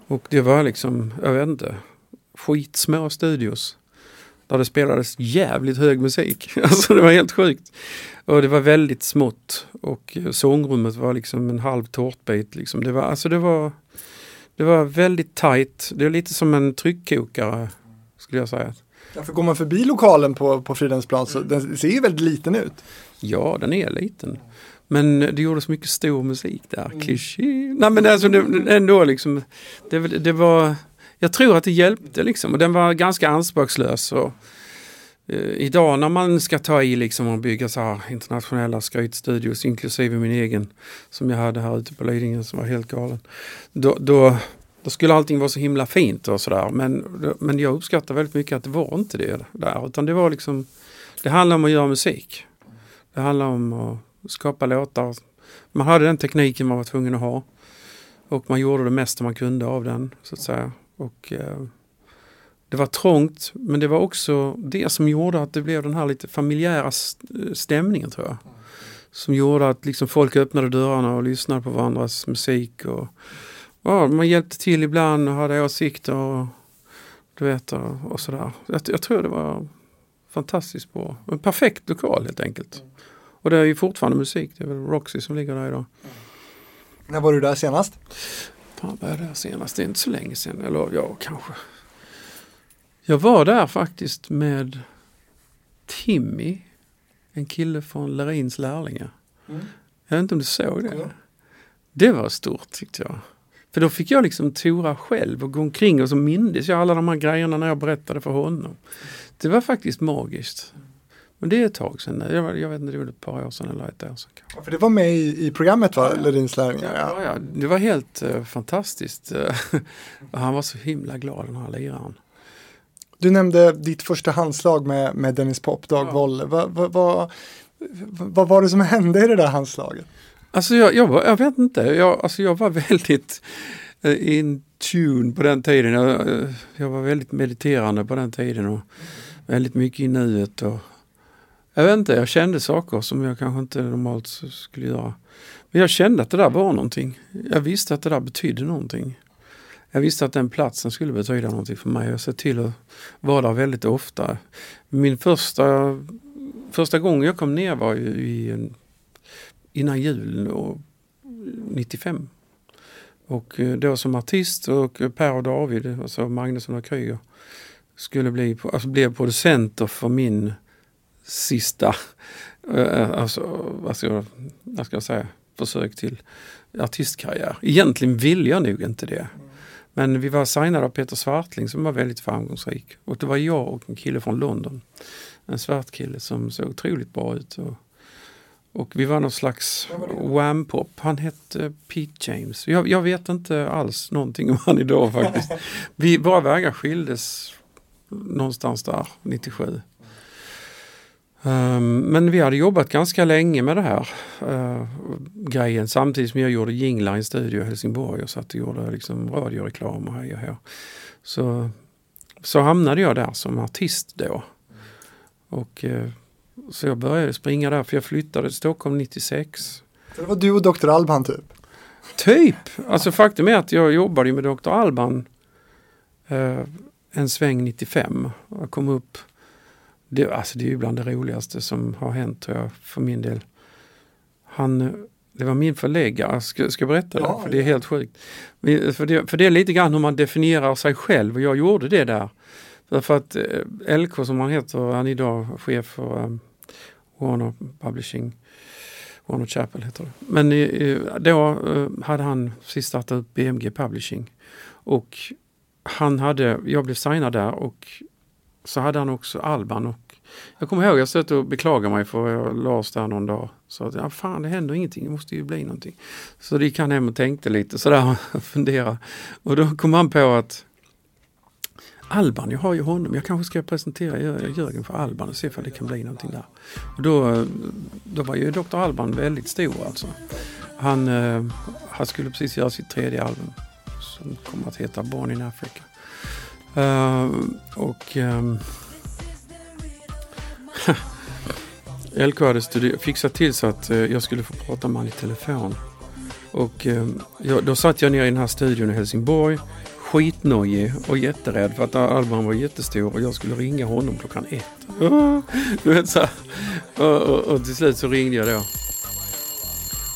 [0.07, 1.75] Och det var liksom, jag vet inte,
[2.35, 3.77] skitsmå studios.
[4.47, 6.51] Där det spelades jävligt hög musik.
[6.63, 7.73] Alltså det var helt sjukt.
[8.25, 9.67] Och det var väldigt smått.
[9.81, 12.55] Och eh, sångrummet var liksom en halv tårtbit.
[12.55, 12.85] Liksom.
[12.85, 13.73] Det, var, alltså det, var,
[14.57, 15.93] det var väldigt tajt.
[15.95, 17.69] Det är lite som en tryckkokare
[18.19, 18.75] skulle jag säga.
[19.15, 22.55] Ja, för går man förbi lokalen på, på Fridhemsplan så den ser ju väldigt liten
[22.55, 22.85] ut.
[23.21, 24.39] Ja, den är liten.
[24.89, 26.93] Men det gjordes mycket stor musik där.
[27.39, 27.77] Mm.
[27.79, 29.43] Nej men alltså det, ändå liksom.
[29.91, 30.75] Det, det var
[31.19, 34.13] jag tror att det hjälpte liksom och den var ganska anspråkslös.
[34.13, 34.33] Och,
[35.27, 40.17] eh, idag när man ska ta i liksom och bygga så här internationella skrytstudios inklusive
[40.17, 40.69] min egen
[41.11, 43.21] som jag hade här ute på Lidingö som var helt galen.
[43.73, 44.37] Då, då,
[44.83, 46.95] då skulle allting vara så himla fint och sådär men,
[47.39, 50.67] men jag uppskattar väldigt mycket att det var inte det där utan det var liksom
[51.23, 52.45] Det handlar om att göra musik.
[53.15, 53.99] Det handlar om att
[54.31, 55.15] skapa låtar.
[55.73, 57.43] Man hade den tekniken man var tvungen att ha.
[58.29, 60.73] Och man gjorde det mesta man kunde av den så att säga.
[60.97, 61.63] Och eh,
[62.69, 66.07] Det var trångt men det var också det som gjorde att det blev den här
[66.07, 66.91] lite familjära
[67.53, 68.37] stämningen tror jag.
[69.11, 72.85] Som gjorde att liksom folk öppnade dörrarna och lyssnade på varandras musik.
[72.85, 73.09] Och,
[73.83, 76.47] ja, man hjälpte till ibland och hade åsikter och,
[77.35, 78.53] du vet, och, och sådär.
[78.67, 79.69] Jag, jag tror det var
[80.29, 81.17] fantastiskt bra.
[81.27, 82.83] En perfekt lokal helt enkelt.
[83.41, 84.51] Och det är ju fortfarande musik.
[84.57, 85.85] Det är väl Roxy som ligger där idag.
[87.07, 87.99] När var du där senast?
[88.75, 89.77] Fan var jag där senast?
[89.77, 90.65] Det är inte så länge sedan.
[90.65, 91.53] Eller ja, kanske.
[93.03, 94.79] Jag var där faktiskt med
[95.87, 96.59] Timmy.
[97.33, 99.11] En kille från Lerins lärlingar.
[99.49, 99.61] Mm.
[100.09, 100.89] Jag vet inte om du såg det?
[100.89, 101.09] Mm.
[101.93, 103.19] Det var stort tyckte jag.
[103.79, 106.95] För då fick jag liksom tora själv och gå omkring och så mindes jag alla
[106.95, 108.77] de här grejerna när jag berättade för honom.
[109.37, 110.75] Det var faktiskt magiskt.
[111.39, 112.25] Men det är ett tag sedan.
[112.31, 114.31] Jag, jag vet inte, det var ett par år sedan eller ett år sedan.
[114.57, 116.95] Ja, för det var med i, i programmet va, ja, Ledins lärlingar?
[116.95, 117.23] Ja.
[117.23, 119.33] Ja, ja, det var helt uh, fantastiskt.
[120.33, 122.15] han var så himla glad den här liraren.
[123.19, 126.13] Du nämnde ditt första handslag med, med Dennis Pop, Dag ja.
[126.13, 126.45] Wolle.
[126.45, 127.31] Vad va, va,
[128.09, 130.07] va, var det som hände i det där handslaget?
[130.51, 133.43] Alltså jag, jag, var, jag vet inte, jag, alltså jag var väldigt
[134.03, 135.93] eh, in tune på den tiden.
[135.93, 138.81] Jag, eh, jag var väldigt mediterande på den tiden och
[139.47, 140.63] väldigt mycket i nuet.
[140.63, 140.79] Och,
[141.75, 145.15] jag vet inte, jag kände saker som jag kanske inte normalt skulle göra.
[145.71, 147.21] Men jag kände att det där var någonting.
[147.51, 149.21] Jag visste att det där betydde någonting.
[149.91, 152.09] jag visste att den platsen skulle betyda någonting för mig.
[152.11, 152.71] Jag såg till att
[153.21, 154.39] vara där väldigt ofta.
[154.89, 155.99] Min första,
[156.71, 158.71] första gång jag kom ner var ju i,
[159.79, 160.79] innan jul och
[161.69, 162.29] 95.
[163.27, 167.19] Och då som artist och eh, Per och David, alltså Magnusson och Kryger,
[167.97, 170.53] skulle bli, alltså blev producenter för min
[171.25, 171.95] sista,
[172.75, 173.41] eh, alltså,
[173.83, 174.25] vad, ska jag,
[174.63, 175.27] vad ska jag säga,
[175.59, 176.23] försök till
[176.79, 177.59] artistkarriär.
[177.63, 179.29] Egentligen ville jag nog inte det.
[179.93, 182.97] Men vi var signade av Peter Svartling som var väldigt framgångsrik.
[183.05, 184.81] Och det var jag och en kille från London.
[185.47, 187.59] En svart kille som såg otroligt bra ut.
[187.59, 187.75] Och,
[188.73, 189.89] och vi var någon slags
[190.21, 190.91] wham-pop.
[190.97, 192.69] Han hette Pete James.
[192.69, 195.53] Jag, jag, vet inte alls någonting om han idag faktiskt.
[195.97, 197.55] Vi, våra vägar skildes
[198.09, 199.81] någonstans där, 97.
[201.43, 204.09] Um, men vi hade jobbat ganska länge med det här
[204.49, 204.89] uh,
[205.35, 208.91] grejen samtidigt som jag gjorde jinglar i en studio i Helsingborg och satt och gjorde
[208.91, 210.55] liksom radioreklam och hej och hej.
[211.23, 211.71] Så,
[212.43, 214.43] så hamnade jag där som artist då.
[215.49, 216.09] Och uh,
[216.71, 219.83] så jag började springa där för jag flyttade till Stockholm 96.
[220.17, 220.89] Så det var du och Dr.
[220.89, 221.53] Alban typ?
[222.17, 222.57] Typ!
[222.89, 224.69] Alltså faktum är att jag jobbade med Dr.
[224.71, 225.29] Alban
[226.31, 226.59] uh,
[227.11, 228.31] en sväng 95.
[228.49, 229.19] Jag kom upp
[230.09, 233.41] det, alltså det är bland det roligaste som har hänt tror jag, för min del.
[234.45, 237.25] Han, det var min förläggare, ska, ska jag berätta det?
[237.25, 238.19] Ja, för det är helt sjukt.
[238.97, 241.89] För det, för det är lite grann hur man definierar sig själv och jag gjorde
[241.89, 242.29] det där.
[242.89, 246.41] Därför att eh, LK som han heter, han är idag chef för um,
[247.19, 248.37] Warner Publishing.
[249.27, 250.11] Warner Chapel heter det.
[250.19, 250.51] Men
[251.23, 254.31] då eh, hade han sist startat upp BMG Publishing.
[254.71, 255.17] Och
[255.83, 257.87] han hade, jag blev signad där och
[258.65, 260.15] så hade han också Alban och
[260.59, 263.49] jag kommer ihåg jag satt och beklagade mig för jag lades där någon dag.
[263.69, 265.97] Så att, ja, fan det händer ingenting, det måste ju bli någonting.
[266.39, 268.99] Så det gick han hem och tänkte lite sådär och funderade.
[269.43, 270.65] Och då kom han på att
[272.09, 274.19] Alban, jag har ju honom, jag kanske ska presentera
[274.57, 276.45] Jörgen för Alban och se om det kan bli någonting där.
[276.97, 277.47] Och då,
[278.05, 278.77] då var ju Dr.
[278.77, 280.07] Alban väldigt stor alltså.
[280.77, 281.45] Han, eh,
[281.91, 283.53] han skulle precis göra sitt tredje album
[284.01, 285.81] som kommer att heta Born in Africa.
[286.77, 287.31] Uh,
[287.77, 288.59] och eh, um,
[292.13, 292.61] LK hade
[292.99, 295.75] fixat till så att uh, jag skulle få prata med honom i telefon.
[296.51, 299.59] Och um, jag, då satt jag ner i den här studion i Helsingborg
[300.13, 304.65] skitnojig och jätterädd för att Alban var jättestor och jag skulle ringa honom klockan ett.
[305.83, 306.27] Du vet så
[306.97, 308.63] och, och, och, till slut så ringde jag då.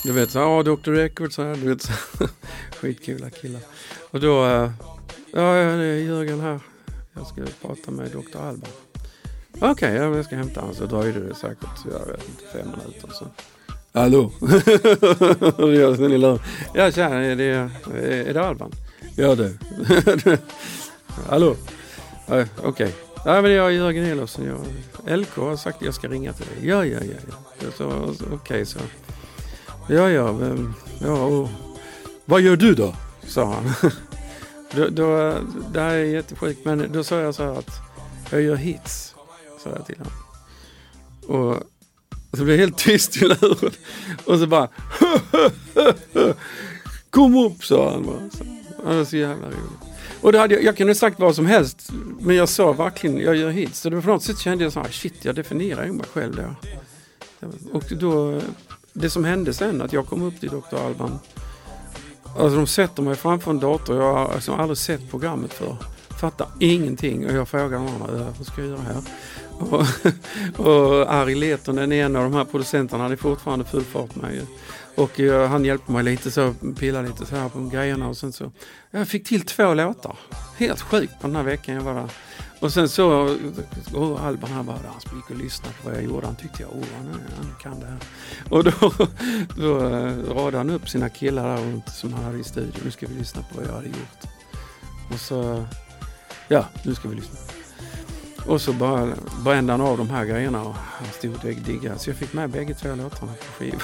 [0.05, 0.91] Du vet så ja Dr.
[0.91, 1.93] Records så här, du vet så
[2.81, 3.61] Skitkula killar.
[4.11, 4.71] Och då, eh,
[5.35, 6.61] Ja, det är Jörgen här.
[7.13, 8.39] Jag ska prata med Dr.
[8.39, 8.71] Alban.
[9.55, 10.75] Okej, okay, jag ska hämta honom.
[10.75, 13.09] Så dröjde det säkert, jag vet inte, fem minuter.
[13.13, 13.27] Så.
[13.93, 14.33] Hallå?
[16.75, 17.71] ja, tjena, är det,
[18.29, 18.73] är det Alban?
[19.17, 19.57] Gör du.
[21.29, 21.57] Hallå?
[22.27, 22.49] Okej.
[22.65, 22.93] Okay.
[23.27, 24.47] Nej, men jag är Jörgen Elofsson.
[25.07, 26.69] Jag, LK har sagt att jag ska ringa till dig.
[26.69, 27.35] Ja, ja, ja.
[27.79, 27.85] ja.
[27.85, 28.79] Okej, okay, så.
[29.89, 30.39] Ja, ja.
[31.01, 31.49] ja och,
[32.25, 32.95] vad gör du då?
[33.27, 33.73] Sa han.
[34.75, 35.35] Då, då,
[35.73, 37.71] det här är jättesjukt men då sa jag så här att
[38.31, 39.15] jag gör hits.
[39.63, 40.13] Sa jag till honom.
[41.27, 41.57] Och,
[42.31, 43.73] och så blev jag helt tyst i luren.
[44.25, 44.69] Och så bara
[47.11, 48.31] Kom upp sa han bara.
[48.31, 48.45] Så,
[48.91, 49.97] det var så jävla roligt.
[50.21, 53.37] Och det hade jag, jag kunde sagt vad som helst men jag sa verkligen jag
[53.37, 53.81] gör hits.
[53.81, 56.07] Så det var på något sätt kände jag så här shit jag definierar ju mig
[56.13, 57.49] själv då.
[57.73, 58.41] Och då
[58.93, 60.77] det som hände sen att jag kom upp till Dr.
[60.87, 61.19] Alban
[62.39, 63.97] Alltså de sätter mig framför en dator.
[63.97, 65.77] Jag har alltså aldrig sett programmet för.
[66.21, 69.03] Fattar ingenting och jag frågar honom vad ska jag göra här?
[69.59, 73.03] Och, och Ari Letonen den en av de här producenterna.
[73.03, 74.47] Han är fortfarande full fart med.
[74.95, 78.33] Och uh, han hjälpte mig lite så, pillade lite så här på grejerna och sen
[78.33, 78.53] så.
[78.91, 80.17] Jag fick till två låtar.
[80.57, 82.11] Helt sjukt på den här veckan jag var där.
[82.61, 83.37] Och sen så,
[83.95, 86.27] oh, Alban han bara, han gick och lyssnade på vad jag gjorde.
[86.27, 87.99] Han tyckte jag, oh han, han kan det här.
[88.51, 88.93] Och då,
[89.57, 92.81] då uh, radade han upp sina killar där runt som han hade i studion.
[92.85, 94.25] Nu ska vi lyssna på vad jag hade gjort.
[95.13, 95.65] Och så,
[96.49, 97.62] ja nu ska vi lyssna.
[98.47, 99.09] Och så bara
[99.45, 101.99] brände han av de här grejerna och han stod och diggade.
[101.99, 103.81] Så jag fick med bägge två låtarna på skivan.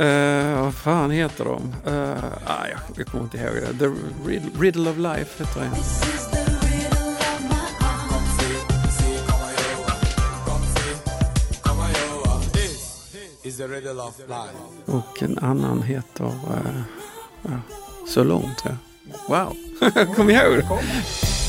[0.00, 1.74] uh, vad fan heter de?
[1.92, 3.78] Uh, ah, jag, jag kommer inte ihåg det.
[3.78, 3.92] The
[4.60, 5.72] Riddle of Life heter den.
[14.86, 16.32] Och en annan heter uh,
[17.46, 17.58] uh,
[18.08, 18.78] Så långt tror jag.
[19.28, 19.56] Wow,
[20.16, 21.43] kom ihåg det?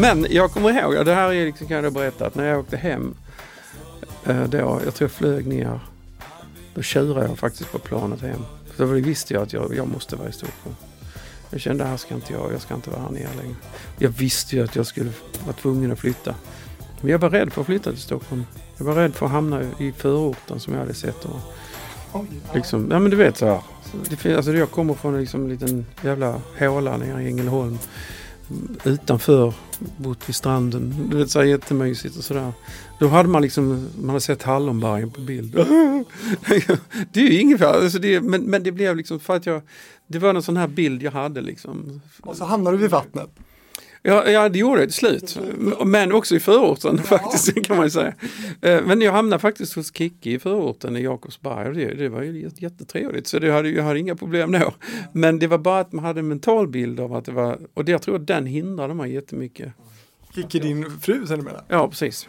[0.00, 2.58] Men jag kommer ihåg, det här är liksom, kan jag då berätta, att när jag
[2.58, 3.14] åkte hem
[4.26, 5.80] eh, då, jag tror jag flög ner,
[6.74, 8.44] då tjurade jag faktiskt på planet hem.
[8.66, 10.76] För då visste jag att jag, jag måste vara i Stockholm.
[11.50, 13.56] Jag kände här ska inte jag, jag ska inte vara här nere längre.
[13.98, 15.10] Jag visste ju att jag skulle
[15.44, 16.34] vara tvungen att flytta.
[17.00, 18.44] Men jag var rädd för att flytta till Stockholm.
[18.78, 21.24] Jag var rädd för att hamna i förorten som jag hade sett.
[21.24, 21.40] Och,
[22.54, 23.60] liksom, ja men du vet så här.
[24.22, 27.78] Det, alltså jag kommer från liksom en liten jävla håla nere i Ängelholm.
[28.84, 29.54] Utanför,
[29.96, 31.08] bott vid stranden.
[31.10, 32.52] Du vet så här jättemysigt och sådär.
[32.98, 35.52] Då hade man liksom, man hade sett Hallonbergen på bild.
[37.12, 39.62] det är ju inget alltså det, men, men det blev liksom för att jag,
[40.06, 42.00] det var en sån här bild jag hade liksom.
[42.20, 43.30] Och så hamnade du vid vattnet.
[44.08, 45.38] Ja, ja, det gjorde det till slut.
[45.84, 47.02] Men också i förorten ja.
[47.02, 48.14] faktiskt kan man säga.
[48.60, 52.22] Eh, men jag hamnade faktiskt hos Kikki i förorten i Jakobsberg och det, det var
[52.22, 54.74] ju jättetrevligt så det hade, jag hade inga problem då.
[55.12, 57.84] Men det var bara att man hade en mental bild av att det var, och
[57.84, 59.72] det, jag tror att den hindrade mig jättemycket.
[60.34, 61.64] Kikki din fru sen du menar?
[61.68, 62.28] Ja, precis.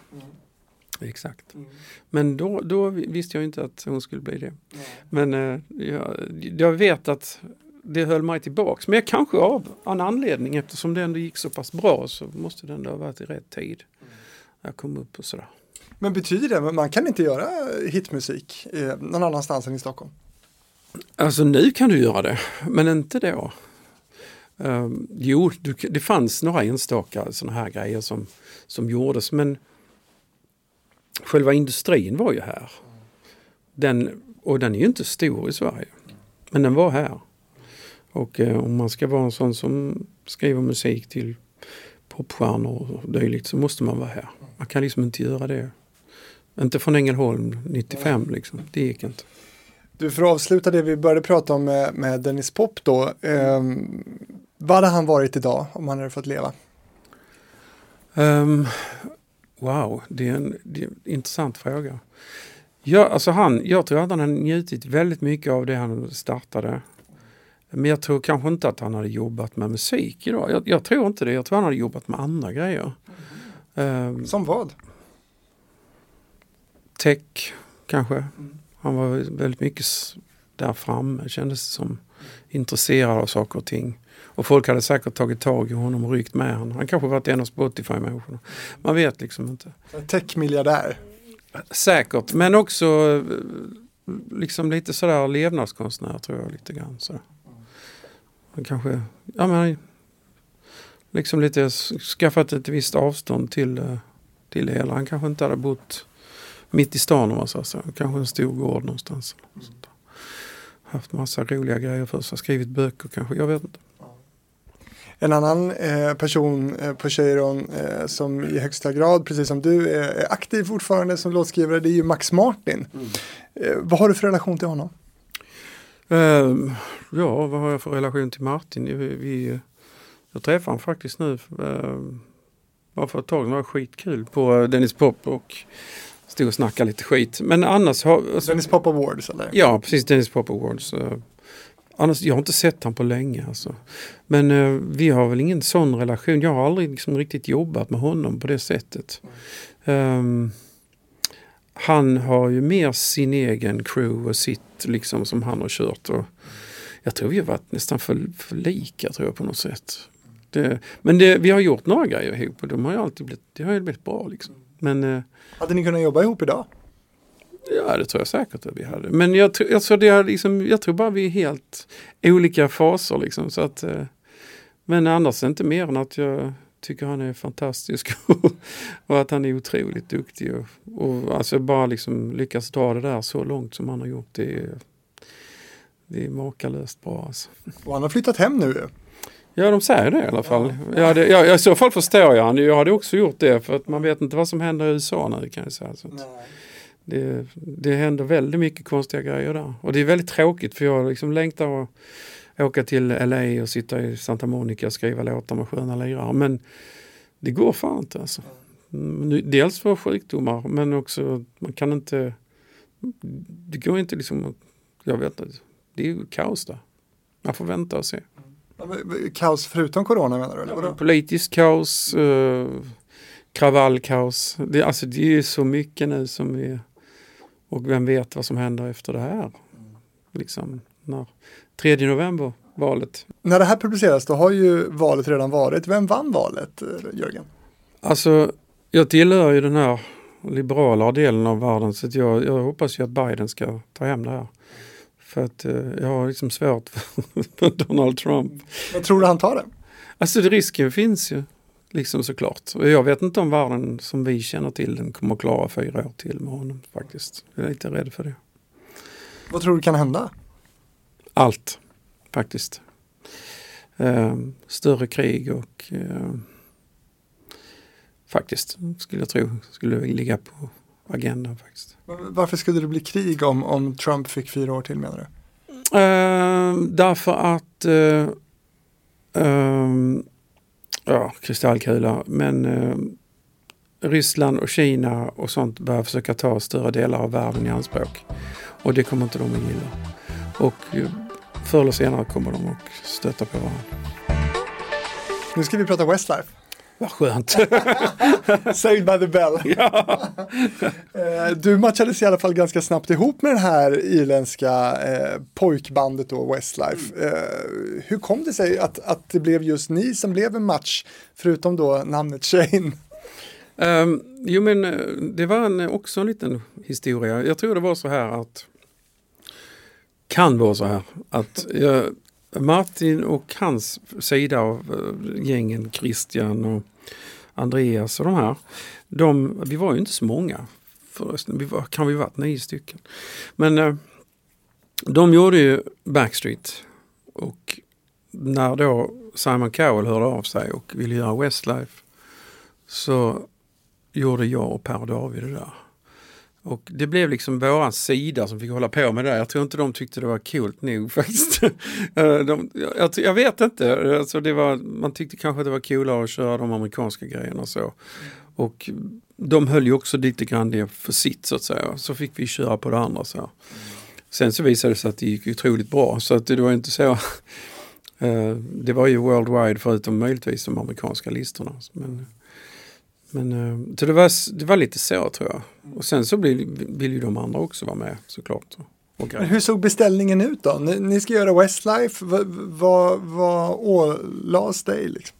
[1.01, 1.53] Exakt.
[1.53, 1.65] Mm.
[2.09, 4.47] Men då, då visste jag inte att hon skulle bli det.
[4.47, 4.85] Mm.
[5.09, 6.15] Men eh, jag,
[6.57, 7.41] jag vet att
[7.83, 8.87] det höll mig tillbaks.
[8.87, 12.67] Men jag kanske av en anledning eftersom det ändå gick så pass bra så måste
[12.67, 13.83] det ändå ha varit i rätt tid.
[14.01, 14.13] Mm.
[14.61, 15.47] Jag kom upp och sådär.
[15.99, 17.47] Men betyder det att man kan inte göra
[17.89, 20.11] hitmusik eh, någon annanstans än i Stockholm?
[21.15, 23.51] Alltså nu kan du göra det, men inte då.
[24.57, 28.27] Um, jo, du, det fanns några enstaka sådana här grejer som,
[28.67, 29.57] som gjordes men
[31.23, 32.71] själva industrin var ju här.
[33.73, 35.87] Den, och den är ju inte stor i Sverige.
[36.49, 37.19] Men den var här.
[38.11, 41.35] Och eh, om man ska vara en sån som skriver musik till
[42.09, 44.29] popstjärnor och dylikt så måste man vara här.
[44.57, 45.69] Man kan liksom inte göra det.
[46.61, 48.61] Inte från Ängelholm 95 liksom.
[48.71, 49.23] Det gick inte.
[49.97, 53.13] Du, för att avsluta det vi började prata om med, med Dennis Pop då.
[53.21, 53.63] Eh,
[54.57, 56.53] vad hade han varit idag om han hade fått leva?
[58.13, 58.67] Um,
[59.59, 61.99] wow, det är, en, det är en intressant fråga.
[62.83, 66.81] Ja, alltså han, jag tror att han har njutit väldigt mycket av det han startade.
[67.69, 70.51] Men jag tror kanske inte att han hade jobbat med musik idag.
[70.51, 71.31] Jag, jag tror inte det.
[71.31, 72.91] Jag tror han hade jobbat med andra grejer.
[73.75, 74.15] Mm.
[74.15, 74.73] Um, Som vad?
[76.97, 77.53] Tech
[77.85, 78.15] kanske.
[78.15, 78.57] Mm.
[78.79, 79.07] Han var
[79.37, 79.85] väldigt mycket
[80.55, 81.97] där framme kändes som.
[82.49, 83.99] Intresserad av saker och ting.
[84.21, 86.77] Och folk hade säkert tagit tag i honom och ryckt med honom.
[86.77, 88.39] Han kanske varit en av Spotify-människorna.
[88.81, 89.71] Man vet liksom inte.
[90.07, 90.97] Tech-miljardär?
[91.71, 96.95] Säkert, men också eh, liksom lite sådär levnadskonstnär tror jag lite grann.
[96.99, 97.21] Sådär.
[98.63, 99.77] Kanske, ja men
[101.11, 101.69] liksom lite
[102.19, 103.97] skaffat ett visst avstånd till, eh,
[104.49, 104.93] till det hela.
[104.93, 106.05] Han kanske inte hade bott
[106.69, 107.81] mitt i stan om man säger så.
[107.95, 109.35] Kanske en stor gård någonstans.
[109.55, 109.67] Mm.
[110.83, 112.37] Haft massa roliga grejer för sig.
[112.37, 113.79] Skrivit böcker kanske, jag vet inte.
[115.21, 119.89] En annan eh, person eh, på Cheiron eh, som i högsta grad, precis som du,
[119.89, 122.87] är aktiv fortfarande som låtskrivare, det är ju Max Martin.
[122.93, 123.07] Mm.
[123.55, 124.89] Eh, vad har du för relation till honom?
[126.11, 126.71] Uh,
[127.11, 128.85] ja, vad har jag för relation till Martin?
[128.85, 129.59] Vi, vi,
[130.31, 132.13] jag träffade honom faktiskt nu uh,
[132.93, 135.55] bara för ett tag Det var skitkul på Dennis Pop och
[136.27, 137.41] stod och snackade lite skit.
[137.41, 138.23] Men annars har...
[138.35, 139.49] Alltså, Dennis Pop Awards eller?
[139.51, 140.93] Ja, precis Dennis Pop Awards.
[140.93, 141.13] Uh,
[141.97, 143.75] annars, jag har inte sett honom på länge alltså.
[144.27, 146.41] Men uh, vi har väl ingen sån relation.
[146.41, 149.21] Jag har aldrig liksom riktigt jobbat med honom på det sättet.
[149.85, 150.51] Um,
[151.73, 156.09] han har ju mer sin egen crew och sitt liksom som han har kört.
[156.09, 156.25] Och
[157.03, 159.99] jag tror vi har varit nästan för, för lika tror jag på något sätt.
[160.49, 163.43] Det, men det, vi har gjort några grejer ihop och de har ju alltid blivit,
[163.53, 164.55] det har ju blivit bra liksom.
[164.79, 165.21] Men, eh,
[165.57, 166.65] hade ni kunnat jobba ihop idag?
[167.71, 169.09] Ja det tror jag säkert att vi hade.
[169.09, 171.87] Men jag, alltså det liksom, jag tror bara vi är helt
[172.23, 173.49] olika faser liksom.
[173.49, 174.03] Så att, eh,
[174.85, 178.09] men annars inte mer än att jag tycker han är fantastisk
[179.07, 180.53] och att han är otroligt duktig.
[180.53, 180.65] Och,
[180.95, 184.29] och alltså bara liksom lyckas dra det där så långt som han har gjort.
[184.31, 184.69] Det är,
[186.07, 187.49] det är makalöst bra alltså.
[187.83, 188.87] Och han har flyttat hem nu
[189.53, 190.73] Ja, de säger det i alla fall.
[190.95, 191.01] Ja.
[191.01, 192.57] Ja, det, ja, I så fall förstår jag han.
[192.57, 195.39] Jag hade också gjort det för att man vet inte vad som händer i USA
[195.41, 195.95] nu kan jag säga.
[195.95, 196.07] Så
[197.05, 199.73] det, det händer väldigt mycket konstiga grejer där.
[199.81, 201.89] Och det är väldigt tråkigt för jag liksom längtar att
[202.59, 206.33] åka till LA och sitta i Santa Monica och skriva låtar med sköna lirare.
[206.33, 206.59] Men
[207.39, 208.41] det går fan inte alltså.
[208.93, 212.33] Mm, dels för sjukdomar men också man kan inte
[213.69, 214.55] Det går inte liksom
[215.03, 215.57] Jag vet inte.
[215.93, 216.77] Det är ju kaos där.
[217.41, 218.19] Man får vänta och se.
[219.33, 220.61] Kaos förutom corona menar du?
[220.61, 220.91] Eller?
[220.91, 222.67] Politiskt kaos, eh,
[223.51, 224.57] kravallkaos.
[224.67, 226.79] Det, alltså, det är så mycket nu som vi...
[227.69, 229.51] Och vem vet vad som händer efter det här?
[230.31, 231.25] Liksom, när
[231.81, 233.25] 3 november valet.
[233.41, 235.87] När det här publiceras då har ju valet redan varit.
[235.87, 237.43] Vem vann valet, Jörgen?
[237.99, 238.51] Alltså,
[238.91, 239.99] jag tillhör ju den här
[240.41, 244.29] liberala delen av världen så jag, jag hoppas ju att Biden ska ta hem det
[244.29, 244.47] här.
[245.19, 246.89] För att eh, jag har liksom svårt
[247.59, 248.53] för Donald Trump.
[248.93, 249.65] Vad tror du han tar det?
[250.17, 251.43] Alltså det risken finns ju.
[251.91, 252.75] Liksom såklart.
[252.75, 255.99] Och jag vet inte om världen som vi känner till den kommer att klara fyra
[255.99, 257.45] år till med honom faktiskt.
[257.55, 258.33] Jag är lite rädd för det.
[259.51, 260.29] Vad tror du kan hända?
[261.39, 261.79] Allt
[262.33, 262.81] faktiskt.
[263.97, 264.37] Eh,
[264.67, 266.31] större krig och eh,
[268.27, 270.69] faktiskt skulle jag tro skulle ligga på
[271.07, 271.97] agendan faktiskt.
[272.05, 275.25] Varför skulle det bli krig om, om Trump fick fyra år till menar du?
[275.99, 278.27] Eh, därför att eh,
[279.33, 280.23] ehm,
[281.03, 282.97] ja, kristallkula, men eh,
[284.09, 288.25] Ryssland och Kina och sånt börjar försöka ta större delar av världen i anspråk.
[288.83, 290.09] Och det kommer inte de att gilla.
[290.59, 291.28] Och eh,
[291.69, 293.81] förr eller senare kommer de att stöta på varandra.
[295.55, 296.43] Nu ska vi prata Westlife.
[296.97, 297.49] Vad skönt!
[298.75, 299.57] Saved by the bell.
[299.77, 300.19] ja.
[301.13, 306.29] Eh, du matchades i alla fall ganska snabbt ihop med det här irländska eh, pojkbandet
[306.29, 307.25] då, Westlife.
[307.25, 311.05] Eh, hur kom det sig att, att det blev just ni som blev en match,
[311.35, 312.91] förutom då namnet Shane?
[313.75, 314.91] Um, jo men eh,
[315.35, 317.43] det var en, också en liten historia.
[317.43, 318.65] Jag tror det var så här att
[320.29, 322.15] kan vara så här att jag,
[322.59, 326.83] Martin och hans sida av eh, gängen, Christian och
[327.53, 328.55] Andreas och de här,
[329.07, 330.67] de, vi var ju inte så många
[331.11, 332.99] förresten, vi var, kan vi varit nio stycken.
[333.55, 333.95] Men eh,
[335.01, 336.83] de gjorde ju Backstreet
[337.33, 337.79] och
[338.31, 342.03] när då Simon Cowell hörde av sig och ville göra Westlife
[342.87, 343.41] så
[344.13, 345.73] gjorde jag och Per David det där.
[346.61, 349.37] Och det blev liksom våran sida som fick hålla på med det där.
[349.37, 351.63] Jag tror inte de tyckte det var kul nog faktiskt.
[352.15, 355.79] Eh, de, jag, jag, vet inte, alltså det var, man tyckte kanske att det var
[355.79, 357.93] coolare att köra de amerikanska grejerna och så.
[358.55, 358.89] Och
[359.37, 361.97] de höll ju också lite grann det för sitt så att säga.
[361.97, 363.23] Så fick vi köra på det andra.
[363.23, 363.49] Så.
[364.29, 366.91] Sen så visade det sig att det gick otroligt bra så att det var inte
[366.91, 367.03] så
[368.19, 371.75] eh, det var ju worldwide förutom möjligtvis de amerikanska listorna.
[371.91, 372.25] Men,
[373.31, 375.61] men, eh, så det var, det var lite så tror jag.
[375.97, 378.77] Och sen så vill, vill ju de andra också vara med såklart.
[379.17, 380.77] Men hur såg beställningen ut då?
[380.79, 385.07] Ni, ni ska göra Westlife, vad, vad, vad ålades dig?
[385.07, 385.37] Liksom?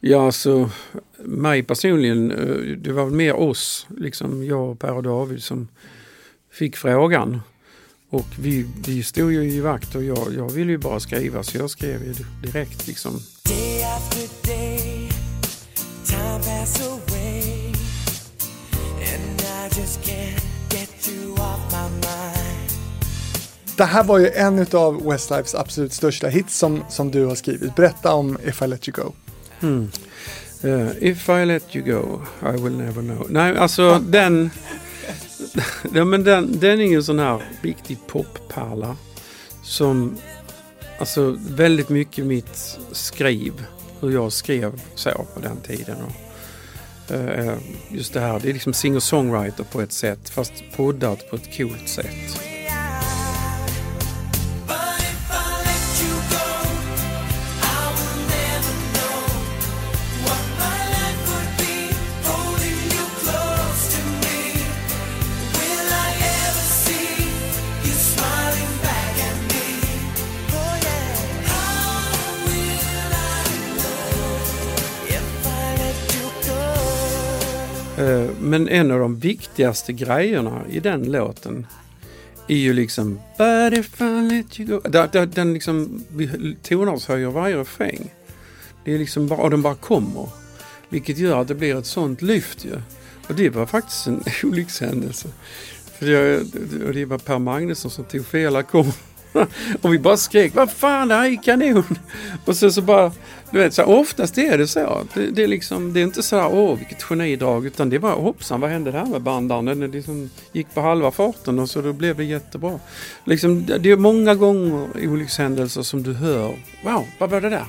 [0.00, 0.70] Ja, alltså
[1.16, 5.68] mig personligen, eh, det var väl mer oss, liksom jag, och Per och David som
[6.52, 7.40] fick frågan.
[8.10, 11.58] Och vi, vi stod ju i vakt och jag, jag ville ju bara skriva så
[11.58, 13.12] jag skrev ju direkt liksom.
[13.44, 15.08] Day after day,
[16.16, 17.72] time pass away
[19.12, 22.70] and I just can't get you off my mind.
[23.76, 27.76] Det här var ju en av Westlifes absolut största hits som, som du har skrivit.
[27.76, 29.12] Berätta om If I Let You Go.
[29.62, 29.90] Mm.
[30.64, 33.26] Uh, if I let you go, I will never know.
[33.30, 34.00] Nej, alltså ja.
[34.06, 34.50] den...
[35.94, 38.96] ja, men den, den är ju en sån här riktig poppärla.
[39.62, 40.16] Som,
[40.98, 43.52] alltså väldigt mycket mitt skriv,
[44.00, 45.96] hur jag skrev så på den tiden.
[46.02, 47.54] Och, eh, eh,
[47.90, 51.88] just det här, det är liksom singer-songwriter på ett sätt, fast poddat på ett coolt
[51.88, 52.55] sätt.
[77.98, 81.66] Eh, men en av de viktigaste grejerna i den låten
[82.48, 84.88] är ju liksom But if I let you go.
[84.88, 86.04] Den, den liksom
[86.62, 88.12] tonartshöjer varje refräng.
[88.84, 90.28] Det är liksom bara, och den bara kommer.
[90.88, 92.80] Vilket gör att det blir ett sånt lyft ju.
[93.28, 95.28] Och det var faktiskt en olyckshändelse.
[95.98, 96.40] För jag,
[96.86, 98.86] och det var Per Magnusson som tog fel ackord.
[99.82, 101.98] och vi bara skrek, vad fan det här är kanon!
[102.44, 103.12] Och sen så bara,
[103.50, 105.06] du vet, så här, oftast är det så.
[105.14, 108.12] Det, det, är liksom, det är inte så här, åh vilket genidrag, utan det var
[108.12, 109.64] hoppsan, vad hände där med bandaren?
[109.64, 112.80] Den liksom gick på halva farten och så då blev det jättebra.
[113.24, 117.66] Liksom, det är många gånger olyckshändelser som du hör, wow, vad var det där?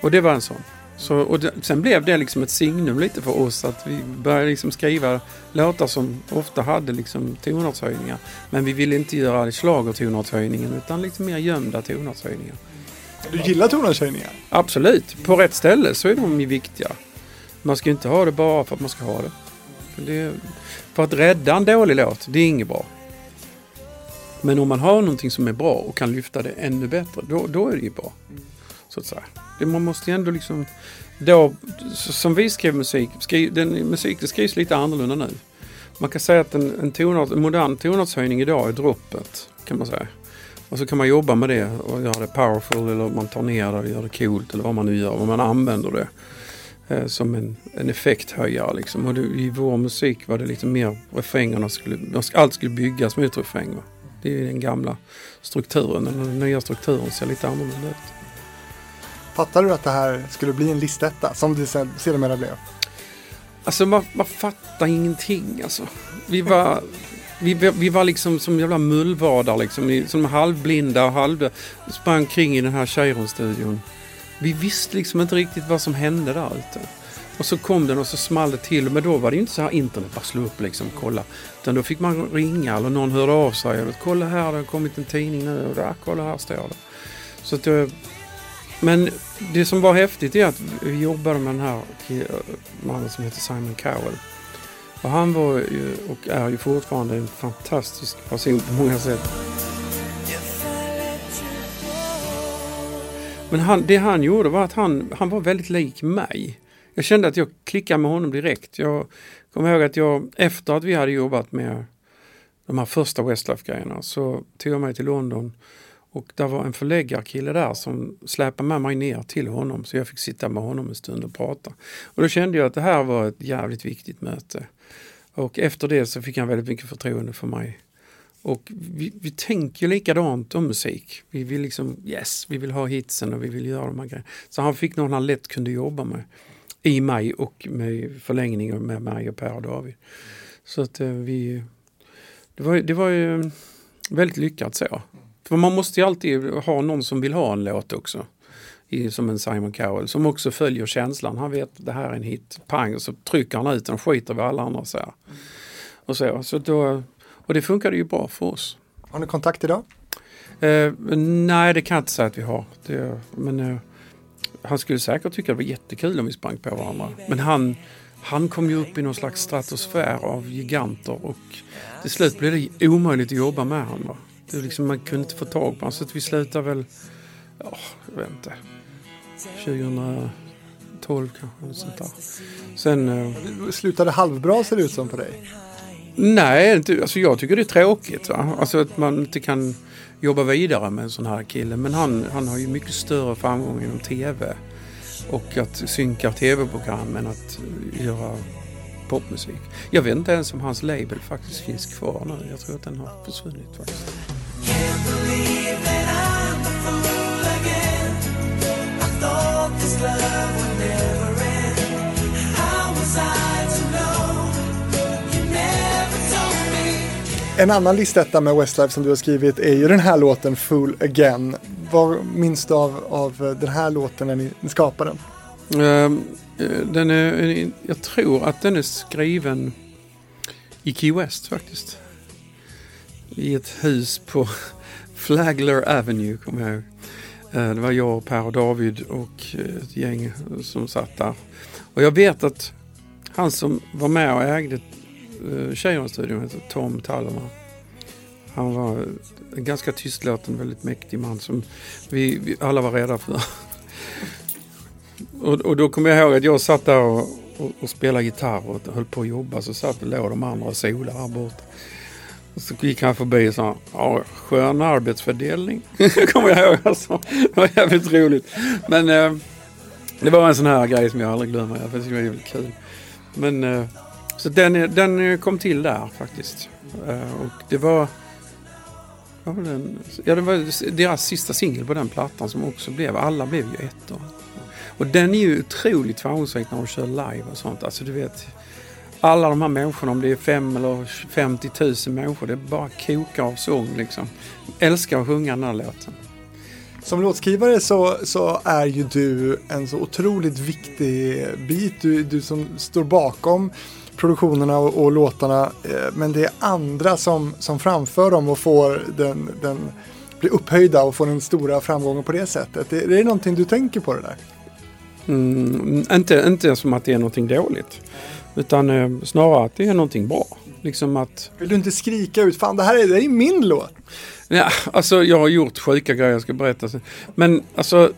[0.00, 0.56] Och det var en sån.
[0.96, 4.46] Så, och det, sen blev det liksom ett signum lite för oss att vi började
[4.46, 5.20] liksom skriva
[5.52, 8.18] låtar som ofta hade liksom tonartshöjningar.
[8.50, 12.54] Men vi ville inte göra schlagertonartshöjningen utan liksom mer gömda tonartshöjningar.
[13.32, 14.30] Du gillar tonartshöjningar?
[14.48, 15.24] Absolut.
[15.24, 16.88] På rätt ställe så är de ju viktiga.
[17.62, 19.30] Man ska inte ha det bara för att man ska ha det.
[19.94, 20.32] För, det,
[20.94, 22.84] för att rädda en dålig låt, det är inget bra.
[24.40, 27.46] Men om man har någonting som är bra och kan lyfta det ännu bättre, då,
[27.46, 28.12] då är det ju bra.
[28.88, 29.22] Så att säga.
[29.58, 30.66] Det, man måste ju ändå liksom
[31.18, 31.54] då,
[31.94, 35.28] som vi skrev musik, skri, den musik det skrivs lite annorlunda nu.
[35.98, 39.86] Man kan säga att en, en, tonart, en modern tonartshöjning idag är droppet, kan man
[39.86, 40.08] säga.
[40.68, 43.72] Och så kan man jobba med det och göra det powerful eller man tar ner
[43.72, 45.10] det och gör det coolt eller vad man nu gör.
[45.10, 46.08] Och man använder det
[46.94, 49.06] eh, som en, en effekthöjare liksom.
[49.06, 51.98] Och det, i vår musik var det lite mer refrängerna skulle,
[52.34, 53.76] allt skulle byggas mot refräng.
[54.22, 54.96] Det är den gamla
[55.42, 58.15] strukturen, den nya strukturen ser lite annorlunda ut.
[59.36, 61.66] Fattade du att det här skulle bli en listetta som det
[61.98, 62.56] sedermera blev?
[63.64, 65.82] Alltså man, man fattar ingenting alltså.
[66.26, 66.82] Vi var,
[67.40, 71.50] vi, vi var liksom som jävla mullvadar liksom, som halvblinda och halv...
[71.90, 73.80] Sprang kring i den här Cheiron-studion.
[74.38, 76.80] Vi visste liksom inte riktigt vad som hände där ute.
[77.38, 78.90] Och så kom den och så small det till.
[78.90, 81.22] Men då var det inte så här internet, bara slå upp liksom, kolla.
[81.62, 83.82] Utan då fick man ringa eller någon hörde av sig.
[83.82, 85.66] Och, kolla här, det har kommit en tidning nu.
[85.66, 86.76] Och där, kolla här står det.
[87.42, 87.90] Så att det,
[88.80, 89.08] men
[89.54, 92.20] det som var häftigt är att vi jobbade med den här eh,
[92.86, 94.18] mannen som heter Simon Cowell.
[95.02, 99.30] Och han var ju, och är ju fortfarande en fantastisk person på många sätt.
[103.50, 106.60] Men han, det han gjorde var att han, han var väldigt lik mig.
[106.94, 108.78] Jag kände att jag klickade med honom direkt.
[108.78, 109.06] Jag
[109.52, 111.84] kommer ihåg att jag efter att vi hade jobbat med
[112.66, 115.52] de här första Westlife-grejerna så tog jag mig till London
[116.16, 120.08] och det var en förläggarkille där som släpade med mig ner till honom så jag
[120.08, 121.72] fick sitta med honom en stund och prata.
[122.04, 124.66] Och då kände jag att det här var ett jävligt viktigt möte.
[125.32, 127.78] Och efter det så fick han väldigt mycket förtroende för mig.
[128.42, 131.22] Och vi, vi tänker likadant om musik.
[131.30, 134.28] Vi vill liksom, yes, vi vill ha hitsen och vi vill göra de här grejerna.
[134.48, 136.22] Så han fick någon han lätt kunde jobba med.
[136.82, 139.94] I mig och med förlängning med mig och Per och David.
[140.64, 141.62] Så att eh, vi...
[142.54, 143.46] Det var, det var ju eh,
[144.10, 145.02] väldigt lyckat så.
[145.46, 148.26] För man måste ju alltid ha någon som vill ha en låt också.
[148.88, 151.38] I, som en Simon Cowell som också följer känslan.
[151.38, 152.60] Han vet att det här är en hit.
[152.66, 155.12] Pang, så trycker han ut den och skiter vad alla andra säger.
[156.06, 158.78] Och, så, så då, och det funkade ju bra för oss.
[159.00, 159.82] Har ni kontakt idag?
[160.60, 162.64] Eh, nej, det kan jag inte säga att vi har.
[162.86, 163.76] Det, men eh,
[164.62, 167.08] han skulle säkert tycka det var jättekul om vi sprang på varandra.
[167.28, 167.76] Men han,
[168.22, 171.36] han kom ju upp i någon slags stratosfär av giganter och
[172.02, 174.16] till slut blev det omöjligt att jobba med honom.
[174.50, 176.84] Det liksom, man kunde inte få tag på honom så att vi slutade väl,
[177.58, 177.78] ja,
[178.14, 178.52] jag vet inte,
[179.64, 180.30] 2012
[181.40, 181.66] kanske.
[181.66, 182.08] Något sånt där.
[182.76, 185.50] Sen, eh, slutade halvbra ser det ut som på dig.
[186.16, 188.28] Nej, inte, alltså jag tycker det är tråkigt.
[188.28, 188.56] Va?
[188.60, 189.74] Alltså att man inte kan
[190.20, 191.76] jobba vidare med en sån här kille.
[191.76, 194.56] Men han, han har ju mycket större framgång inom tv.
[195.30, 197.58] Och att synka tv-program än att
[198.00, 198.36] göra
[199.08, 199.60] popmusik.
[199.90, 202.46] Jag vet inte ens om hans label faktiskt finns kvar nu.
[202.50, 204.35] Jag tror att den har försvunnit faktiskt.
[217.58, 220.96] En annan listetta med Westlife som du har skrivit är ju den här låten Fool
[221.00, 221.56] Again.
[221.90, 225.12] Vad minns du av, av den här låten när ni, ni skapade
[225.68, 225.80] den?
[225.80, 226.18] Uh,
[226.92, 229.72] den är, jag tror att den är skriven
[230.82, 231.98] i Key West faktiskt.
[233.38, 234.48] I ett hus på
[235.14, 236.82] Flagler Avenue kommer jag ihåg.
[237.52, 240.32] Eh, det var jag, Per och David och eh, ett gäng
[240.62, 241.34] som satt där.
[241.94, 242.72] Och jag vet att
[243.34, 247.48] han som var med och ägde eh, Cheiron-studion heter Tom Tallerman.
[248.54, 249.06] Han var
[249.56, 251.62] en ganska tystlåten, väldigt mäktig man som
[252.10, 253.42] vi, vi alla var rädda för.
[255.40, 258.68] och, och, då kommer jag ihåg att jag satt där och, och, och spelade gitarr
[258.68, 259.62] och höll på att jobba.
[259.62, 261.62] Så satt och låg de andra och solade här borta.
[262.56, 265.82] Så gick han förbi och sa, ja, skön arbetsfördelning.
[266.32, 267.20] kommer jag ihåg alltså.
[267.32, 268.54] Det var jävligt roligt.
[268.88, 269.32] Men eh,
[270.20, 271.76] det var en sån här grej som jag aldrig glömmer.
[271.76, 272.72] Jag det var jävligt kul.
[273.34, 273.84] Men eh,
[274.36, 276.68] så den, den kom till där faktiskt.
[277.08, 278.08] Eh, och det var,
[279.44, 283.46] var den, ja, det var deras sista singel på den plattan som också blev, alla
[283.46, 284.20] blev ju ettor.
[284.98, 287.82] Och den är ju otroligt framgångsrik när de kör live och sånt.
[287.82, 288.46] Alltså du vet,
[289.20, 293.42] alla de här människorna, om det är fem eller 50 000 människor, det bara kokar
[293.42, 294.28] av sång liksom.
[294.78, 296.14] Älskar att sjunga den här låten.
[297.02, 301.94] Som låtskrivare så, så är ju du en så otroligt viktig bit.
[302.00, 303.70] Du, du som står bakom
[304.16, 305.72] produktionerna och, och låtarna.
[305.82, 309.78] Eh, men det är andra som, som framför dem och får den, den
[310.40, 312.90] blir upphöjda och får den stora framgången på det sättet.
[312.90, 314.36] Det, det är någonting du tänker på det där?
[315.28, 318.00] Mm, inte, inte som att det är någonting dåligt.
[318.56, 320.46] Utan eh, snarare att det är någonting bra.
[320.82, 321.50] Liksom att...
[321.58, 323.92] Vill du inte skrika ut, fan det här är, det är min låt?
[324.48, 326.88] Ja, alltså jag har gjort sjuka grejer, jag ska berätta.
[327.34, 328.12] Men alltså,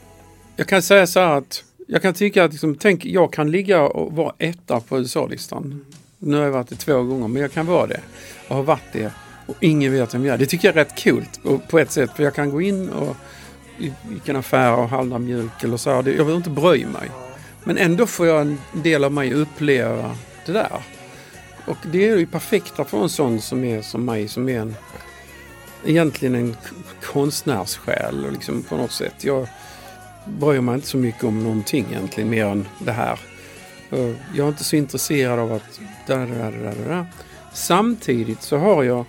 [0.56, 3.82] jag kan säga så här att jag kan tycka att liksom, tänk, jag kan ligga
[3.82, 5.84] och vara etta på USA-listan.
[6.18, 8.00] Nu har jag varit det två gånger, men jag kan vara det.
[8.48, 9.12] Och har varit det.
[9.46, 10.38] Och ingen vet vem jag är.
[10.38, 12.10] Det tycker jag är rätt coolt på ett sätt.
[12.16, 13.16] För jag kan gå in och
[13.78, 15.90] i vilken affär och handla mjölk eller så.
[15.90, 17.10] Jag behöver inte bry mig.
[17.64, 20.16] Men ändå får jag en del av mig uppleva
[20.48, 20.82] det där.
[21.66, 24.76] Och det är ju perfekta för en sån som är som mig som är en
[25.84, 26.56] egentligen en
[27.02, 29.24] konstnärssjäl liksom på något sätt.
[29.24, 29.48] Jag
[30.24, 33.20] bryr mig inte så mycket om någonting egentligen mer än det här.
[34.34, 35.80] Jag är inte så intresserad av att...
[36.06, 37.06] Där, där, där, där.
[37.52, 39.04] Samtidigt så har jag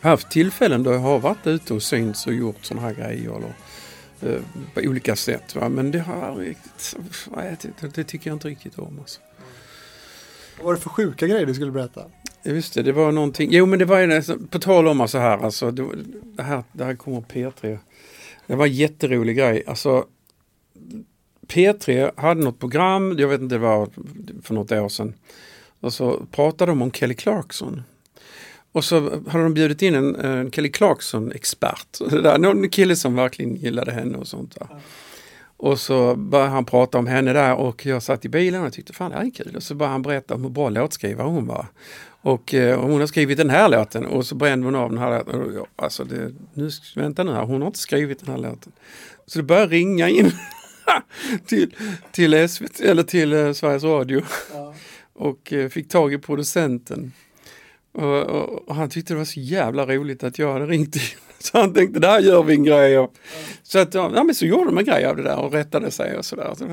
[0.00, 3.36] haft tillfällen då jag har varit ute och synts och gjort sådana här grejer.
[3.36, 3.54] Eller,
[4.34, 4.40] eh,
[4.74, 5.56] på olika sätt.
[5.56, 5.68] Va?
[5.68, 6.54] Men det, har,
[7.60, 8.98] det, det tycker jag inte riktigt om.
[9.00, 9.20] Alltså.
[10.56, 12.04] Vad var det för sjuka grejer du skulle berätta?
[12.44, 13.48] Just det, det var någonting.
[13.52, 15.70] Jo men det var ju på tal om så här alltså.
[15.70, 15.88] Det,
[16.22, 17.78] det, här, det här kommer P3.
[18.46, 19.62] Det var en jätterolig grej.
[19.66, 20.06] Alltså
[21.46, 23.88] P3 hade något program, jag vet inte, det var
[24.42, 25.14] för något år sedan.
[25.80, 27.82] Och så pratade de om Kelly Clarkson.
[28.72, 32.00] Och så hade de bjudit in en, en Kelly Clarkson-expert.
[32.38, 34.56] Någon kille som verkligen gillade henne och sånt.
[34.58, 34.68] Där.
[35.64, 38.92] Och så började han prata om henne där och jag satt i bilen och tyckte
[38.92, 39.56] fan det här är kul.
[39.56, 41.66] Och så började han berätta om hur bra låtskrivare hon var.
[42.22, 45.18] Och eh, hon har skrivit den här låten och så brände hon av den här
[45.18, 45.64] låten.
[45.76, 48.72] Alltså det, nu, vänta nu här, hon har inte skrivit den här låten.
[49.26, 50.32] Så det började ringa in
[51.46, 51.74] till,
[52.12, 54.22] till SVT, eller till eh, Sveriges Radio.
[54.52, 54.74] Ja.
[55.12, 57.12] Och eh, fick tag i producenten.
[57.92, 61.02] Och, och, och, han tyckte det var så jävla roligt att jag hade ringt in.
[61.44, 62.98] Så han tänkte, där gör vi en grej.
[62.98, 63.14] Och,
[63.62, 66.18] så, att, ja, men så gjorde de en grej av det där och rättade sig
[66.18, 66.54] och sådär.
[66.56, 66.64] Så,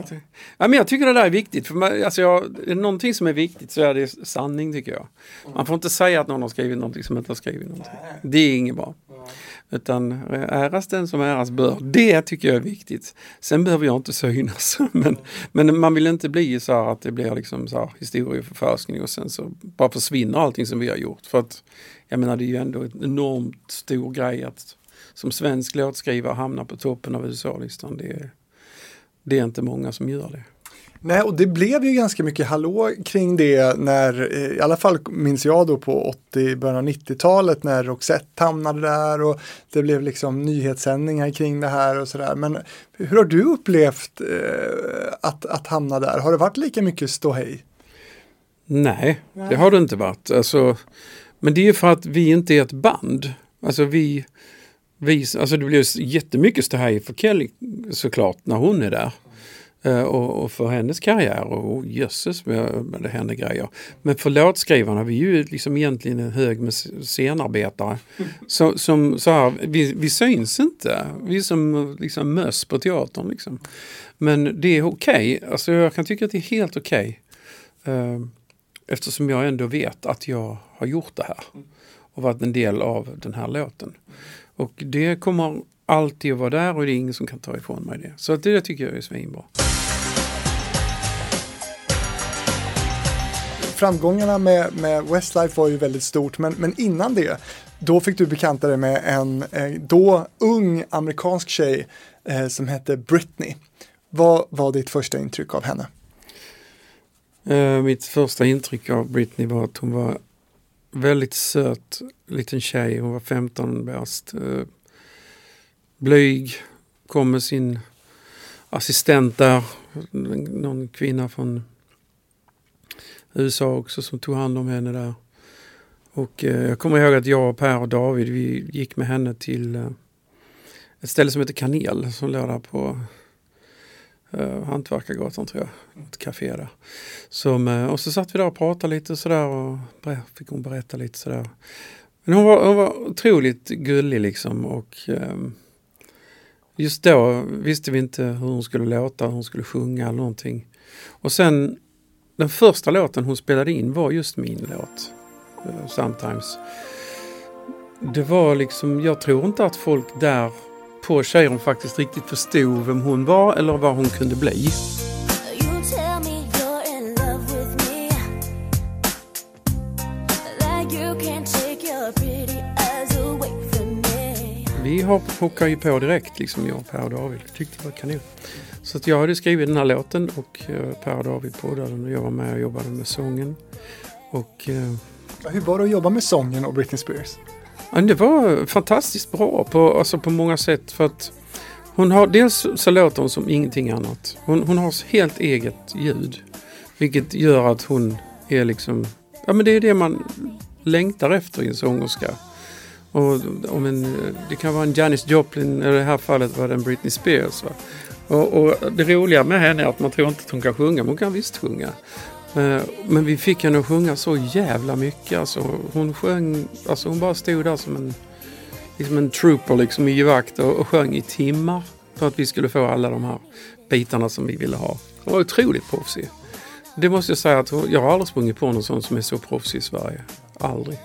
[0.57, 1.67] ja, men jag tycker det där är viktigt.
[1.67, 4.91] För man, alltså jag, är det någonting som är viktigt så är det sanning tycker
[4.91, 5.07] jag.
[5.55, 7.93] Man får inte säga att någon har skrivit någonting som inte har skrivit någonting.
[8.21, 8.93] Det är inget bra.
[9.71, 11.77] Utan äras den som äras bör.
[11.81, 13.15] Det tycker jag är viktigt.
[13.39, 14.77] Sen behöver jag inte synas.
[14.91, 15.17] Men,
[15.51, 19.09] men man vill inte bli så här att det blir liksom så här historieförfalskning och
[19.09, 21.25] sen så bara försvinner allting som vi har gjort.
[21.25, 21.63] För att
[22.07, 24.75] jag menar det är ju ändå en enormt stor grej att
[25.13, 27.97] som svensk låtskrivare hamna på toppen av USA-listan.
[27.97, 28.29] Det,
[29.23, 30.43] det är inte många som gör det.
[31.03, 34.99] Nej, och det blev ju ganska mycket hallå kring det när, eh, i alla fall
[35.09, 39.39] minns jag då på 80, början av 90-talet när Roxette hamnade där och
[39.73, 42.35] det blev liksom nyhetssändningar kring det här och sådär.
[42.35, 42.57] Men
[42.93, 46.19] hur har du upplevt eh, att, att hamna där?
[46.19, 47.63] Har det varit lika mycket ståhej?
[48.65, 50.31] Nej, Nej, det har det inte varit.
[50.31, 50.77] Alltså,
[51.39, 53.33] men det är för att vi inte är ett band.
[53.65, 54.25] Alltså vi,
[54.97, 57.49] vi alltså det blir jättemycket ståhej för Kelly
[57.91, 59.11] såklart när hon är där.
[59.85, 63.67] Uh, och, och, för hennes karriär och oh, jösses med, det händer grejer.
[64.01, 67.97] Men för låtskrivarna, vi är ju liksom egentligen en hög med scenarbetare.
[68.47, 71.05] Så, som så här, vi, vi syns inte.
[71.23, 73.29] Vi är som liksom möss på teatern.
[73.29, 73.59] Liksom.
[74.17, 75.37] Men det är okej.
[75.37, 75.49] Okay.
[75.51, 77.21] Alltså, jag kan tycka att det är helt okej.
[77.81, 77.95] Okay.
[77.95, 78.21] Eh,
[78.87, 81.43] eftersom jag ändå vet att jag har gjort det här.
[82.13, 83.93] Och varit en del av den här låten.
[84.55, 87.83] Och det kommer alltid att vara där och det är ingen som kan ta ifrån
[87.83, 88.13] mig det.
[88.17, 89.43] Så det tycker jag är svinbra.
[93.75, 97.41] Framgångarna med, med Westlife var ju väldigt stort, men, men innan det,
[97.79, 101.87] då fick du bekanta dig med en eh, då ung amerikansk tjej
[102.23, 103.55] eh, som hette Britney.
[104.09, 105.87] Vad var ditt första intryck av henne?
[107.49, 110.17] Uh, mitt första intryck av Britney var att hon var
[110.91, 112.99] väldigt söt liten tjej.
[112.99, 114.33] Hon var 15 bäst.
[114.33, 114.63] Uh,
[116.01, 116.53] blyg,
[117.07, 117.79] kom med sin
[118.69, 119.63] assistent där,
[120.11, 121.63] någon kvinna från
[123.33, 125.13] USA också som tog hand om henne där.
[126.13, 129.75] Och eh, jag kommer ihåg att jag, Per och David vi gick med henne till
[129.75, 129.87] eh,
[131.01, 132.99] ett ställe som heter Kanel som låg där på
[134.31, 136.03] eh, Hantverkargatan tror jag.
[136.03, 136.69] Ett café där.
[137.29, 139.77] Som, eh, och så satt vi där och pratade lite sådär och
[140.35, 141.49] fick hon berätta lite sådär.
[142.23, 145.35] Men hon var, hon var otroligt gullig liksom och eh,
[146.77, 150.67] just då visste vi inte hur hon skulle låta, hur hon skulle sjunga eller någonting.
[151.09, 151.77] Och sen
[152.37, 155.11] den första låten hon spelade in var just min låt.
[155.65, 156.57] Eh, Sometimes.
[158.13, 160.51] Det var liksom, jag tror inte att folk där
[161.07, 164.67] på Cheiron faktiskt riktigt förstod vem hon var eller vad hon kunde bli.
[175.01, 177.39] Vi hoppade ju på direkt, liksom jag, Per och David.
[177.57, 178.19] Tyckte det var kanon.
[178.83, 182.11] Så jag hade skrivit den här låten och eh, Per och David poddade den och
[182.11, 183.55] jag var med och jobbade med sången.
[184.31, 184.93] Och, eh,
[185.51, 187.37] Hur var det att jobba med sången och Britney Spears?
[187.91, 191.31] Ja, det var fantastiskt bra på, alltså på många sätt för att
[191.95, 194.37] hon har, dels så låter hon som ingenting annat.
[194.45, 196.39] Hon, hon har helt eget ljud.
[196.97, 199.05] Vilket gör att hon är liksom,
[199.47, 200.23] ja men det är det man
[200.83, 202.31] längtar efter i en sångerska.
[203.11, 204.17] Och, om en,
[204.49, 207.11] det kan vara en Janis Joplin, eller i det här fallet var det en Britney
[207.11, 207.63] Spears.
[207.63, 207.69] Va?
[208.27, 211.03] Och, och, det roliga med henne är att man tror inte att hon kan sjunga,
[211.03, 211.89] men hon kan visst sjunga.
[212.55, 215.39] Eh, men vi fick henne att sjunga så jävla mycket.
[215.39, 218.13] Alltså, hon sjöng, alltså hon bara stod där som en,
[218.97, 221.83] liksom en trooper liksom i vakt och, och sjöng i timmar
[222.15, 223.39] för att vi skulle få alla de här
[223.89, 224.97] bitarna som vi ville ha.
[225.23, 226.29] Hon var otroligt proffsig.
[226.95, 229.37] Det måste jag säga att jag har aldrig sprungit på någon sån som är så
[229.37, 230.21] proffsig i Sverige.
[230.59, 230.97] Aldrig.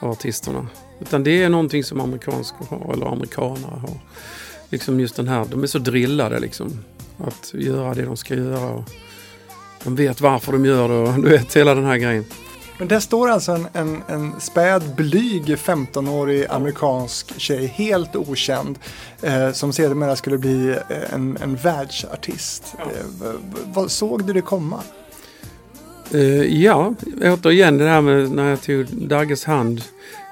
[0.00, 0.66] Av artisterna.
[1.00, 3.98] Utan det är någonting som amerikanska har, eller amerikanare har.
[4.70, 6.84] Liksom just den här, de är så drillade liksom.
[7.18, 8.70] Att göra det de ska göra.
[8.70, 8.84] Och
[9.84, 12.24] de vet varför de gör det och du vet hela den här grejen.
[12.78, 18.78] Men där står alltså en, en, en späd, blyg 15-årig amerikansk tjej, helt okänd,
[19.22, 22.74] eh, som sedermera skulle bli eh, en, en världsartist.
[22.78, 22.84] Ja.
[22.84, 23.34] Eh,
[23.64, 24.82] vad, såg du det komma?
[26.14, 29.82] Uh, ja, återigen det här med när jag tog Dagges hand.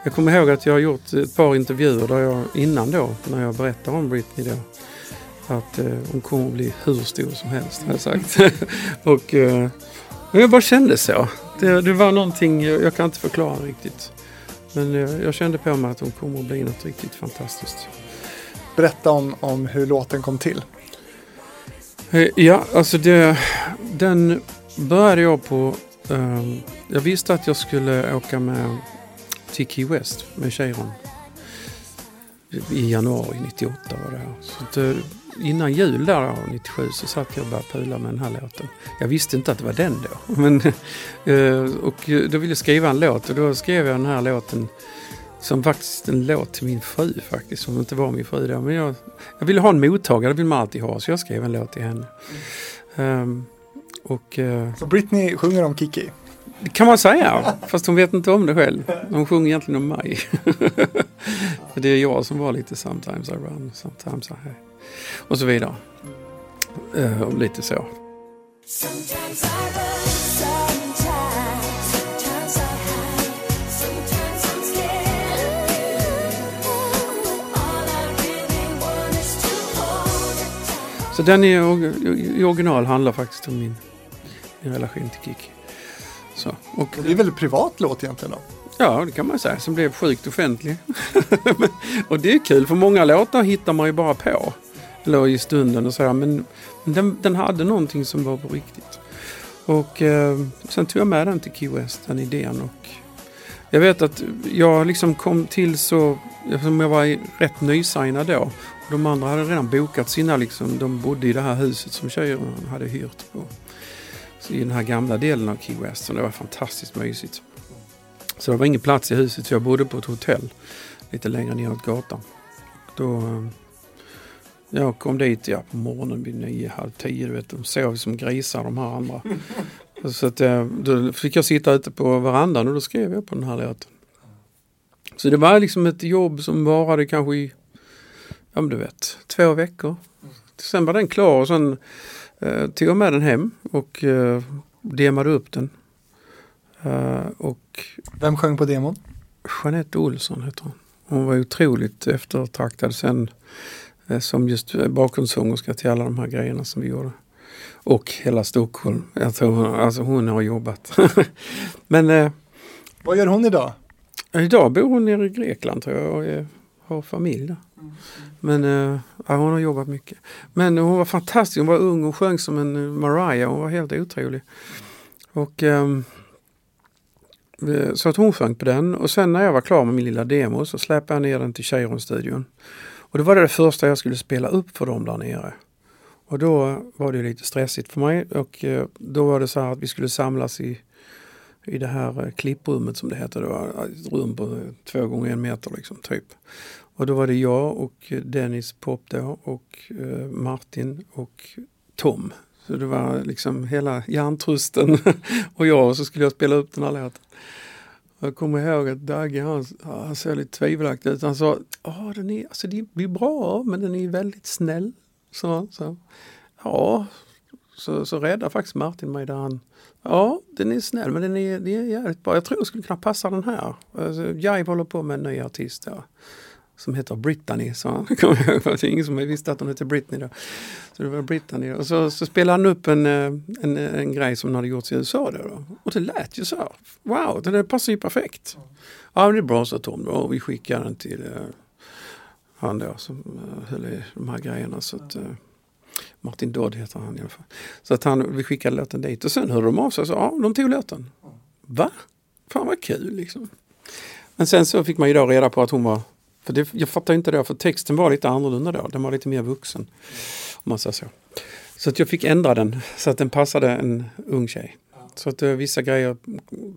[0.07, 3.43] Jag kommer ihåg att jag har gjort ett par intervjuer där jag innan då, när
[3.43, 4.57] jag berättar om Britney då.
[5.55, 8.37] Att uh, hon kommer att bli hur stor som helst, har jag sagt.
[9.03, 9.69] och uh,
[10.33, 11.29] jag bara kände så.
[11.61, 14.13] Det, det, var någonting, jag kan inte förklara riktigt.
[14.73, 17.89] Men jag kände på mig att hon kommer att bli något riktigt fantastiskt.
[18.77, 20.65] Berätta om, om hur låten kom till.
[22.37, 23.39] Ja, alltså det,
[23.93, 24.43] den
[24.77, 25.75] började jag på...
[26.09, 28.77] Um, jag visste att jag skulle åka med
[29.53, 30.91] till Key West med Cheiron.
[32.71, 33.75] I januari 98
[34.05, 34.35] var det här.
[34.41, 34.97] Så att, uh,
[35.43, 38.67] innan jul där 97 så satt jag och började pula med den här låten.
[39.01, 40.35] Jag visste inte att det var den då.
[40.41, 40.61] Men,
[41.29, 44.69] uh, och då ville jag skriva en låt och då skrev jag den här låten
[45.41, 48.61] som faktiskt en låt till min fru faktiskt, som inte var min fru då.
[48.61, 48.95] Men jag,
[49.39, 51.73] jag ville ha en mottagare, det vill man alltid ha, så jag skrev en låt
[51.73, 52.07] till henne.
[52.97, 53.47] Um,
[54.03, 56.11] och, uh, så Britney sjunger om Kiki?
[56.61, 58.93] Det kan man säga, fast hon vet inte om det själv.
[59.11, 60.19] Hon sjunger egentligen om mig.
[61.75, 64.35] För det är jag som var lite sometimes I run, sometimes I...
[65.29, 65.75] Och så vidare.
[66.97, 67.85] Uh, lite så.
[81.17, 81.85] Så den är,
[82.39, 83.77] i original handlar faktiskt om min,
[84.61, 85.56] min relation till Kiki.
[86.37, 88.39] Så, och, det är väl en privat låt egentligen då?
[88.79, 90.77] Ja, det kan man säga, som blev sjukt offentlig.
[92.09, 94.53] och det är kul, för många låtar hittar man ju bara på.
[95.05, 96.45] Eller i stunden och sådär, men
[96.85, 98.99] den, den hade någonting som var på riktigt.
[99.67, 102.61] Och eh, sen tog jag med den till Key West, den idén.
[102.61, 102.89] Och
[103.71, 104.23] jag vet att
[104.53, 106.19] jag liksom kom till så,
[106.63, 108.51] som jag var rätt nysignad då.
[108.91, 112.43] De andra hade redan bokat sina, liksom, de bodde i det här huset som tjejerna
[112.71, 113.39] hade hyrt på.
[114.51, 116.05] I den här gamla delen av Key West.
[116.05, 117.43] Så det var fantastiskt mysigt.
[118.39, 120.53] Så det var ingen plats i huset så jag bodde på ett hotell
[121.11, 122.21] lite längre neråt gatan.
[122.97, 123.47] Då, eh,
[124.71, 127.27] jag kom dit ja, på morgonen vid nio, halv tio.
[127.27, 129.23] Du vet, de sov som grisar de här andra.
[130.13, 133.35] Så att, eh, då fick jag sitta ute på verandan och då skrev jag på
[133.35, 133.91] den här låten.
[135.17, 137.53] Så det var liksom ett jobb som varade kanske i,
[138.53, 139.97] ja men du vet, två veckor.
[140.57, 141.77] Sen var den klar och sen
[142.41, 144.43] eh, tog jag med den hem och eh,
[144.81, 145.71] demade upp den.
[146.87, 147.81] Uh, och
[148.21, 148.97] Vem sjöng på demon?
[149.65, 150.73] Jeanette Olsson heter hon.
[151.05, 153.31] Hon var otroligt eftertraktad sen
[154.07, 157.11] eh, som just bakgrundssångerska till alla de här grejerna som vi gjorde.
[157.75, 159.05] Och hela Stockholm.
[159.15, 160.99] Jag tror hon, alltså hon har jobbat.
[161.87, 162.33] Men eh,
[163.05, 163.73] Vad gör hon idag?
[164.33, 166.47] Idag bor hon nere i Grekland tror jag och
[166.87, 167.57] har familj där.
[168.41, 170.19] Men eh, ja, hon har jobbat mycket.
[170.53, 171.59] Men hon var fantastisk.
[171.59, 173.51] Hon var ung och sjöng som en eh, Mariah.
[173.51, 174.41] Hon var helt otrolig.
[175.33, 176.05] Och ehm,
[177.63, 180.05] eh, så att hon sjöng på den och sen när jag var klar med min
[180.05, 182.45] lilla demo så släpade jag ner den till Cheiron-studion.
[183.17, 185.55] Och det var det första jag skulle spela upp för dem där nere.
[186.29, 189.73] Och då var det lite stressigt för mig och eh, då var det så här
[189.73, 190.81] att vi skulle samlas i,
[191.65, 193.41] i det här eh, klipprummet som det heter.
[193.41, 196.25] Det var ett rum på två gånger en meter liksom, typ.
[196.97, 201.51] Och då var det jag och eh, Dennis Pop då och eh, Martin och
[201.95, 202.33] Tom.
[202.67, 204.99] Så det var liksom hela hjärntrusten
[205.55, 207.23] och jag och så skulle jag spela upp den här låten.
[208.19, 211.23] Jag kommer ihåg att Dagge han, han såg lite tvivelaktig ut.
[211.23, 214.93] Han sa ja den är, alltså det blir bra men den är väldigt snäll.
[215.31, 215.97] Så, så.
[216.65, 217.07] Ja,
[217.77, 219.61] så, så räddade faktiskt Martin mig där han
[220.03, 222.35] Ja, den är snäll men den är, den är jävligt bra.
[222.35, 223.75] Jag tror jag skulle kunna passa den här.
[223.93, 225.87] Alltså, Jive håller på med en ny artist.
[225.87, 226.05] Ja
[226.77, 228.07] som heter Brittany, sa han.
[228.47, 230.29] Det var ingen som visste att hon hette Britney då.
[230.93, 231.73] Så det var Brittany.
[231.73, 233.33] Och så, så spelade han upp en, eh,
[233.63, 235.65] en, eh, en grej som hade gjorts i USA då, då.
[235.83, 236.73] Och det lät ju så.
[237.03, 238.57] Wow, det passar ju perfekt.
[239.13, 240.09] Ja, det är bra, sa Tom.
[240.09, 241.47] Och vi skickade den till uh,
[242.57, 244.81] han då som uh, höll i de här grejerna.
[244.81, 245.23] Så att, uh,
[246.21, 247.45] Martin Dodd heter han i alla fall.
[247.83, 250.15] Så att han, vi skickade låten dit och sen hörde de av sig och sa
[250.15, 251.11] ja, de tog låten.
[251.61, 251.91] Va?
[252.51, 253.49] Fan vad kul liksom.
[254.37, 256.01] Men sen så fick man ju då reda på att hon var
[256.47, 258.89] för det, jag fattar inte det, för texten var lite annorlunda då.
[258.89, 259.91] Den var lite mer vuxen.
[260.55, 261.07] Om man säger så.
[261.77, 264.77] Så att jag fick ändra den så att den passade en ung tjej.
[265.15, 266.17] Så att uh, vissa grejer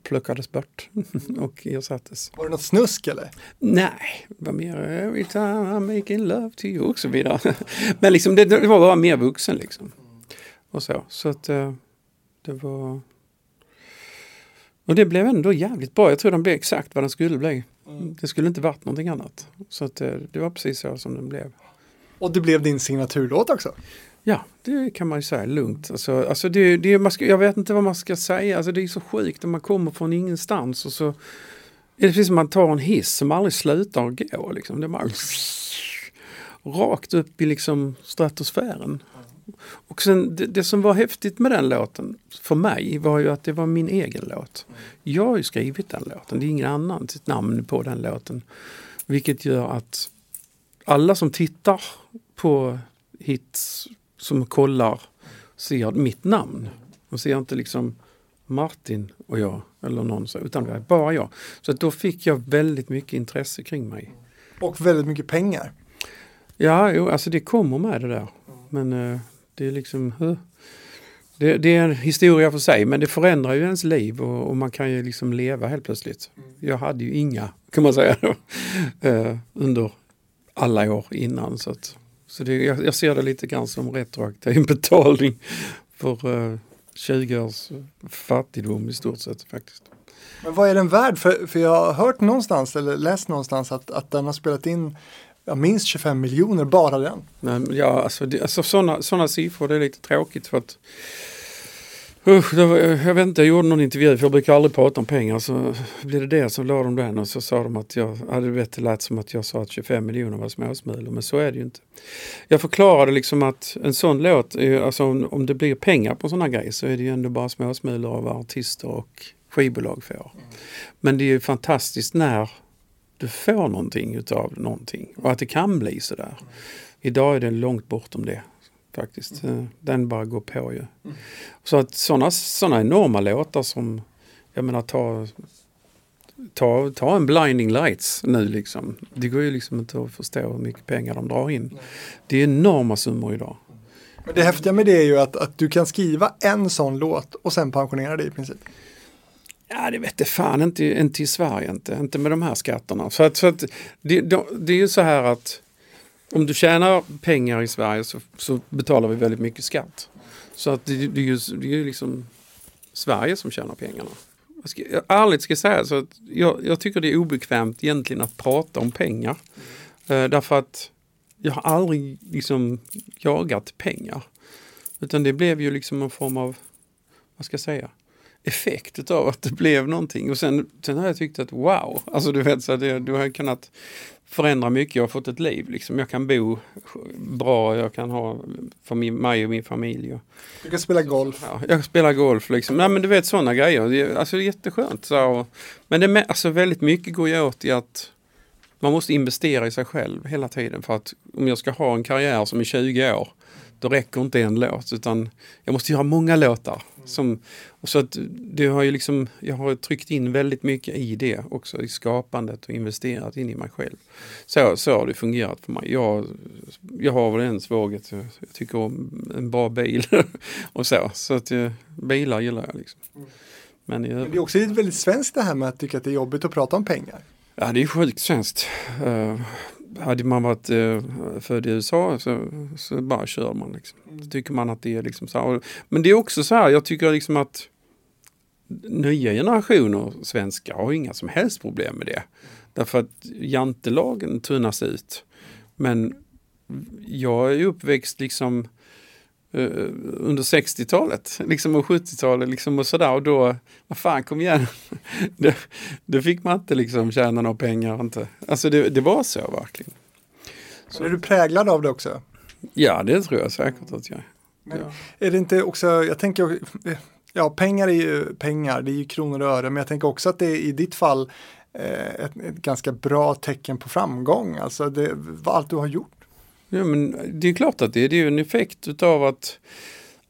[0.03, 0.89] plockades bort
[1.37, 2.31] och ersattes.
[2.37, 3.29] Var det något snusk eller?
[3.59, 7.55] Nej, det var mer every time I'm making love to you och så vidare.
[7.99, 9.91] Men liksom det, det var bara mer vuxen liksom.
[10.71, 11.03] Och så.
[11.07, 11.73] Så att uh,
[12.41, 13.01] det var...
[14.85, 16.09] Och det blev ändå jävligt bra.
[16.09, 17.63] Jag tror den blev exakt vad den skulle bli.
[17.89, 18.15] Mm.
[18.21, 19.47] Det skulle inte varit någonting annat.
[19.69, 21.51] Så att uh, det var precis så som den blev.
[22.19, 23.73] Och det blev din signaturlåt också?
[24.23, 25.91] Ja, det kan man ju säga lugnt.
[25.91, 28.57] Alltså, alltså det, det, man ska, jag vet inte vad man ska säga.
[28.57, 31.13] Alltså det är så sjukt när man kommer från ingenstans och så är
[31.95, 34.51] det precis som man tar en hiss som aldrig slutar gå.
[34.51, 34.81] Liksom.
[34.81, 35.09] Det är bara
[36.63, 39.03] rakt upp i liksom stratosfären.
[39.61, 43.43] Och sen det, det, som var häftigt med den låten för mig var ju att
[43.43, 44.65] det var min egen låt.
[45.03, 48.41] Jag har ju skrivit den låten, det är ingen annan sitt namn på den låten.
[49.05, 50.11] Vilket gör att
[50.85, 51.81] alla som tittar
[52.35, 52.79] på
[53.19, 55.01] hits som kollar
[55.57, 56.69] ser mitt namn.
[57.09, 57.95] De ser inte liksom
[58.45, 61.29] Martin och jag eller någon så, utan det är bara jag.
[61.61, 64.13] Så då fick jag väldigt mycket intresse kring mig.
[64.61, 65.73] Och väldigt mycket pengar.
[66.57, 68.27] Ja, jo, alltså det kommer med det där.
[68.69, 69.19] Men uh,
[69.59, 70.13] det är liksom...
[70.21, 70.37] Uh,
[71.37, 74.57] det, det, är en historia för sig men det förändrar ju ens liv och, och,
[74.57, 76.31] man kan ju liksom leva helt plötsligt.
[76.59, 78.15] Jag hade ju inga, kan man säga,
[79.05, 79.91] uh, under
[80.53, 81.57] alla år innan.
[81.57, 85.39] Så att, så det, jag, jag, ser det lite grann som retroaktiv betalning
[85.95, 86.57] för uh,
[86.93, 87.71] 20 års
[88.09, 89.83] fattigdom i stort sett faktiskt.
[90.43, 91.17] Men vad är den värd?
[91.17, 94.97] För, för jag har hört någonstans eller läst någonstans att, att den har spelat in
[95.45, 97.21] ja, minst 25 miljoner bara den.
[97.39, 100.77] Men, ja, alltså, det, alltså sådana såna siffror det är lite tråkigt för att
[102.27, 105.05] Usch, var, jag vet inte, jag gjorde någon intervju för jag brukar aldrig prata om
[105.05, 105.39] pengar.
[105.39, 108.49] Så blev det det så la de den och så sa de att jag hade
[108.49, 111.51] vet det lät som att jag sa att 25 miljoner var småsmulor men så är
[111.51, 111.79] det ju inte.
[112.47, 116.49] Jag förklarade liksom att en sån låt, alltså om, om det blir pengar på sådana
[116.49, 120.31] grejer så är det ju ändå bara småsmulor av artister och skivbolag får.
[120.99, 122.49] Men det är ju fantastiskt när
[123.19, 126.35] du får någonting utav någonting och att det kan bli sådär.
[127.01, 128.41] Idag är det långt bortom det
[128.95, 129.43] faktiskt.
[129.43, 129.69] Mm.
[129.79, 130.85] Den bara går på ju.
[131.03, 131.17] Mm.
[131.63, 134.01] Så att sådana såna enorma låtar som,
[134.53, 135.27] jag menar ta,
[136.53, 138.95] ta, ta en Blinding Lights nu liksom.
[139.13, 141.77] Det går ju liksom inte att förstå hur mycket pengar de drar in.
[142.27, 143.57] Det är enorma summor idag.
[144.25, 147.35] Men det häftiga med det är ju att, att du kan skriva en sån låt
[147.35, 148.57] och sen pensionera dig i princip.
[149.69, 153.09] Ja, det vet jag fan inte, inte i Sverige inte, inte med de här skatterna.
[153.09, 153.63] Så att, så att
[154.01, 154.21] det,
[154.59, 155.61] det är ju så här att
[156.31, 160.09] om du tjänar pengar i Sverige så, så betalar vi väldigt mycket skatt.
[160.55, 162.25] Så att det, det, är ju, det är ju liksom
[162.93, 164.09] Sverige som tjänar pengarna.
[164.61, 167.83] Jag ska, jag, ärligt ska jag säga så att jag, jag, tycker det är obekvämt
[167.83, 169.37] egentligen att prata om pengar.
[170.07, 170.91] Eh, därför att
[171.37, 172.79] jag har aldrig liksom
[173.17, 174.23] jagat pengar.
[174.99, 176.55] Utan det blev ju liksom en form av,
[177.37, 177.89] vad ska jag säga,
[178.49, 180.31] effekt utav att det blev någonting.
[180.31, 183.29] Och sen, sen har jag tyckt att wow, alltså du vet så det, du har
[183.29, 183.71] kunnat
[184.29, 184.95] förändra mycket.
[184.95, 185.99] Jag har fått ett liv liksom.
[185.99, 186.57] Jag kan bo
[187.17, 188.37] bra, jag kan ha
[188.83, 190.13] för min, mig och min familj.
[190.13, 190.19] Och,
[190.63, 191.43] du kan spela golf.
[191.51, 192.77] Ja, jag kan spela golf liksom.
[192.77, 193.89] Nej men du vet sådana grejer.
[193.89, 195.05] Det, alltså det är jätteskönt.
[195.05, 195.45] Så,
[195.87, 198.11] men det, alltså väldigt mycket går ju åt i att
[198.79, 202.03] man måste investera i sig själv hela tiden för att om jag ska ha en
[202.03, 203.27] karriär som är 20 år
[203.79, 205.29] då räcker inte en låt utan
[205.63, 206.83] jag måste göra många låtar.
[207.05, 207.39] Som,
[207.69, 211.39] och så att det har ju liksom, jag har tryckt in väldigt mycket i det
[211.51, 213.95] också, i skapandet och investerat in i mig själv.
[214.45, 215.91] Så, så har det fungerat för mig.
[215.91, 216.25] Jag,
[216.99, 220.07] jag har väl en svaghet, jag, tycker om en bra bil
[220.73, 221.11] och så.
[221.13, 221.51] Så att
[221.95, 222.75] bilar gillar jag.
[222.75, 222.99] Liksom.
[223.85, 226.09] Men, jag, Men det är också väldigt svenskt det här med att tycka att det
[226.09, 227.19] är jobbigt att prata om pengar.
[227.55, 228.67] Ja, det är sjukt svenskt.
[229.99, 231.01] Hade man varit uh,
[231.39, 232.47] född i USA så,
[232.77, 233.71] så bara kör man.
[233.71, 233.99] Liksom.
[234.11, 235.61] Då tycker man att det är liksom så här.
[235.89, 237.69] Men det är också så här, jag tycker liksom att
[238.83, 242.23] nya generationer svenskar har inga som helst problem med det.
[242.73, 245.23] Därför att jantelagen tunnas ut.
[245.75, 246.15] Men
[247.07, 248.67] jag är uppväxt liksom
[249.51, 253.55] under 60-talet liksom och 70-talet liksom och sådär och då,
[253.87, 254.67] vad fan kom igen.
[255.37, 255.55] det,
[256.05, 258.27] det fick man inte liksom tjäna några pengar inte.
[258.47, 259.93] Alltså det, det var så verkligen.
[260.89, 261.03] Så.
[261.03, 262.21] Är du präglad av det också?
[262.73, 264.25] Ja det tror jag säkert att jag är.
[264.63, 264.91] Ja.
[265.19, 266.59] Är det inte också, jag tänker,
[267.33, 270.29] ja pengar är ju pengar, det är ju kronor och öre, men jag tänker också
[270.29, 271.31] att det är i ditt fall
[271.73, 275.11] eh, ett, ett, ganska bra tecken på framgång, alltså det,
[275.45, 276.18] allt du har gjort.
[276.69, 279.59] Ja, men det är klart att det är, det är en effekt utav att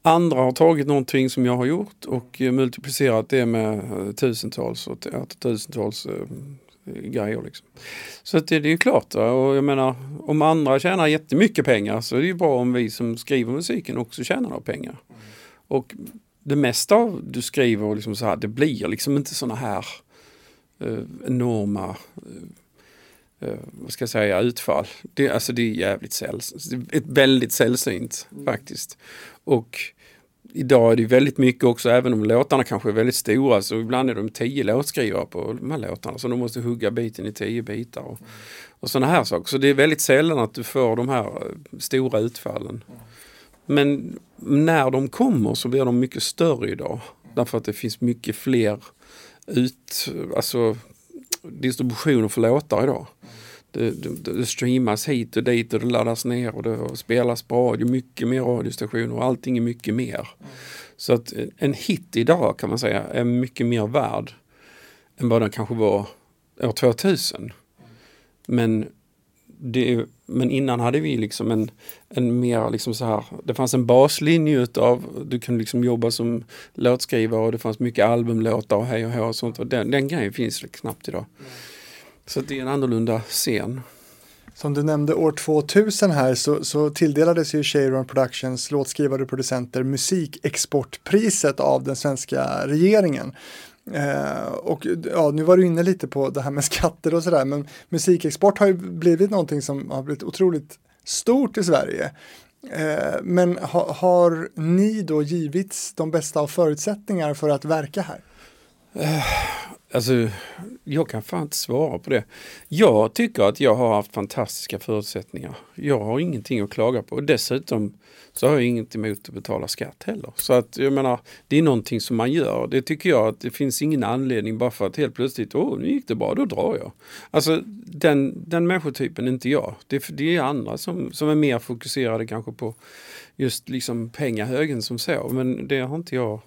[0.01, 5.07] andra har tagit någonting som jag har gjort och multiplicerat det med eh, tusentals och
[5.39, 6.25] tusentals eh,
[6.93, 7.41] grejer.
[7.41, 7.67] Liksom.
[8.23, 9.15] Så att det, det är klart.
[9.15, 12.89] Och jag menar, om andra tjänar jättemycket pengar så är det ju bra om vi
[12.89, 14.97] som skriver musiken också tjänar några pengar.
[15.67, 15.95] Och
[16.43, 19.85] det mesta av du skriver liksom så här, det blir liksom inte sådana här
[20.79, 22.23] eh, enorma eh,
[23.71, 24.87] vad ska jag säga, utfall.
[25.13, 28.45] Det, alltså det är jävligt sällsynt, väldigt sällsynt mm.
[28.45, 28.97] faktiskt.
[29.43, 29.77] Och
[30.53, 34.09] idag är det väldigt mycket också, även om låtarna kanske är väldigt stora, så ibland
[34.09, 36.17] är de tio låtskrivare på de här låtarna.
[36.17, 38.01] Så de måste hugga biten i tio bitar.
[38.01, 38.31] Och, mm.
[38.69, 39.49] och sådana här saker.
[39.49, 42.83] Så det är väldigt sällan att du får de här eh, stora utfallen.
[42.87, 42.99] Mm.
[43.65, 46.99] Men när de kommer så blir de mycket större idag.
[47.35, 48.83] Därför att det finns mycket fler
[49.47, 50.77] ut, alltså
[51.41, 53.07] distribution för låtar idag.
[53.71, 57.71] Det, det, det, streamas hit och dit och det laddas ner och det spelas på
[57.71, 60.27] radio, mycket mer radiostationer och allting är mycket mer.
[60.97, 64.33] Så att eh, en hit idag kan man säga är mycket mer värd
[65.17, 66.05] än vad den kanske var
[66.61, 67.51] år 2000.
[68.47, 68.89] Men
[69.61, 71.71] det, men innan hade vi liksom en,
[72.09, 76.43] en mer liksom så här, det fanns en baslinje utav, du kunde liksom jobba som
[76.73, 80.07] låtskrivare och det fanns mycket albumlåtar och hej och hå och sånt och den, den
[80.07, 81.25] grejen finns knappt idag.
[82.25, 83.81] Så det är en annorlunda scen.
[84.55, 89.83] Som du nämnde år 2000 här så, så tilldelades ju Cheiron Productions låtskrivare och producenter
[89.83, 93.35] musikexportpriset av den svenska regeringen.
[93.93, 97.45] Eh, och ja, nu var du inne lite på det här med skatter och sådär,
[97.45, 102.11] men musikexport har ju blivit någonting som har blivit otroligt stort i Sverige.
[102.71, 108.21] Eh, men ha, har ni då givits de bästa av förutsättningar för att verka här?
[108.93, 109.23] Eh,
[109.91, 110.29] Alltså,
[110.83, 112.23] jag kan fan inte svara på det.
[112.67, 115.55] Jag tycker att jag har haft fantastiska förutsättningar.
[115.75, 117.21] Jag har ingenting att klaga på.
[117.21, 117.93] Dessutom
[118.33, 120.33] så har jag inget emot att betala skatt heller.
[120.35, 122.67] Så att jag menar, det är någonting som man gör.
[122.67, 125.87] Det tycker jag att det finns ingen anledning bara för att helt plötsligt, åh nu
[125.87, 126.91] gick det bra, då drar jag.
[127.31, 129.75] Alltså den, den människotypen är inte jag.
[129.87, 132.75] Det, det är andra som, som är mer fokuserade kanske på
[133.35, 135.29] just liksom pengahögen som så.
[135.31, 136.41] Men det har inte jag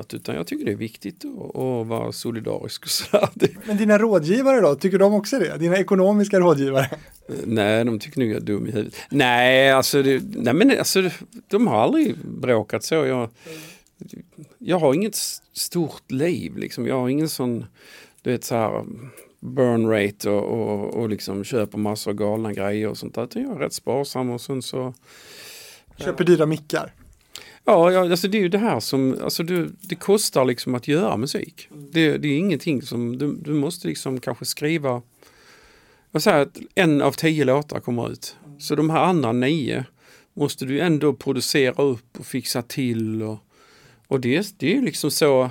[0.00, 2.82] att, utan jag tycker det är viktigt att, att vara solidarisk.
[2.82, 3.28] Och sådär.
[3.66, 5.58] Men dina rådgivare då, tycker de också det?
[5.58, 6.90] Dina ekonomiska rådgivare?
[7.44, 8.94] Nej, de tycker nog jag är dum i huvudet.
[9.10, 11.10] Nej, alltså, det, nej men alltså,
[11.48, 12.94] de har aldrig bråkat så.
[12.94, 13.30] Jag,
[14.58, 15.16] jag har inget
[15.52, 16.86] stort liv liksom.
[16.86, 17.66] Jag har ingen sån,
[18.22, 18.84] du vet så här
[19.40, 23.28] burn rate och, och, och liksom köper massor av galna grejer och sånt där.
[23.32, 24.94] Jag är rätt sparsam och sen så
[25.98, 26.92] Köper dyra mickar?
[27.68, 30.88] Ja, ja alltså det är ju det här som, alltså det, det kostar liksom att
[30.88, 31.68] göra musik.
[31.92, 35.02] Det, det är ingenting som, du, du måste liksom kanske skriva,
[36.12, 38.36] jag säger att en av tio låtar kommer ut.
[38.58, 39.84] Så de här andra nio
[40.34, 43.38] måste du ändå producera upp och fixa till och,
[44.08, 45.50] och det, det är liksom så,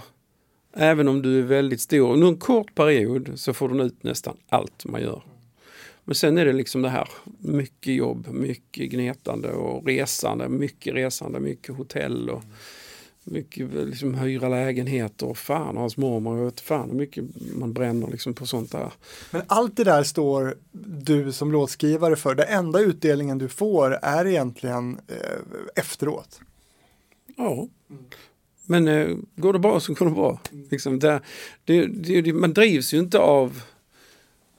[0.76, 4.38] även om du är väldigt stor, under en kort period så får du ut nästan
[4.50, 5.22] allt man gör.
[6.06, 7.10] Men sen är det liksom det här,
[7.40, 12.44] mycket jobb, mycket gnetande och resande, mycket resande, mycket hotell och
[13.24, 17.24] mycket liksom hyra lägenheter och fan och hans mormor, jag vet fan hur mycket
[17.56, 18.92] man bränner liksom på sånt där.
[19.32, 20.58] Men allt det där står
[21.06, 25.40] du som låtskrivare för, den enda utdelningen du får är egentligen eh,
[25.76, 26.40] efteråt.
[27.38, 27.68] Ja.
[28.66, 30.40] Men eh, går det bra så går det bra.
[30.72, 31.22] Liksom, det,
[31.64, 31.86] det,
[32.22, 33.62] det, man drivs ju inte av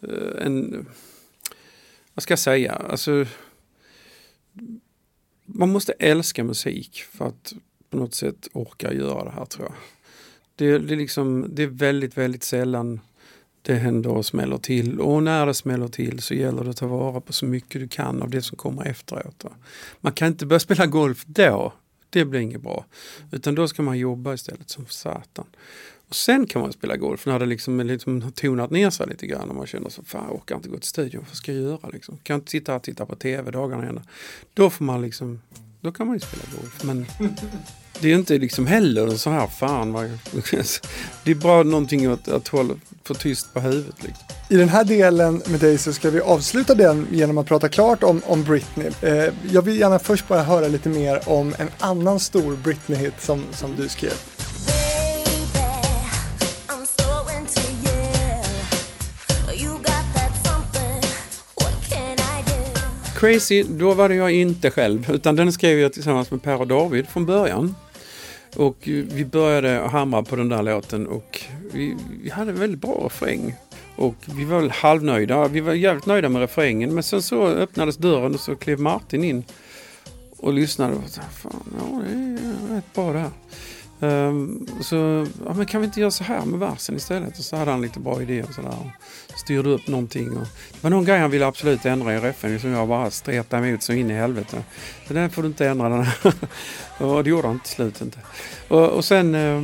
[0.02, 0.86] eh, en
[2.16, 3.26] vad ska jag säga, alltså
[5.46, 7.52] man måste älska musik för att
[7.90, 9.74] på något sätt orka göra det här tror jag.
[10.56, 13.00] Det, det, är, liksom, det är väldigt, väldigt sällan
[13.62, 15.00] det händer och smäller till.
[15.00, 17.88] Och när det smäller till så gäller det att ta vara på så mycket du
[17.88, 19.44] kan av det som kommer efteråt.
[20.00, 21.72] Man kan inte börja spela golf då.
[22.10, 22.84] Det blir inget bra.
[23.32, 25.46] Utan då ska man jobba istället som satan.
[26.08, 29.48] Och sen kan man spela golf när det liksom, liksom tonat ner sig lite grann
[29.48, 31.88] och man känner så fan jag orkar inte gå till studion, vad ska jag göra
[31.88, 32.18] liksom?
[32.22, 34.02] Kan jag inte sitta här och titta på tv dagarna ända?
[34.54, 35.40] Då får man liksom,
[35.80, 36.84] då kan man ju spela golf.
[36.84, 37.06] Men
[38.00, 40.04] det är inte liksom heller så här, fan vad...
[41.24, 42.74] Det är bara någonting att, att hålla
[43.04, 44.02] för tyst på huvudet.
[44.02, 44.24] Liksom.
[44.48, 48.02] I den här delen med dig så ska vi avsluta den genom att prata klart
[48.02, 48.90] om, om Britney.
[49.02, 53.44] Eh, jag vill gärna först bara höra lite mer om en annan stor Britney-hit som,
[53.52, 54.35] som du skrev.
[63.16, 66.66] Crazy, då var det jag inte själv, utan den skrev jag tillsammans med Per och
[66.66, 67.74] David från början.
[68.56, 71.40] Och vi började hamra på den där låten och
[71.72, 73.54] vi, vi hade en väldigt bra refräng.
[73.96, 75.48] Och vi var väl halvnöjda.
[75.48, 76.94] Vi var jävligt nöjda med refrängen.
[76.94, 79.44] Men sen så öppnades dörren och så klev Martin in
[80.36, 80.94] och lyssnade.
[80.94, 83.30] Och sa, Fan, ja, det är rätt bra det här.
[84.00, 87.38] Um, så, ja, men kan vi inte göra så här med versen istället?
[87.38, 88.90] Och så hade han lite bra idéer och sådär.
[89.36, 90.36] Styrde upp någonting.
[90.36, 93.68] Och, det var någon grej han ville absolut ändra i RFN som jag bara stretade
[93.68, 94.62] emot så in i helvete.
[95.08, 96.34] Så den får du inte ändra den här.
[96.98, 98.18] och det gjorde han till slut inte.
[98.68, 99.34] Och, och sen...
[99.34, 99.62] Eh,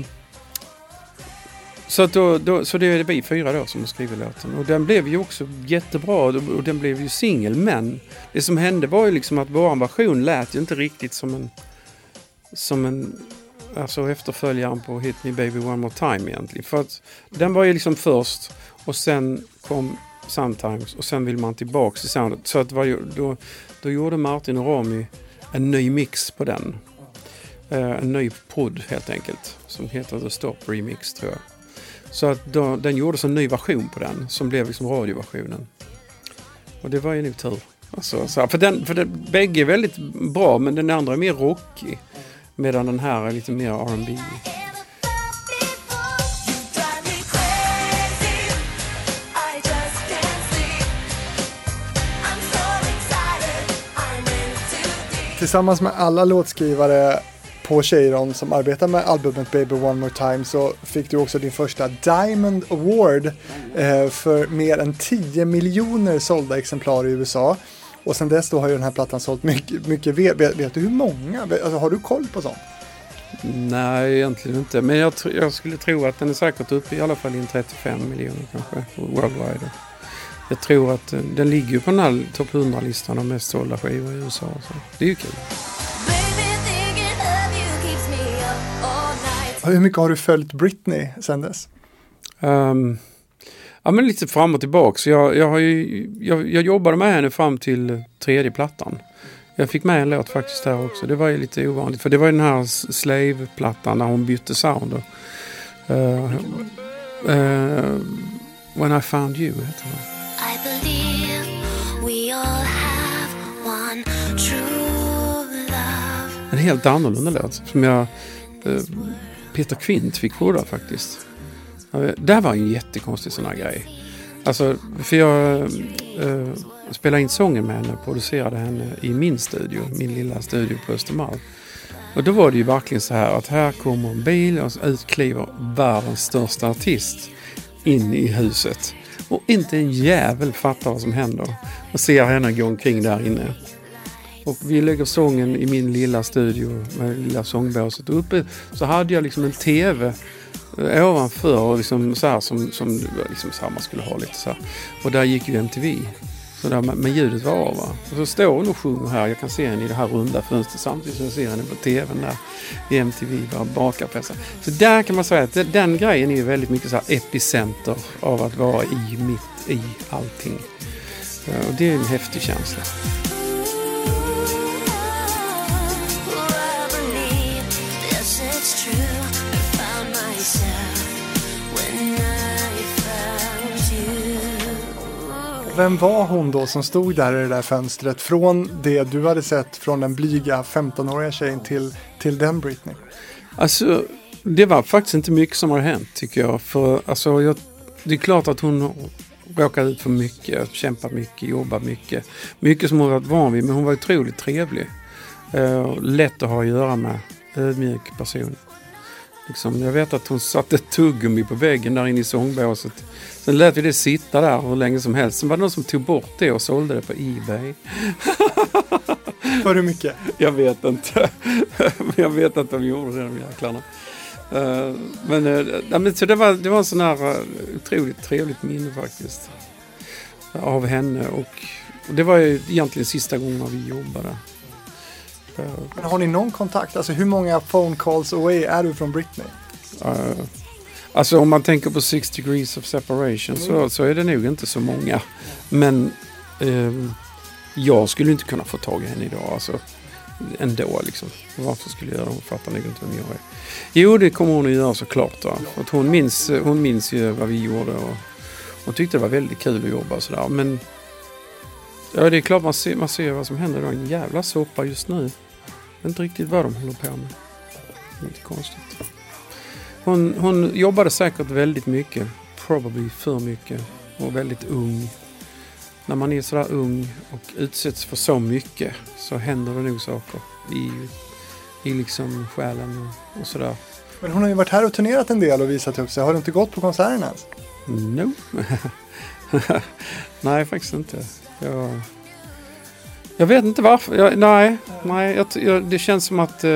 [1.87, 4.55] så, så, då, då, så det är vi fyra då som har skrivit låten.
[4.55, 7.57] Och den blev ju också jättebra och den blev ju singel.
[7.57, 8.01] Men
[8.33, 11.51] det som hände var ju liksom att vår version lät ju inte riktigt som en,
[12.53, 13.17] som en
[13.77, 16.65] alltså efterföljaren på Hit Me Baby One More Time egentligen.
[16.65, 18.53] För att den var ju liksom först
[18.85, 19.97] och sen kom
[20.27, 22.47] Sometimes och sen vill man tillbaks till soundet.
[22.47, 23.37] Så att var då,
[23.83, 25.07] då gjorde Martin och Rami
[25.53, 26.77] en ny mix på den.
[27.73, 31.41] Uh, en ny podd helt enkelt som heter The Stop Remix tror jag.
[32.11, 35.67] Så att då, den gjordes en ny version på den som blev liksom radioversionen.
[36.83, 37.61] Och det var ju nog tur.
[37.91, 39.97] Alltså, så här, för den, för den, bägge är väldigt
[40.35, 41.99] bra men den andra är mer rockig.
[42.57, 44.19] Medan den här är lite mer R&B.
[55.43, 57.21] Tillsammans med alla låtskrivare
[57.63, 61.53] på Cheiron som arbetar med albumet Baby One More Time så fick du också din
[61.53, 63.27] första Diamond Award
[63.77, 67.57] eh, för mer än 10 miljoner sålda exemplar i USA.
[68.05, 69.87] Och sen dess då har ju den här plattan sålt mycket.
[69.87, 71.43] mycket vet, vet du hur många?
[71.43, 72.59] Alltså, har du koll på sånt?
[73.55, 74.81] Nej, egentligen inte.
[74.81, 78.11] Men jag, jag, skulle tro att den är säkert uppe i alla fall i 35
[78.11, 79.71] miljoner kanske, worldwide.
[80.53, 84.13] Jag tror att eh, den ligger på den här topp 100-listan av mest sålda skivor
[84.13, 84.47] i USA.
[84.63, 85.31] Så det är ju kul.
[89.65, 91.69] Hur mycket har du följt Britney sen dess?
[92.41, 92.99] Um,
[93.83, 95.11] ja, men lite fram och tillbaka.
[95.11, 98.99] Jag, jag, har ju, jag, jag jobbade med henne fram till tredje plattan.
[99.57, 101.07] Jag fick med en låt faktiskt där också.
[101.07, 102.03] Det var ju lite ovanligt.
[102.03, 104.93] För det var ju den här Slave-plattan där hon bytte sound.
[104.93, 105.03] Och,
[105.95, 106.35] uh,
[107.29, 108.01] uh,
[108.75, 110.22] When I found you heter den.
[110.43, 111.47] I believe
[112.07, 113.31] we all have
[113.65, 114.05] one
[114.37, 118.07] true love En helt annorlunda låt som jag
[118.65, 118.83] eh,
[119.55, 121.27] Peter Kvint fick koda faktiskt.
[122.17, 123.89] Det här var en jättekonstig sån här grej.
[124.45, 126.49] Alltså, för jag eh, äh,
[126.91, 130.93] spelade in sången med henne och producerade henne i min studio, min lilla studio på
[130.93, 131.39] Östermalm.
[132.15, 134.79] Och då var det ju verkligen så här att här kommer en bil och ut
[134.85, 135.47] utkliver
[135.77, 137.31] världens största artist
[137.85, 138.95] in i huset.
[139.33, 141.55] Och inte en jävel fattar vad som händer
[141.93, 143.55] och ser henne gå omkring där inne.
[144.45, 148.09] Och vi lägger sången i min lilla studio med det lilla sångbåset.
[148.09, 150.13] Och uppe så hade jag liksom en TV
[150.79, 152.89] eh, ovanför liksom så här som, som
[153.29, 154.59] liksom så här man skulle ha lite så här.
[155.05, 155.99] Och där gick ju MTV.
[156.63, 157.77] Så där, men ljudet var av.
[157.77, 157.97] Va?
[158.11, 159.27] Och så står hon och sjunger här.
[159.27, 161.75] Jag kan se henne i det här runda fönstret samtidigt som jag ser henne på
[161.75, 162.37] TVn där
[162.91, 163.49] i MTV.
[163.53, 164.37] bara Bakar på sig.
[164.63, 167.97] Så där kan man säga att den grejen är ju väldigt mycket så här epicenter
[168.21, 169.81] av att vara i mitt i
[170.11, 170.59] allting.
[171.47, 172.83] Eh, och det är en häftig känsla.
[185.77, 189.43] Vem var hon då som stod där i det där fönstret från det du hade
[189.43, 192.95] sett från den blyga 15-åriga tjejen till, till den Britney?
[193.57, 194.05] Alltså,
[194.43, 196.61] det var faktiskt inte mycket som har hänt tycker jag.
[196.61, 197.57] För alltså, jag,
[198.05, 198.93] det är klart att hon
[199.57, 202.25] råkade ut för mycket, kämpat mycket, jobbat mycket.
[202.61, 204.87] Mycket som hon varit van vid, men hon var otroligt trevlig.
[205.55, 207.19] Uh, lätt att ha att göra med,
[207.55, 208.57] ödmjuk person.
[209.53, 213.05] Liksom, jag vet att hon satte tuggummi på väggen där inne i sångbåset.
[213.37, 215.39] Sen lät vi det sitta där hur länge som helst.
[215.39, 217.75] Sen var det någon som tog bort det och sålde det på Ebay.
[219.63, 220.15] För hur mycket?
[220.39, 221.31] Jag vet inte.
[222.17, 223.83] jag vet att de gjorde det de jäklarna.
[225.29, 227.37] Men, uh, men så det, var, det var en sån här uh,
[227.77, 229.51] otroligt trevligt minne faktiskt.
[230.53, 231.65] Av henne och,
[232.09, 234.37] och det var ju egentligen sista gången vi jobbade.
[235.95, 236.97] Men har ni någon kontakt?
[236.97, 239.47] Alltså hur många phone calls away är du från Britney?
[240.05, 240.45] Uh,
[241.13, 243.91] alltså om man tänker på six degrees of separation så, mm.
[243.91, 245.23] så är det nog inte så många.
[245.69, 246.13] Men
[246.63, 247.11] uh,
[247.75, 249.51] jag skulle inte kunna få tag i henne idag.
[249.53, 249.79] Alltså,
[250.59, 251.29] ändå liksom.
[251.57, 252.33] Varför skulle jag göra det?
[252.33, 253.41] Hon fattar nog inte vem jag är.
[253.93, 255.45] Jo, det kommer hon att göra såklart.
[255.45, 255.59] Va?
[255.81, 258.17] Att hon, minns, eh, hon minns ju vad vi gjorde och
[258.85, 260.49] hon tyckte det var väldigt kul att jobba och sådär.
[260.49, 260.81] Men
[262.15, 263.81] ja, det är klart man ser, man ser vad som händer.
[263.81, 265.31] Det är en jävla soppa just nu.
[266.05, 267.35] Inte riktigt vad de håller på med.
[268.23, 269.09] Lite konstigt.
[270.05, 272.29] Hon, hon jobbade säkert väldigt mycket.
[272.67, 273.83] Probably för mycket.
[274.19, 275.09] Och väldigt ung
[276.07, 280.41] när man är sådär ung och utsätts för så mycket så händer det nog saker
[280.73, 280.91] i,
[281.91, 283.77] i liksom själen och, och sådär.
[284.21, 286.25] Men hon har ju varit här och turnerat en del och visat upp sig.
[286.25, 287.47] Har du inte gått på konserterna ens?
[287.87, 288.33] No.
[290.41, 291.25] nej, faktiskt inte.
[291.59, 292.01] Jag,
[293.43, 294.17] jag vet inte varför.
[294.17, 296.71] Jag, nej, nej jag, jag, det känns som att uh,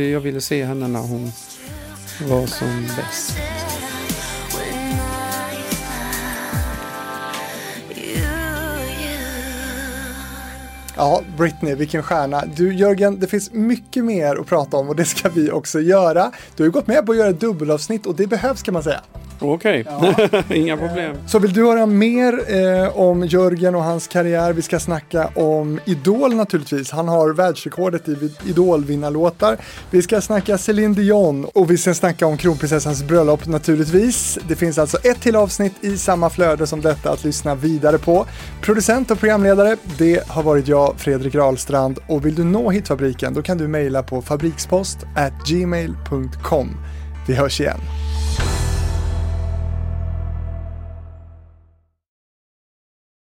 [0.00, 1.32] jag ville se henne när hon
[2.28, 3.38] var som bäst.
[10.96, 12.44] Ja, Britney, vilken stjärna.
[12.56, 16.32] Du Jörgen, det finns mycket mer att prata om och det ska vi också göra.
[16.56, 18.82] Du har ju gått med på att göra ett dubbelavsnitt och det behövs kan man
[18.82, 19.00] säga.
[19.40, 20.28] Okej, okay.
[20.48, 20.54] ja.
[20.54, 21.16] inga problem.
[21.26, 25.80] Så vill du höra mer eh, om Jörgen och hans karriär, vi ska snacka om
[25.84, 26.90] Idol naturligtvis.
[26.90, 29.56] Han har världsrekordet i Idol-vinnarlåtar.
[29.90, 34.38] Vi ska snacka Céline Dion och vi ska snacka om kronprinsessans bröllop naturligtvis.
[34.48, 38.26] Det finns alltså ett till avsnitt i samma flöde som detta att lyssna vidare på.
[38.60, 41.98] Producent och programledare, det har varit jag, Fredrik Rahlstrand.
[42.08, 44.98] Och vill du nå Hitfabriken, då kan du mejla på fabrikspost
[45.46, 46.76] gmail.com.
[47.26, 47.80] Vi hörs igen.